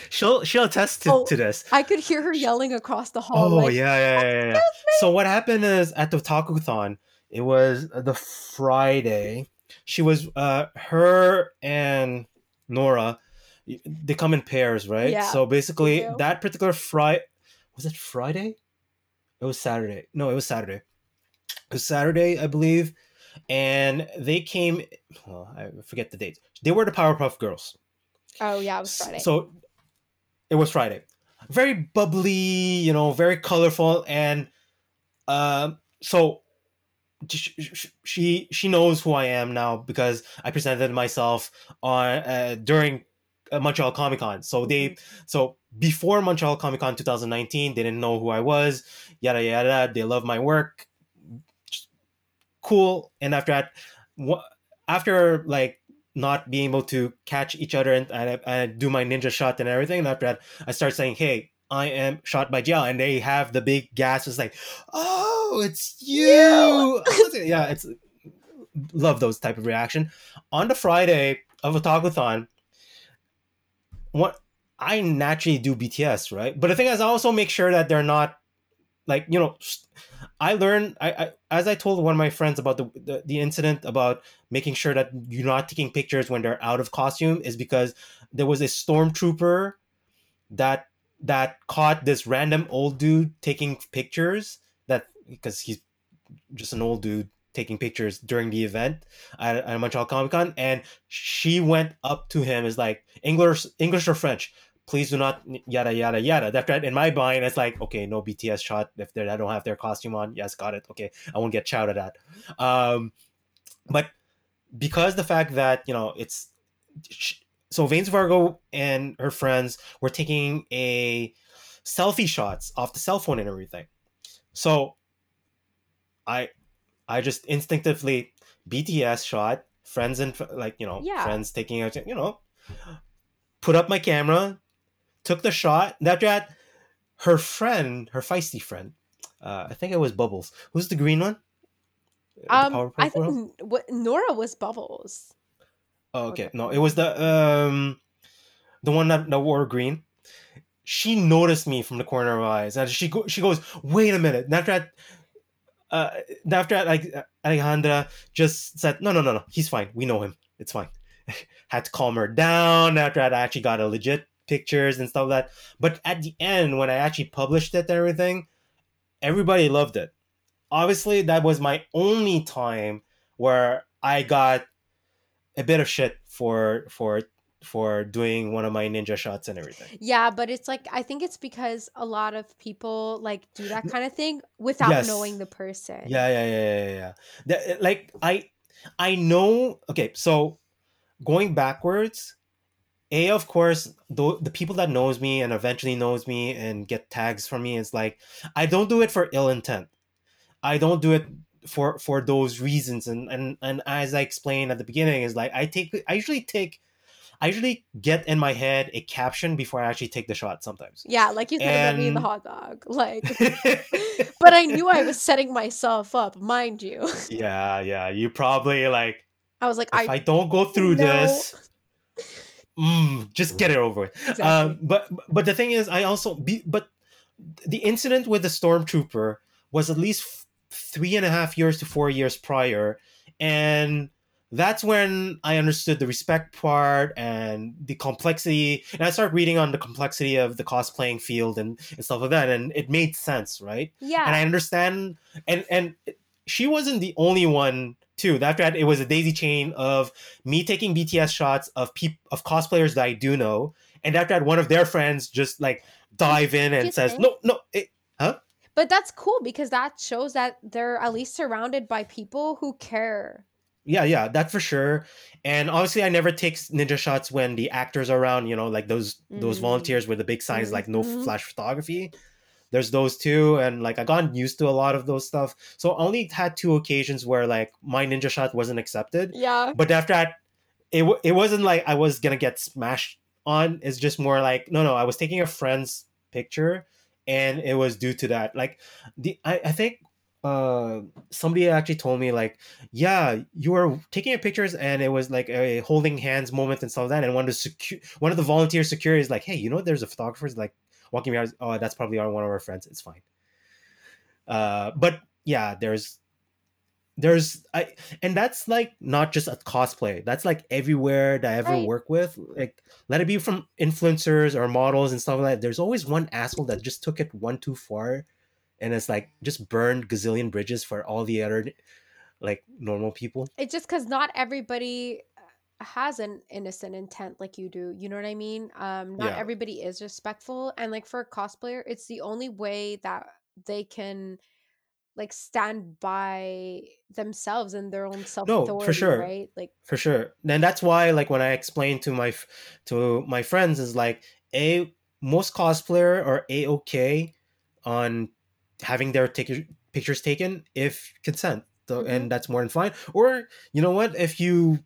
she'll 0.10 0.42
she'll 0.44 0.64
attest 0.64 1.02
to, 1.02 1.12
Oh, 1.12 1.26
to 1.26 1.36
this. 1.36 1.64
I 1.70 1.82
could 1.82 1.98
hear 1.98 2.22
her 2.22 2.32
yelling 2.32 2.72
across 2.72 3.10
the 3.10 3.20
hall 3.20 3.52
Oh 3.52 3.56
like 3.56 3.74
yeah, 3.74 3.96
yeah, 3.96 4.22
yeah, 4.22 4.52
yeah. 4.54 4.60
So 5.00 5.10
what 5.10 5.26
happened 5.26 5.64
is 5.64 5.92
at 5.92 6.10
the 6.10 6.16
Takuthon, 6.18 6.96
it 7.28 7.42
was 7.42 7.88
the 7.90 8.14
Friday. 8.14 9.49
She 9.90 10.02
was 10.02 10.28
uh 10.36 10.66
her 10.76 11.50
and 11.62 12.26
Nora. 12.68 13.18
They 13.66 14.14
come 14.14 14.34
in 14.34 14.42
pairs, 14.42 14.88
right? 14.88 15.10
Yeah, 15.10 15.30
so 15.32 15.46
basically, 15.46 16.06
that 16.18 16.40
particular 16.40 16.72
Friday 16.72 17.22
was 17.76 17.86
it 17.86 17.96
Friday? 17.96 18.56
It 19.40 19.44
was 19.44 19.58
Saturday. 19.58 20.06
No, 20.14 20.30
it 20.30 20.34
was 20.34 20.46
Saturday. 20.46 20.82
It 21.70 21.72
was 21.72 21.84
Saturday, 21.84 22.38
I 22.38 22.46
believe, 22.46 22.92
and 23.48 24.08
they 24.18 24.40
came. 24.40 24.82
Well, 25.26 25.48
I 25.56 25.70
forget 25.84 26.10
the 26.10 26.16
date. 26.16 26.38
They 26.62 26.70
were 26.70 26.84
the 26.84 26.92
Powerpuff 26.92 27.38
Girls. 27.38 27.76
Oh 28.40 28.60
yeah, 28.60 28.78
it 28.78 28.82
was 28.82 28.96
Friday. 28.96 29.18
So 29.18 29.52
it 30.50 30.54
was 30.56 30.70
Friday. 30.70 31.02
Very 31.48 31.74
bubbly, 31.74 32.30
you 32.32 32.92
know, 32.92 33.12
very 33.12 33.38
colorful, 33.38 34.04
and 34.06 34.48
um, 35.26 35.78
so 36.02 36.18
sh- 36.18 36.38
sh- 36.38 36.49
she 38.04 38.48
she 38.50 38.68
knows 38.68 39.00
who 39.00 39.12
I 39.12 39.26
am 39.26 39.52
now 39.52 39.76
because 39.76 40.22
I 40.44 40.50
presented 40.50 40.90
myself 40.90 41.50
on 41.82 42.06
uh, 42.06 42.56
during 42.62 43.04
uh, 43.52 43.60
Montreal 43.60 43.92
Comic 43.92 44.20
Con. 44.20 44.42
So 44.42 44.66
they 44.66 44.96
so 45.26 45.56
before 45.78 46.22
Montreal 46.22 46.56
Comic 46.56 46.80
Con 46.80 46.96
2019, 46.96 47.74
they 47.74 47.82
didn't 47.82 48.00
know 48.00 48.18
who 48.18 48.30
I 48.30 48.40
was. 48.40 48.84
Yada 49.20 49.42
yada. 49.42 49.92
They 49.92 50.04
love 50.04 50.24
my 50.24 50.38
work. 50.38 50.86
Cool. 52.62 53.12
And 53.20 53.34
after 53.34 53.52
that, 53.52 53.70
after 54.88 55.44
like 55.46 55.80
not 56.14 56.50
being 56.50 56.64
able 56.64 56.82
to 56.82 57.12
catch 57.24 57.54
each 57.54 57.74
other 57.74 57.92
and, 57.92 58.10
and, 58.10 58.30
I, 58.30 58.40
and 58.46 58.78
do 58.78 58.90
my 58.90 59.04
ninja 59.04 59.30
shot 59.30 59.60
and 59.60 59.68
everything. 59.68 60.00
And 60.00 60.08
after 60.08 60.26
that, 60.26 60.40
I 60.66 60.72
start 60.72 60.94
saying, 60.94 61.16
"Hey, 61.16 61.49
I 61.70 61.86
am 61.86 62.20
shot 62.24 62.50
by 62.50 62.62
Jiao," 62.62 62.88
and 62.88 62.98
they 62.98 63.20
have 63.20 63.52
the 63.52 63.60
big 63.60 63.94
gas. 63.94 64.26
It's 64.26 64.38
like, 64.38 64.54
"Oh, 64.92 65.62
it's 65.64 65.96
you!" 66.00 67.02
yeah, 67.34 67.66
it's 67.66 67.86
love 68.92 69.20
those 69.20 69.38
type 69.38 69.58
of 69.58 69.66
reaction. 69.66 70.10
On 70.52 70.68
the 70.68 70.74
Friday 70.74 71.40
of 71.62 71.74
Otakuthon, 71.74 72.48
what 74.12 74.38
I 74.78 75.00
naturally 75.00 75.58
do 75.58 75.74
BTS, 75.76 76.34
right? 76.36 76.58
But 76.58 76.68
the 76.68 76.76
thing 76.76 76.86
is, 76.86 77.00
I 77.00 77.06
also 77.06 77.32
make 77.32 77.50
sure 77.50 77.70
that 77.70 77.88
they're 77.88 78.02
not 78.02 78.36
like 79.06 79.26
you 79.28 79.38
know. 79.38 79.56
I 80.38 80.54
learned 80.54 80.96
I, 81.00 81.10
I 81.10 81.30
as 81.50 81.68
I 81.68 81.74
told 81.74 82.02
one 82.02 82.14
of 82.14 82.18
my 82.18 82.30
friends 82.30 82.58
about 82.58 82.78
the, 82.78 82.84
the 82.94 83.22
the 83.26 83.40
incident 83.40 83.84
about 83.84 84.22
making 84.50 84.74
sure 84.74 84.94
that 84.94 85.10
you're 85.28 85.46
not 85.46 85.68
taking 85.68 85.90
pictures 85.90 86.30
when 86.30 86.42
they're 86.42 86.62
out 86.62 86.80
of 86.80 86.90
costume 86.92 87.40
is 87.44 87.56
because 87.56 87.94
there 88.32 88.46
was 88.46 88.60
a 88.60 88.64
stormtrooper 88.64 89.74
that 90.50 90.86
that 91.22 91.58
caught 91.66 92.04
this 92.04 92.26
random 92.26 92.66
old 92.70 92.98
dude 92.98 93.40
taking 93.42 93.78
pictures 93.92 94.58
that 94.86 95.06
because 95.28 95.60
he's 95.60 95.80
just 96.54 96.72
an 96.72 96.82
old 96.82 97.02
dude 97.02 97.28
taking 97.52 97.78
pictures 97.78 98.18
during 98.18 98.50
the 98.50 98.64
event 98.64 99.04
at, 99.38 99.56
at 99.56 99.80
Montreal 99.80 100.06
Comic 100.06 100.30
Con, 100.30 100.54
and 100.56 100.82
she 101.08 101.60
went 101.60 101.94
up 102.04 102.28
to 102.30 102.42
him 102.42 102.64
is 102.64 102.78
like 102.78 103.04
English 103.22 103.66
English 103.78 104.08
or 104.08 104.14
French 104.14 104.52
please 104.90 105.08
do 105.08 105.16
not 105.16 105.42
yada 105.66 105.94
yada 105.94 106.20
yada. 106.20 106.46
After 106.46 106.72
that, 106.72 106.84
in 106.84 106.92
my 106.92 107.12
mind, 107.12 107.44
it's 107.44 107.56
like 107.56 107.80
okay, 107.80 108.06
no 108.06 108.22
BTS 108.22 108.62
shot 108.62 108.90
if 108.98 109.14
they 109.14 109.24
don't 109.24 109.50
have 109.50 109.62
their 109.62 109.76
costume 109.76 110.16
on. 110.16 110.34
Yes, 110.34 110.56
got 110.56 110.74
it. 110.74 110.84
Okay, 110.90 111.12
I 111.32 111.38
won't 111.38 111.52
get 111.52 111.66
shouted 111.66 111.96
at. 111.96 112.18
Um, 112.58 113.12
but 113.88 114.06
because 114.76 115.14
the 115.14 115.22
fact 115.22 115.54
that 115.54 115.84
you 115.86 115.94
know 115.94 116.12
it's 116.16 116.48
so 117.70 117.86
Vanes 117.86 118.08
Vargo 118.08 118.58
and 118.72 119.16
her 119.18 119.30
friends 119.30 119.78
were 120.00 120.10
taking 120.10 120.64
a 120.72 121.32
selfie 121.84 122.28
shots 122.28 122.72
off 122.76 122.92
the 122.92 122.98
cell 122.98 123.18
phone 123.18 123.38
and 123.38 123.48
everything. 123.48 123.86
So 124.52 124.96
I 126.26 126.50
I 127.08 127.20
just 127.20 127.44
instinctively 127.46 128.32
BTS 128.68 129.24
shot 129.24 129.64
friends 129.84 130.20
and 130.20 130.34
like 130.52 130.76
you 130.78 130.86
know 130.86 131.00
Yeah. 131.02 131.24
friends 131.24 131.50
taking 131.50 131.82
a 131.82 131.90
you 132.06 132.14
know 132.14 132.40
put 133.60 133.74
up 133.76 133.88
my 133.88 133.98
camera 133.98 134.60
took 135.24 135.42
the 135.42 135.50
shot 135.50 135.96
after 136.04 136.26
that 136.26 136.54
her 137.20 137.36
friend 137.38 138.08
her 138.12 138.20
feisty 138.20 138.62
friend 138.62 138.92
uh, 139.42 139.66
I 139.68 139.74
think 139.74 139.92
it 139.92 139.98
was 140.00 140.12
Bubbles 140.12 140.52
who's 140.72 140.88
the 140.88 140.94
green 140.96 141.20
one 141.20 141.36
Um, 142.48 142.72
Powerpuff 142.72 142.94
I 142.98 143.08
think 143.08 143.52
what 143.60 143.84
Nora 143.90 144.32
was 144.32 144.54
Bubbles. 144.54 145.34
Oh, 146.14 146.28
okay. 146.28 146.46
Okay. 146.46 146.50
No, 146.56 146.70
it 146.70 146.78
was 146.78 146.94
the 146.94 147.22
um 147.22 148.00
the 148.82 148.92
one 148.92 149.08
that, 149.08 149.28
that 149.30 149.40
wore 149.40 149.66
green. 149.66 150.04
She 150.84 151.14
noticed 151.14 151.66
me 151.66 151.82
from 151.82 151.98
the 151.98 152.04
corner 152.04 152.32
of 152.32 152.38
her 152.38 152.44
eyes, 152.44 152.76
and 152.76 152.90
she 152.90 153.08
go, 153.08 153.26
she 153.26 153.40
goes, 153.40 153.60
"Wait 153.82 154.14
a 154.14 154.18
minute." 154.18 154.46
And 154.46 154.54
after 154.54 154.72
that, 154.72 154.90
uh, 155.90 156.10
after 156.50 156.74
that, 156.74 156.86
like 156.86 157.14
Alejandra 157.44 158.08
just 158.32 158.78
said, 158.78 159.00
"No, 159.00 159.12
no, 159.12 159.20
no, 159.22 159.32
no. 159.32 159.44
He's 159.50 159.68
fine. 159.68 159.90
We 159.94 160.06
know 160.06 160.22
him. 160.22 160.36
It's 160.58 160.72
fine." 160.72 160.88
Had 161.68 161.84
to 161.84 161.90
calm 161.90 162.16
her 162.16 162.26
down. 162.28 162.98
After 162.98 163.20
that, 163.20 163.34
I 163.34 163.40
actually 163.40 163.62
got 163.62 163.80
a 163.80 163.86
legit 163.86 164.26
pictures 164.48 164.98
and 164.98 165.08
stuff 165.08 165.28
like 165.28 165.46
that. 165.46 165.52
But 165.78 166.00
at 166.04 166.22
the 166.22 166.34
end, 166.40 166.78
when 166.78 166.90
I 166.90 166.94
actually 166.94 167.26
published 167.26 167.74
it 167.74 167.88
and 167.88 167.98
everything, 167.98 168.48
everybody 169.22 169.68
loved 169.68 169.96
it. 169.96 170.10
Obviously, 170.70 171.22
that 171.22 171.42
was 171.42 171.60
my 171.60 171.84
only 171.94 172.42
time 172.44 173.02
where 173.36 173.84
I 174.02 174.22
got 174.22 174.64
a 175.56 175.64
bit 175.64 175.80
of 175.80 175.88
shit 175.88 176.18
for 176.24 176.86
for 176.88 177.22
for 177.62 178.04
doing 178.04 178.52
one 178.52 178.64
of 178.64 178.72
my 178.72 178.88
ninja 178.88 179.16
shots 179.16 179.46
and 179.48 179.58
everything. 179.58 179.98
Yeah, 180.00 180.30
but 180.30 180.48
it's 180.48 180.66
like 180.66 180.86
I 180.90 181.02
think 181.02 181.22
it's 181.22 181.36
because 181.36 181.90
a 181.94 182.06
lot 182.06 182.34
of 182.34 182.58
people 182.58 183.18
like 183.22 183.42
do 183.54 183.68
that 183.68 183.86
kind 183.86 184.04
of 184.04 184.12
thing 184.14 184.40
without 184.58 184.90
Yes. 184.90 185.06
knowing 185.06 185.38
the 185.38 185.46
person. 185.46 186.02
Yeah, 186.06 186.28
yeah, 186.28 186.46
yeah, 186.46 186.84
yeah, 186.84 186.90
yeah. 186.96 187.12
That, 187.46 187.82
like 187.82 188.12
I 188.22 188.50
I 188.98 189.14
know 189.14 189.80
okay, 189.90 190.12
so 190.14 190.58
going 191.24 191.54
backwards, 191.54 192.36
A 193.12 193.30
of 193.30 193.46
course, 193.46 193.92
the, 194.08 194.38
the 194.40 194.50
people 194.50 194.76
that 194.76 194.88
knows 194.88 195.20
me 195.20 195.42
and 195.42 195.52
eventually 195.52 195.96
knows 195.96 196.26
me 196.26 196.54
and 196.54 196.88
get 196.88 197.10
tags 197.10 197.46
from 197.46 197.62
me 197.62 197.76
is 197.76 197.92
like 197.92 198.18
I 198.56 198.66
don't 198.66 198.88
do 198.88 199.02
it 199.02 199.10
for 199.10 199.28
ill 199.32 199.48
intent. 199.50 199.88
I 200.62 200.78
don't 200.78 201.02
do 201.02 201.12
it 201.12 201.26
for 201.66 201.98
for 201.98 202.20
those 202.20 202.60
reasons 202.60 203.06
and 203.06 203.30
and 203.30 203.58
and 203.60 203.82
as 203.86 204.14
I 204.14 204.20
explained 204.20 204.72
at 204.72 204.78
the 204.78 204.84
beginning 204.84 205.22
is 205.22 205.36
like 205.36 205.52
I 205.54 205.66
take 205.66 205.94
I 206.08 206.14
usually 206.14 206.40
take 206.40 206.80
I 207.42 207.46
usually 207.46 207.86
get 207.98 208.28
in 208.28 208.38
my 208.38 208.52
head 208.52 208.90
a 208.92 209.00
caption 209.00 209.56
before 209.56 209.80
I 209.82 209.86
actually 209.86 210.08
take 210.08 210.28
the 210.28 210.34
shot 210.34 210.62
sometimes. 210.62 211.06
Yeah, 211.08 211.30
like 211.30 211.50
you 211.50 211.58
said 211.58 211.94
about 211.94 211.98
me 211.98 212.10
the 212.10 212.20
hot 212.20 212.44
dog. 212.44 212.84
Like, 212.86 213.24
but 214.40 214.52
I 214.52 214.66
knew 214.66 214.88
I 214.90 215.02
was 215.04 215.20
setting 215.20 215.52
myself 215.54 216.14
up, 216.14 216.36
mind 216.36 216.82
you. 216.82 217.08
yeah, 217.30 217.80
yeah. 217.80 218.08
You 218.10 218.28
probably 218.28 218.88
like 218.88 219.24
I 219.60 219.68
was 219.68 219.78
like, 219.78 219.88
if 219.88 220.08
I, 220.08 220.14
I, 220.14 220.18
don't 220.18 220.50
go 220.50 220.66
through 220.66 220.96
No. 220.96 221.06
this, 221.06 221.70
mm, 222.78 223.32
just 223.32 223.56
get 223.56 223.70
it 223.70 223.78
over 223.78 224.02
with. 224.02 224.16
exactly. 224.28 224.44
Um, 224.44 224.78
but 224.82 225.08
but 225.28 225.46
the 225.46 225.54
thing 225.54 225.70
is, 225.70 225.88
I 225.88 226.02
also 226.02 226.34
be 226.34 226.62
but 226.66 226.90
the 227.66 227.78
incident 227.78 228.26
with 228.26 228.42
the 228.42 228.48
stormtrooper 228.48 229.36
was 229.72 229.88
at 229.88 229.96
least 229.96 230.39
three 230.70 231.16
and 231.16 231.26
a 231.26 231.30
half 231.30 231.58
years 231.58 231.78
to 231.78 231.86
four 231.86 232.10
years 232.10 232.36
prior, 232.36 232.98
and 233.38 234.10
that's 234.52 234.82
when 234.82 235.38
I 235.44 235.58
understood 235.58 236.00
the 236.00 236.06
respect 236.06 236.56
part 236.56 237.12
and 237.16 237.74
the 237.84 237.94
complexity. 237.94 238.84
And 238.92 239.02
I 239.02 239.10
started 239.10 239.34
reading 239.34 239.58
on 239.58 239.70
the 239.70 239.78
complexity 239.78 240.36
of 240.36 240.56
the 240.56 240.64
cosplaying 240.64 241.20
field 241.20 241.56
and, 241.58 241.78
and 241.94 242.04
stuff 242.04 242.20
like 242.20 242.30
that, 242.30 242.48
and 242.48 242.72
it 242.74 242.90
made 242.90 243.14
sense, 243.14 243.60
right? 243.60 243.92
yeah, 244.00 244.24
and 244.26 244.34
I 244.34 244.42
understand. 244.42 245.16
And 245.46 245.64
and 245.70 245.94
she 246.46 246.66
wasn't 246.66 247.00
the 247.00 247.14
only 247.16 247.46
one 247.46 247.96
too. 248.16 248.38
After 248.42 248.64
that, 248.64 248.76
it 248.76 248.84
was 248.84 249.00
a 249.00 249.06
daisy 249.06 249.32
chain 249.32 249.72
of 249.76 250.10
me 250.44 250.64
taking 250.64 250.94
BTS 250.94 251.32
shots 251.32 251.68
of 251.76 251.94
peop- 251.94 252.18
of 252.32 252.44
cosplayers 252.44 252.94
that 252.94 253.04
I 253.04 253.12
do 253.12 253.36
know, 253.36 253.74
and 254.02 254.16
after 254.16 254.34
that, 254.34 254.44
one 254.44 254.58
of 254.58 254.68
their 254.68 254.84
friends 254.84 255.28
just 255.28 255.60
like 255.60 255.84
dive 256.16 256.54
in 256.54 256.72
and 256.72 256.92
says, 256.92 257.12
think? 257.12 257.22
"No, 257.22 257.36
no." 257.44 257.60
It, 257.72 257.88
but 258.74 258.88
that's 258.88 259.10
cool 259.10 259.38
because 259.42 259.70
that 259.70 259.98
shows 260.00 260.32
that 260.34 260.58
they're 260.62 260.96
at 260.98 261.12
least 261.12 261.34
surrounded 261.36 261.88
by 261.88 262.04
people 262.04 262.56
who 262.60 262.74
care. 262.74 263.46
yeah, 263.84 264.04
yeah, 264.04 264.28
that 264.28 264.50
for 264.50 264.60
sure. 264.60 265.06
And 265.44 265.70
obviously, 265.70 266.02
I 266.04 266.10
never 266.10 266.30
take 266.30 266.54
ninja 266.54 266.98
shots 266.98 267.32
when 267.32 267.56
the 267.56 267.70
actors 267.70 268.10
are 268.10 268.18
around. 268.18 268.46
You 268.46 268.54
know, 268.54 268.68
like 268.68 268.88
those 268.88 269.16
those 269.30 269.58
Mm. 269.58 269.62
volunteers 269.62 270.06
with 270.06 270.18
the 270.18 270.24
big 270.24 270.42
signs, 270.42 270.70
like 270.70 270.86
no 270.86 271.02
Mhm. 271.02 271.24
flash 271.24 271.44
photography. 271.44 272.12
There's 272.72 272.90
those 272.92 273.16
two, 273.16 273.58
and 273.58 273.82
like 273.82 273.98
I 273.98 274.04
got 274.04 274.34
used 274.34 274.58
to 274.60 274.68
a 274.68 274.76
lot 274.82 274.94
of 274.94 275.06
those 275.06 275.26
stuff. 275.26 275.56
So 275.76 275.90
I 275.92 276.04
only 276.04 276.24
had 276.30 276.56
two 276.56 276.76
occasions 276.76 277.26
where 277.26 277.46
like 277.46 277.72
my 277.82 278.06
ninja 278.06 278.30
shot 278.30 278.54
wasn't 278.54 278.78
accepted. 278.78 279.32
Yeah, 279.34 279.72
but 279.74 279.90
after 279.90 280.12
that 280.12 280.34
it, 280.92 281.00
w- 281.00 281.20
it 281.22 281.32
wasn't 281.32 281.62
like 281.62 281.84
i 281.86 281.94
was 281.94 282.18
gonna 282.18 282.36
get 282.36 282.58
smashed 282.58 283.18
on 283.46 283.78
it's 283.82 283.96
just 283.96 284.18
more 284.18 284.40
like 284.42 284.66
no 284.72 284.82
no 284.82 284.94
i 284.96 285.04
was 285.04 285.16
taking 285.16 285.40
a 285.40 285.46
friend's 285.46 286.04
picture 286.32 286.84
and 287.26 287.60
it 287.60 287.74
was 287.74 287.96
due 287.96 288.14
to 288.14 288.28
that. 288.28 288.54
Like 288.56 288.80
the 289.16 289.38
i, 289.44 289.60
I 289.64 289.72
think 289.72 289.98
uh 290.42 291.00
somebody 291.30 291.68
actually 291.68 291.96
told 291.96 292.18
me 292.18 292.32
like 292.32 292.58
yeah 292.92 293.40
you 293.52 293.72
were 293.72 294.00
taking 294.10 294.38
pictures 294.38 294.74
and 294.74 295.02
it 295.02 295.08
was 295.08 295.30
like 295.30 295.50
a 295.50 295.80
holding 295.80 296.16
hands 296.16 296.50
moment 296.50 296.80
and 296.80 296.90
stuff 296.90 297.02
like 297.02 297.10
that 297.10 297.24
and 297.24 297.34
one 297.34 297.46
of 297.46 297.46
the 297.46 297.52
secu- 297.52 298.02
one 298.20 298.30
of 298.30 298.38
the 298.38 298.42
volunteer 298.42 298.82
security 298.82 299.20
is 299.20 299.28
like 299.28 299.44
hey 299.44 299.54
you 299.54 299.68
know 299.68 299.82
there's 299.82 300.02
a 300.02 300.06
photographer 300.06 300.48
like 300.56 300.72
walking 301.12 301.34
around 301.34 301.52
oh 301.60 301.76
that's 301.78 301.94
probably 301.94 302.18
one 302.18 302.26
of 302.26 302.34
our 302.34 302.60
friends. 302.60 302.86
It's 302.86 303.00
fine. 303.00 303.22
Uh 304.46 304.92
but 304.96 305.20
yeah 305.44 305.74
there's 305.80 306.18
there's 307.20 307.64
i 307.74 307.94
and 308.22 308.36
that's 308.36 308.68
like 308.68 308.92
not 309.00 309.32
just 309.32 309.48
a 309.48 309.56
cosplay 309.64 310.24
that's 310.24 310.44
like 310.44 310.64
everywhere 310.70 311.38
that 311.38 311.52
i 311.52 311.56
ever 311.56 311.76
Right. 311.76 311.78
work 311.78 312.08
with 312.08 312.38
like 312.56 312.82
let 313.08 313.20
it 313.20 313.26
be 313.26 313.38
from 313.38 313.66
influencers 313.80 314.54
or 314.54 314.68
models 314.68 315.12
and 315.12 315.20
stuff 315.20 315.38
like 315.40 315.54
that 315.56 315.60
there's 315.60 315.78
always 315.78 316.06
one 316.06 316.28
asshole 316.32 316.64
that 316.66 316.82
just 316.82 317.02
took 317.02 317.20
it 317.20 317.32
one 317.34 317.58
too 317.58 317.74
far 317.74 318.26
and 318.80 318.94
it's 318.94 319.08
like 319.08 319.30
just 319.42 319.68
burned 319.68 320.08
gazillion 320.08 320.50
bridges 320.50 320.84
for 320.84 321.06
all 321.06 321.24
the 321.24 321.42
other 321.42 321.66
like 322.40 322.64
normal 322.78 323.12
people 323.12 323.48
it's 323.58 323.72
just 323.72 323.86
because 323.88 324.06
not 324.06 324.30
everybody 324.34 325.22
uh, 325.36 325.84
has 325.84 326.18
an 326.18 326.42
innocent 326.50 326.94
intent 326.94 327.40
like 327.40 327.58
you 327.58 327.68
do. 327.68 327.94
You 327.96 328.08
know 328.08 328.16
what 328.16 328.24
I 328.24 328.34
mean? 328.34 328.70
Um, 328.74 329.16
not 329.16 329.32
Yeah. 329.32 329.36
everybody 329.36 329.82
is 329.82 330.02
respectful, 330.02 330.72
and 330.78 330.90
like 330.90 331.06
for 331.06 331.20
a 331.20 331.28
cosplayer, 331.28 331.82
it's 331.86 332.06
the 332.06 332.20
only 332.22 332.48
way 332.48 332.96
that 332.96 333.26
they 333.66 333.84
can 333.84 334.38
like 335.20 335.32
stand 335.32 336.00
by 336.00 336.80
themselves 337.14 337.74
and 337.74 337.92
their 337.92 338.06
own 338.06 338.24
self 338.24 338.48
authority, 338.48 338.92
sure. 338.92 339.18
right? 339.20 339.48
Like, 339.56 339.70
for 339.84 339.96
sure 339.96 340.32
and 340.48 340.62
that's 340.62 340.82
why 340.82 341.10
like 341.10 341.28
when 341.30 341.42
i 341.42 341.50
explain 341.52 341.98
to 342.00 342.10
my 342.12 342.32
to 342.86 343.20
my 343.26 343.42
friends 343.42 343.78
is 343.78 343.94
like 343.94 344.22
a 344.54 344.90
most 345.20 345.52
cosplayer 345.52 346.24
are 346.24 346.46
a 346.48 346.66
okay 346.66 347.34
on 347.84 348.30
having 348.82 349.12
their 349.12 349.28
take- 349.28 349.68
pictures 349.92 350.22
taken 350.22 350.64
if 350.74 351.12
consent 351.22 351.64
so, 351.88 352.02
Mhm. 352.02 352.08
and 352.08 352.22
that's 352.32 352.48
more 352.48 352.62
than 352.62 352.68
fine 352.70 352.92
or 353.12 353.48
you 353.74 353.82
know 353.82 353.90
what 353.90 354.14
if 354.16 354.38
you 354.40 354.78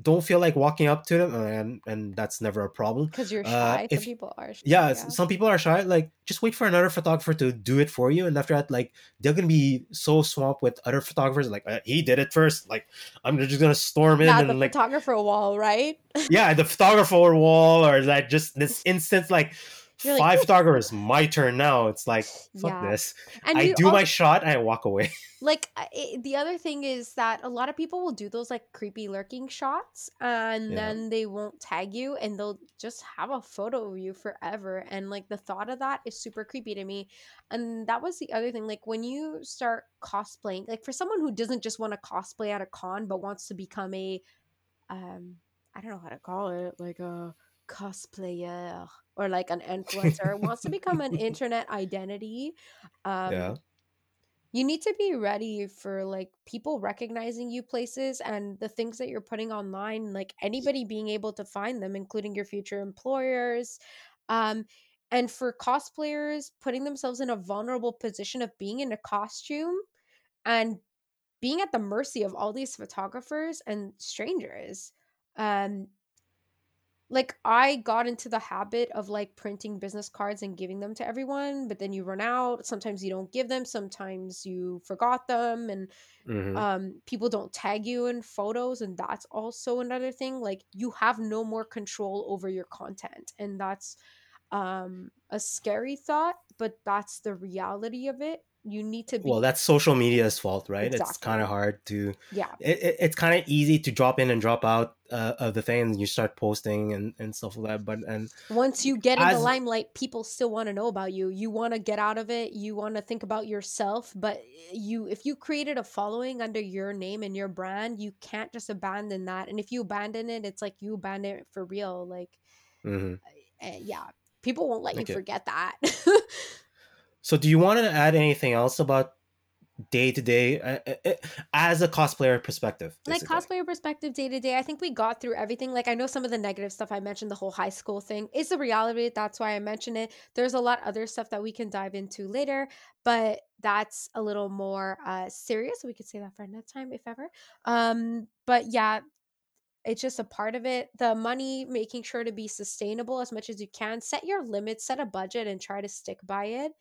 don't 0.00 0.22
feel 0.22 0.38
like 0.38 0.54
walking 0.54 0.86
up 0.86 1.06
to 1.06 1.16
them 1.18 1.34
and 1.34 1.80
and 1.86 2.14
that's 2.14 2.40
never 2.40 2.62
a 2.62 2.68
problem 2.70 3.06
because 3.06 3.32
you're 3.32 3.44
Uh, 3.46 3.50
shy. 3.50 3.86
if- 3.90 4.00
Some 4.00 4.04
people 4.04 4.32
are. 4.38 4.54
Shy, 4.54 4.62
yeah, 4.64 4.88
s- 4.90 5.16
some 5.16 5.26
people 5.28 5.48
are 5.48 5.58
shy 5.58 5.80
like 5.82 6.10
just 6.26 6.42
wait 6.42 6.54
for 6.54 6.66
another 6.66 6.90
photographer 6.90 7.32
to 7.34 7.50
do 7.52 7.78
it 7.80 7.90
for 7.90 8.10
you 8.10 8.26
and 8.26 8.36
after 8.36 8.54
that 8.54 8.70
like 8.70 8.92
they're 9.20 9.32
gonna 9.32 9.48
be 9.48 9.86
so 9.90 10.22
swamped 10.22 10.62
with 10.62 10.78
other 10.84 11.00
photographers 11.00 11.50
like 11.50 11.64
uh, 11.66 11.80
he 11.84 12.02
did 12.02 12.18
it 12.18 12.32
first 12.32 12.68
like 12.68 12.86
i'm 13.24 13.38
just 13.38 13.58
gonna 13.60 13.74
storm 13.74 14.20
in 14.20 14.26
yeah, 14.26 14.40
and 14.40 14.50
the 14.50 14.54
like 14.54 14.72
photographer 14.72 15.16
wall, 15.16 15.58
right? 15.58 15.98
yeah 16.30 16.52
the 16.54 16.64
photographer 16.64 17.34
wall 17.34 17.84
or 17.86 18.02
like 18.02 18.28
just 18.28 18.54
this 18.58 18.82
instance 18.86 19.30
like 19.30 19.52
You're 20.04 20.14
like, 20.14 20.20
five 20.20 20.40
photographers 20.40 20.92
my 20.92 21.26
turn 21.26 21.56
now. 21.56 21.88
It's 21.88 22.06
like 22.06 22.24
fuck 22.60 22.70
Yeah. 22.70 22.90
this. 22.90 23.14
And 23.44 23.58
i 23.58 23.72
do 23.72 23.86
also- 23.86 23.96
my 23.96 24.04
shot 24.04 24.42
and 24.42 24.50
i 24.50 24.56
walk 24.58 24.84
away. 24.84 25.10
Like 25.40 25.68
it, 25.92 26.24
the 26.24 26.34
other 26.34 26.58
thing 26.58 26.82
is 26.82 27.14
that 27.14 27.44
a 27.44 27.48
lot 27.48 27.68
of 27.68 27.76
people 27.76 28.02
will 28.02 28.10
do 28.10 28.28
those 28.28 28.50
like 28.50 28.64
creepy 28.72 29.06
lurking 29.06 29.46
shots 29.46 30.10
and 30.20 30.70
Yeah. 30.72 30.74
then 30.76 31.10
they 31.10 31.26
won't 31.26 31.60
tag 31.60 31.94
you 31.94 32.16
and 32.16 32.36
they'll 32.36 32.58
just 32.76 33.04
have 33.16 33.30
a 33.30 33.40
photo 33.40 33.88
of 33.92 33.98
you 33.98 34.14
forever 34.14 34.78
and 34.90 35.10
like 35.10 35.28
the 35.28 35.36
thought 35.36 35.70
of 35.70 35.78
that 35.78 36.00
is 36.04 36.20
super 36.20 36.44
creepy 36.44 36.74
to 36.74 36.84
me. 36.84 37.08
And 37.52 37.86
that 37.86 38.02
was 38.02 38.18
the 38.18 38.32
other 38.32 38.50
thing 38.50 38.66
like 38.66 38.84
when 38.84 39.04
you 39.04 39.38
start 39.42 39.84
cosplaying 40.02 40.66
like 40.66 40.84
for 40.84 40.90
someone 40.90 41.20
who 41.20 41.30
doesn't 41.30 41.62
just 41.62 41.78
want 41.78 41.92
to 41.92 41.98
cosplay 42.00 42.48
at 42.50 42.60
a 42.60 42.66
con 42.66 43.06
but 43.06 43.22
wants 43.22 43.46
to 43.46 43.54
become 43.54 43.94
a 43.94 44.20
um 44.90 45.36
i 45.74 45.80
don't 45.80 45.90
know 45.92 46.00
how 46.02 46.08
to 46.08 46.18
call 46.18 46.48
it 46.48 46.74
like 46.80 46.98
a 46.98 47.32
cosplayer 47.68 48.88
or 49.16 49.28
like 49.28 49.50
an 49.50 49.60
influencer 49.60 50.38
wants 50.40 50.62
to 50.62 50.70
become 50.78 51.00
an 51.00 51.14
internet 51.14 51.68
identity 51.70 52.52
um 53.04 53.32
yeah. 53.32 53.54
you 54.52 54.64
need 54.64 54.80
to 54.82 54.94
be 54.98 55.14
ready 55.14 55.66
for 55.66 56.04
like 56.04 56.30
people 56.46 56.80
recognizing 56.80 57.50
you 57.50 57.62
places 57.62 58.20
and 58.20 58.58
the 58.58 58.68
things 58.68 58.98
that 58.98 59.08
you're 59.08 59.20
putting 59.20 59.52
online 59.52 60.12
like 60.12 60.34
anybody 60.42 60.84
being 60.84 61.08
able 61.08 61.32
to 61.32 61.44
find 61.44 61.82
them 61.82 61.94
including 61.94 62.34
your 62.34 62.44
future 62.44 62.80
employers 62.80 63.78
um 64.28 64.64
and 65.10 65.30
for 65.30 65.54
cosplayers 65.60 66.50
putting 66.60 66.84
themselves 66.84 67.20
in 67.20 67.30
a 67.30 67.36
vulnerable 67.36 67.92
position 67.92 68.42
of 68.42 68.56
being 68.58 68.80
in 68.80 68.92
a 68.92 68.96
costume 68.98 69.74
and 70.44 70.76
being 71.40 71.60
at 71.60 71.72
the 71.72 71.78
mercy 71.78 72.22
of 72.22 72.34
all 72.34 72.52
these 72.52 72.74
photographers 72.74 73.62
and 73.66 73.92
strangers 73.98 74.92
um 75.36 75.86
like 77.10 77.36
I 77.44 77.76
got 77.76 78.06
into 78.06 78.28
the 78.28 78.38
habit 78.38 78.90
of 78.92 79.08
like 79.08 79.36
printing 79.36 79.78
business 79.78 80.08
cards 80.08 80.42
and 80.42 80.56
giving 80.56 80.80
them 80.80 80.94
to 80.96 81.06
everyone, 81.06 81.68
but 81.68 81.78
then 81.78 81.92
you 81.92 82.04
run 82.04 82.20
out. 82.20 82.66
Sometimes 82.66 83.02
you 83.04 83.10
don't 83.10 83.32
give 83.32 83.48
them, 83.48 83.64
sometimes 83.64 84.44
you 84.46 84.80
forgot 84.84 85.26
them 85.28 85.70
and 85.70 85.90
Mhm. 86.24 86.68
um 86.74 87.02
people 87.06 87.28
don't 87.28 87.52
tag 87.52 87.86
you 87.86 88.06
in 88.06 88.22
photos 88.22 88.80
and 88.80 88.96
that's 88.96 89.26
also 89.26 89.80
another 89.80 90.10
thing. 90.12 90.40
Like 90.40 90.64
you 90.72 90.90
have 90.92 91.18
no 91.18 91.44
more 91.44 91.64
control 91.64 92.26
over 92.28 92.48
your 92.48 92.64
content 92.64 93.32
and 93.38 93.60
that's 93.60 93.96
um 94.52 95.10
a 95.30 95.40
scary 95.40 95.96
thought, 95.96 96.36
but 96.58 96.80
that's 96.84 97.20
the 97.20 97.34
reality 97.34 98.08
of 98.08 98.22
it. 98.22 98.44
You 98.64 98.82
need 98.82 99.08
to 99.08 99.18
be 99.18 99.28
well 99.28 99.40
that's 99.40 99.60
social 99.60 99.94
media's 99.94 100.38
fault 100.38 100.68
right? 100.68 100.92
It's 100.92 101.16
kind 101.16 101.40
of 101.40 101.48
hard 101.48 101.84
to 101.86 102.12
yeah. 102.32 102.48
it, 102.60 102.82
it, 102.82 102.96
it's 102.98 103.16
kind 103.16 103.40
of 103.40 103.48
easy 103.48 103.78
to 103.78 103.92
drop 103.92 104.18
in 104.20 104.30
and 104.30 104.40
drop 104.40 104.64
out 104.64 104.96
uh, 105.10 105.34
of 105.38 105.54
the 105.54 105.62
thing 105.62 105.82
and 105.82 106.00
you 106.00 106.06
start 106.06 106.36
posting 106.36 106.92
and, 106.92 107.14
and 107.18 107.34
stuff 107.34 107.56
like 107.56 107.70
that 107.70 107.84
but 107.84 108.00
and 108.06 108.30
once 108.50 108.84
you 108.84 108.98
get 108.98 109.18
in 109.18 109.26
the 109.28 109.38
limelight 109.38 109.94
people 109.94 110.22
still 110.22 110.50
want 110.50 110.66
to 110.66 110.72
know 110.72 110.88
about 110.88 111.12
you. 111.12 111.28
You 111.28 111.50
want 111.50 111.72
to 111.72 111.78
get 111.78 111.98
out 111.98 112.18
of 112.18 112.30
it. 112.30 112.52
You 112.52 112.74
want 112.74 112.96
to 112.96 113.00
think 113.00 113.22
about 113.22 113.46
yourself 113.46 114.12
but 114.14 114.42
you 114.72 115.06
if 115.06 115.24
you 115.24 115.34
created 115.36 115.78
a 115.78 115.84
following 115.84 116.42
under 116.42 116.60
your 116.60 116.92
name 116.92 117.22
and 117.22 117.36
your 117.36 117.48
brand 117.48 118.00
you 118.00 118.12
can't 118.20 118.52
just 118.52 118.70
abandon 118.70 119.26
that 119.26 119.48
and 119.48 119.58
if 119.58 119.72
you 119.72 119.80
abandon 119.82 120.28
it 120.28 120.44
it's 120.44 120.60
like 120.60 120.74
you 120.80 120.94
abandon 120.94 121.38
it 121.38 121.46
for 121.52 121.64
real 121.64 122.06
like 122.06 122.30
mhm. 122.84 123.18
uh, 123.62 123.70
yeah. 123.80 124.04
People 124.42 124.68
won't 124.68 124.84
let 124.84 124.96
you 124.96 125.14
forget 125.14 125.46
that 125.46 125.76
so 127.22 127.36
do 127.36 127.48
you 127.48 127.58
want 127.58 127.78
to 127.78 127.90
add 127.90 128.14
anything 128.14 128.52
else 128.52 128.78
about 128.78 129.12
day 129.90 130.10
to 130.10 130.20
day 130.20 130.80
as 131.52 131.82
a 131.82 131.88
cosplayer 131.88 132.42
perspective 132.42 132.96
like 133.06 133.22
cosplayer 133.22 133.64
perspective 133.64 134.12
day 134.12 134.28
to 134.28 134.40
day 134.40 134.58
i 134.58 134.62
think 134.62 134.80
we 134.80 134.90
got 134.90 135.20
through 135.20 135.34
everything. 135.34 135.72
Like 135.72 135.86
i 135.86 135.94
know 135.94 136.08
some 136.08 136.24
of 136.24 136.32
the 136.32 136.38
negative 136.38 136.72
stuff 136.72 136.90
i 136.90 136.98
mentioned 136.98 137.30
the 137.30 137.36
whole 137.36 137.52
high 137.52 137.68
school 137.68 138.00
thing 138.00 138.28
is 138.34 138.48
the 138.48 138.58
reality 138.58 139.10
that's 139.14 139.38
why 139.38 139.52
i 139.52 139.58
mention 139.60 139.96
it. 139.96 140.12
There's 140.34 140.54
a 140.54 140.60
lot 140.60 140.80
other 140.84 141.06
stuff 141.06 141.30
that 141.30 141.42
we 141.42 141.52
can 141.52 141.70
dive 141.70 141.94
into 141.94 142.26
later 142.26 142.68
but 143.04 143.40
that's 143.60 144.10
a 144.14 144.22
little 144.22 144.48
more 144.48 144.98
uh 145.06 145.28
serious 145.28 145.84
we 145.84 145.94
could 145.94 146.06
say 146.06 146.18
that 146.18 146.34
for 146.34 146.42
another 146.42 146.66
time 146.72 146.92
if 146.92 147.02
ever. 147.06 147.28
Um 147.64 148.26
but 148.46 148.64
yeah 148.68 149.00
it's 149.84 150.02
just 150.02 150.18
a 150.18 150.24
part 150.24 150.54
of 150.54 150.66
it. 150.66 150.90
The 150.98 151.14
money 151.14 151.64
making 151.64 152.02
sure 152.02 152.22
to 152.22 152.32
be 152.32 152.46
sustainable 152.48 153.20
as 153.20 153.32
much 153.32 153.48
as 153.48 153.58
you 153.58 153.68
can 153.68 154.00
set 154.00 154.24
your 154.24 154.44
limits 154.44 154.84
set 154.84 154.98
a 154.98 155.06
budget 155.06 155.46
and 155.46 155.60
try 155.60 155.80
to 155.80 155.88
stick 155.88 156.18
by 156.26 156.46
it 156.46 156.72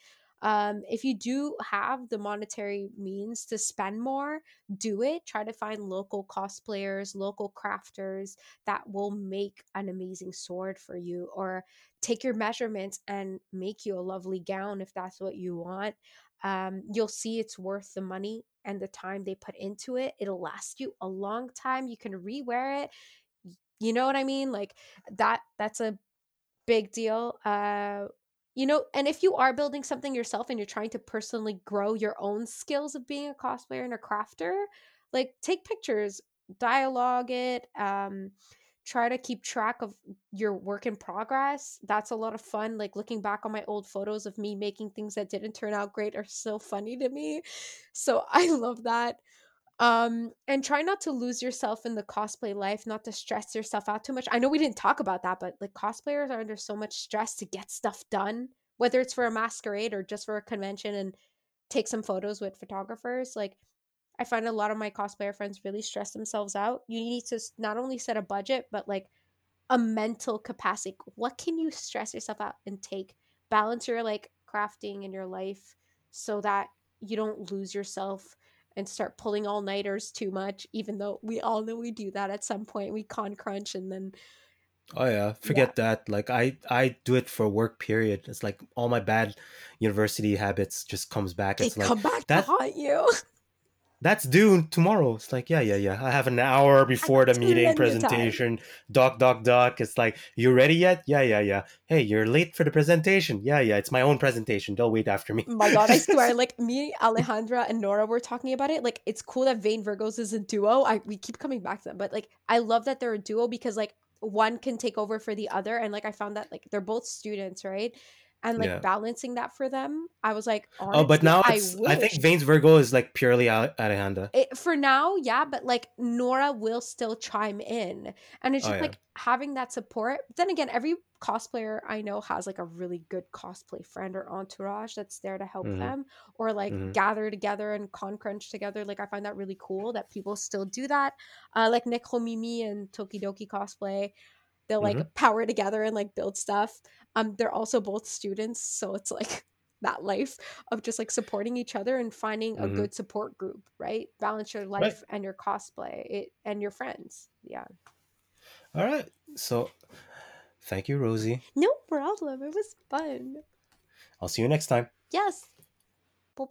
um, 0.42 0.84
if 0.90 1.04
you 1.04 1.16
do 1.18 1.56
have 1.68 2.10
the 2.10 2.18
monetary 2.18 2.90
means 2.98 3.46
to 3.46 3.58
spend 3.58 4.02
more 4.02 4.42
do 4.78 5.02
it. 5.02 5.26
Try 5.26 5.44
to 5.44 5.54
find 5.54 5.80
local 5.82 6.26
cosplayers 6.26 7.16
local 7.16 7.54
crafters 7.56 8.36
that 8.66 8.88
will 8.90 9.12
make 9.12 9.64
an 9.76 9.90
amazing 9.90 10.34
sword 10.34 10.78
for 10.78 10.96
you 10.98 11.30
or 11.36 11.64
take 12.02 12.24
your 12.24 12.34
measurements 12.34 13.00
and 13.08 13.40
make 13.52 13.86
you 13.86 13.98
a 13.98 14.02
lovely 14.02 14.40
gown 14.40 14.82
if 14.82 14.94
that's 14.94 15.20
what 15.20 15.36
you 15.36 15.58
want. 15.58 15.96
Um, 16.44 16.84
you'll 16.94 17.08
see 17.08 17.40
it's 17.40 17.58
worth 17.58 17.94
the 17.96 18.02
money 18.02 18.44
and 18.64 18.80
the 18.80 18.88
time 18.88 19.24
they 19.24 19.36
put 19.36 19.56
into 19.58 19.96
it. 19.96 20.14
It'll 20.20 20.40
last 20.42 20.80
you 20.80 20.94
a 21.02 21.08
long 21.08 21.50
time. 21.56 21.88
You 21.88 21.98
can 21.98 22.14
rewear 22.14 22.84
it. 22.84 22.90
You 23.80 23.94
know 23.94 24.06
what 24.06 24.16
i 24.16 24.24
mean? 24.24 24.52
Like 24.52 24.76
that 25.18 25.42
that's 25.58 25.80
a 25.82 25.98
big 26.66 26.92
deal. 26.92 27.38
Uh 27.46 28.08
you 28.58 28.66
know 28.66 28.86
and 28.94 29.08
if 29.08 29.24
you 29.24 29.36
are 29.36 29.54
building 29.54 29.84
something 29.84 30.16
yourself 30.16 30.50
and 30.50 30.60
you're 30.60 30.66
trying 30.66 30.90
to 30.92 31.00
personally 31.00 31.62
grow 31.66 31.94
your 31.94 32.16
own 32.20 32.48
skills 32.48 32.96
of 32.96 33.08
being 33.08 33.30
a 33.30 33.34
cosplayer 33.36 33.86
and 33.86 33.94
a 33.94 33.98
crafter 34.00 34.66
like 35.14 35.36
take 35.42 35.66
pictures 35.66 36.22
dialogue 36.60 37.32
it 37.32 37.68
um 37.80 38.32
try 38.86 39.10
to 39.10 39.18
keep 39.18 39.44
track 39.44 39.82
of 39.82 39.94
your 40.32 40.54
work 40.54 40.86
in 40.86 40.96
progress. 40.96 41.78
That's 41.86 42.12
a 42.12 42.16
lot 42.16 42.34
of 42.34 42.40
fun 42.40 42.78
like 42.78 42.96
looking 42.96 43.22
back 43.22 43.42
on 43.46 43.52
my 43.52 43.66
old 43.68 43.86
photos 43.86 44.26
of 44.26 44.38
me 44.38 44.56
making 44.56 44.92
things 44.92 45.16
that 45.16 45.30
didn't 45.30 45.54
turn 45.56 45.74
out 45.74 45.92
great 45.92 46.16
are 46.16 46.24
so 46.26 46.58
funny 46.58 46.96
to 46.98 47.10
me. 47.10 47.42
So 47.94 48.24
i 48.32 48.50
love 48.50 48.84
that 48.84 49.18
um 49.80 50.32
and 50.48 50.64
try 50.64 50.82
not 50.82 51.00
to 51.02 51.12
lose 51.12 51.42
yourself 51.42 51.86
in 51.86 51.94
the 51.94 52.04
cosplay 52.04 52.56
life 52.56 52.88
not 52.88 53.04
to 53.04 53.12
stress 53.12 53.54
yourself 53.54 53.88
out 53.88 54.04
too 54.04 54.14
much. 54.14 54.28
I 54.32 54.40
know 54.40 54.50
we 54.50 54.58
didn't 54.58 54.76
talk 54.78 55.00
about 55.00 55.24
that 55.24 55.40
but 55.40 55.56
like 55.62 55.74
cosplayers 55.74 56.32
are 56.32 56.40
under 56.40 56.58
so 56.58 56.76
much 56.76 56.96
stress 56.98 57.36
to 57.36 57.46
get 57.46 57.70
stuff 57.70 58.04
done 58.10 58.50
whether 58.78 59.00
it's 59.00 59.14
for 59.14 59.26
a 59.26 59.32
masquerade 59.32 59.94
or 59.94 60.04
just 60.04 60.26
for 60.26 60.38
a 60.38 60.42
convention 60.42 60.96
and 60.96 61.16
take 61.70 61.88
some 61.88 62.04
photos 62.04 62.42
with 62.42 62.58
photographers 62.58 63.36
like 63.36 63.54
i 64.20 64.24
find 64.24 64.48
a 64.48 64.52
lot 64.52 64.72
of 64.72 64.78
my 64.78 64.90
cosplayer 64.90 65.36
friends 65.36 65.62
really 65.64 65.82
stress 65.82 66.12
themselves 66.12 66.56
out. 66.56 66.82
You 66.88 67.00
need 67.02 67.26
to 67.26 67.40
not 67.58 67.78
only 67.78 67.98
set 67.98 68.18
a 68.18 68.22
budget 68.22 68.66
but 68.72 68.88
like 68.88 69.08
a 69.70 69.78
mental 69.78 70.40
capacity. 70.40 70.98
What 71.16 71.38
can 71.38 71.58
you 71.60 71.72
stress 71.72 72.14
yourself 72.14 72.40
out 72.42 72.56
and 72.66 72.82
take? 72.82 73.16
Balance 73.52 73.88
your 73.88 74.04
like 74.04 74.32
crafting 74.52 75.04
in 75.04 75.12
your 75.14 75.26
life 75.26 75.76
so 76.12 76.42
that 76.42 76.68
you 77.02 77.16
don't 77.16 77.52
lose 77.52 77.76
yourself 77.76 78.36
and 78.78 78.88
start 78.88 79.18
pulling 79.18 79.46
all 79.46 79.62
nighters 79.62 80.12
too 80.12 80.32
much 80.32 80.66
even 80.72 80.98
though 80.98 81.20
we 81.22 81.42
all 81.42 81.64
know 81.64 81.76
we 81.76 81.92
do 81.92 82.12
that 82.12 82.30
at 82.30 82.44
some 82.46 82.64
point 82.64 82.94
we 82.94 83.04
con 83.04 83.36
crunch 83.36 83.76
and 83.76 83.92
then 83.92 84.14
oh 84.96 85.06
yeah. 85.06 85.34
Forget 85.42 85.76
that. 85.76 86.08
Like 86.08 86.30
i 86.30 86.56
i 86.70 86.96
do 87.04 87.16
it 87.16 87.28
for 87.30 87.50
work 87.50 87.80
period. 87.80 88.22
It's 88.28 88.44
like 88.44 88.62
all 88.76 88.88
my 88.88 89.02
bad 89.02 89.36
university 89.80 90.36
habits 90.36 90.86
just 90.86 91.10
comes 91.10 91.34
back. 91.34 91.58
They 91.58 91.68
it's 91.68 91.78
like 91.78 91.88
come 91.88 92.00
back 92.02 92.28
that- 92.28 92.46
to 92.46 92.52
haunt 92.52 92.78
you 92.78 93.06
that's 94.02 94.26
due 94.26 94.68
tomorrow. 94.70 95.16
It's 95.16 95.34
like, 95.34 95.50
yeah, 95.50 95.62
yeah, 95.62 95.76
yeah. 95.76 96.00
I 96.04 96.12
have 96.12 96.28
an 96.28 96.38
hour 96.38 96.86
before 96.86 97.26
the 97.26 97.34
meeting 97.40 97.76
presentation. 97.76 98.60
Doc, 98.92 99.18
doc, 99.18 99.44
doc. 99.44 99.82
It's 99.82 99.98
like, 99.98 100.18
you 100.36 100.54
ready 100.54 100.76
yet? 100.76 101.04
Yeah, 101.08 101.22
yeah, 101.22 101.40
yeah. 101.40 101.64
Hey, 101.88 102.02
you're 102.02 102.28
late 102.28 102.56
for 102.56 102.64
the 102.64 102.70
presentation. 102.70 103.42
Yeah, 103.44 103.60
yeah. 103.60 103.78
It's 103.78 103.92
my 103.92 104.02
own 104.02 104.20
presentation. 104.20 104.76
They'll 104.76 104.92
wait 104.92 105.08
after 105.08 105.34
me. 105.34 105.46
Oh 105.48 105.56
my 105.56 105.74
god, 105.74 105.90
I 105.90 105.98
swear, 105.98 106.34
like 106.36 106.60
me, 106.60 106.94
Alejandra, 107.02 107.68
and 107.68 107.82
Nora 107.82 108.06
were 108.06 108.20
talking 108.20 108.54
about 108.54 108.70
it. 108.70 108.84
Like, 108.84 109.02
it's 109.08 109.24
cool 109.24 109.46
that 109.46 109.58
Vane 109.58 109.84
Virgos 109.84 110.20
is 110.20 110.32
a 110.32 110.40
duo. 110.40 110.84
I 110.84 111.02
we 111.06 111.18
keep 111.18 111.40
coming 111.40 111.62
back 111.62 111.82
to 111.84 111.90
them, 111.90 111.98
but 111.98 112.14
like, 112.14 112.30
I 112.48 112.60
love 112.60 112.86
that 112.86 113.00
they're 113.00 113.14
a 113.14 113.20
duo 113.20 113.48
because 113.48 113.76
like 113.76 113.96
one 114.20 114.60
can 114.60 114.78
take 114.78 114.98
over 114.98 115.18
for 115.20 115.34
the 115.34 115.50
other, 115.50 115.78
and 115.78 115.92
like 115.92 116.06
I 116.06 116.12
found 116.12 116.38
that 116.38 116.52
like 116.52 116.68
they're 116.70 116.82
both 116.82 117.06
students, 117.06 117.66
right? 117.66 117.94
And 118.44 118.58
like 118.60 118.68
Yeah. 118.70 118.80
balancing 118.80 119.36
that 119.36 119.56
for 119.56 119.68
them. 119.70 120.08
I 120.24 120.34
was 120.34 120.46
like, 120.46 120.70
oh, 120.80 121.04
but 121.04 121.24
now 121.24 121.42
I 121.44 121.54
it's 121.54 121.76
I, 121.86 121.96
think. 121.96 122.22
Vane's 122.22 122.44
Virgo 122.44 122.78
is 122.78 122.94
like 122.94 123.14
purely 123.14 123.50
Al- 123.50 123.70
Alejandra. 123.80 124.30
It, 124.34 124.58
for 124.58 124.76
now, 124.76 125.16
yeah, 125.16 125.46
but 125.46 125.66
like 125.66 125.88
Nora 125.98 126.52
will 126.52 126.82
still 126.82 127.16
chime 127.16 127.60
in, 127.62 128.14
and 128.42 128.56
it's 128.56 128.66
Oh, 128.66 128.70
just 128.70 128.76
yeah. 128.78 128.82
like 128.82 128.98
having 129.16 129.56
that 129.56 129.74
support. 129.74 130.20
But 130.28 130.36
then 130.38 130.50
again, 130.52 130.70
every 130.70 130.96
cosplayer 131.20 131.80
I 131.88 132.02
know 132.04 132.22
has 132.22 132.46
like 132.46 132.60
a 132.60 132.64
really 132.66 133.02
good 133.10 133.24
cosplay 133.32 133.84
friend 133.84 134.16
or 134.16 134.30
entourage 134.30 134.94
that's 134.94 135.18
there 135.20 135.40
to 135.40 135.46
help 135.46 135.66
Mhm. 135.66 135.80
them, 135.80 136.06
or 136.36 136.54
like 136.54 136.74
Mhm. 136.74 136.94
gather 136.94 137.32
together 137.32 137.74
and 137.74 137.92
con 137.92 138.20
crunch 138.20 138.52
together. 138.52 138.86
Like 138.86 139.00
I 139.00 139.08
find 139.08 139.26
that 139.26 139.36
really 139.36 139.58
cool 139.60 139.94
that 139.94 140.12
people 140.12 140.36
still 140.36 140.66
do 140.66 140.88
that. 140.88 141.14
Uh, 141.56 141.70
like 141.72 141.88
Nick 141.88 142.04
Homimi 142.06 142.70
and 142.70 142.92
Tokidoki 142.92 143.48
cosplay, 143.48 144.14
they'll 144.68 144.82
like 144.82 144.98
Mhm. 144.98 145.14
power 145.16 145.46
together 145.46 145.84
and 145.84 145.96
like 145.96 146.16
build 146.16 146.38
stuff. 146.38 146.82
Um, 147.16 147.36
they're 147.38 147.52
also 147.52 147.82
both 147.82 148.06
students, 148.08 148.62
so 148.62 148.96
it's 148.96 149.12
like 149.12 149.46
that 149.82 150.04
life 150.04 150.38
of 150.72 150.82
just 150.82 151.00
like 151.00 151.12
supporting 151.12 151.56
each 151.58 151.76
other 151.76 151.98
and 151.98 152.14
finding 152.14 152.58
a 152.60 152.68
Mhm. 152.68 152.76
good 152.76 152.94
support 152.94 153.38
group, 153.38 153.70
right? 153.80 154.08
Balance 154.20 154.54
your 154.54 154.66
Right. 154.80 154.98
life 154.98 155.04
and 155.10 155.24
your 155.24 155.34
cosplay 155.36 156.06
it, 156.10 156.30
and 156.46 156.62
your 156.62 156.72
friends. 156.72 157.30
Yeah. 157.44 157.66
All 158.76 158.86
right. 158.86 159.10
So, 159.36 159.70
thank 160.64 160.88
you, 160.90 160.98
Rosie. 160.98 161.44
No 161.56 161.74
problem. 161.88 162.44
It 162.44 162.56
was 162.56 162.76
fun. 162.90 163.38
I'll 164.22 164.28
see 164.28 164.42
you 164.42 164.48
next 164.48 164.68
time. 164.68 164.90
Yes. 165.12 165.50
Bye. 166.36 166.48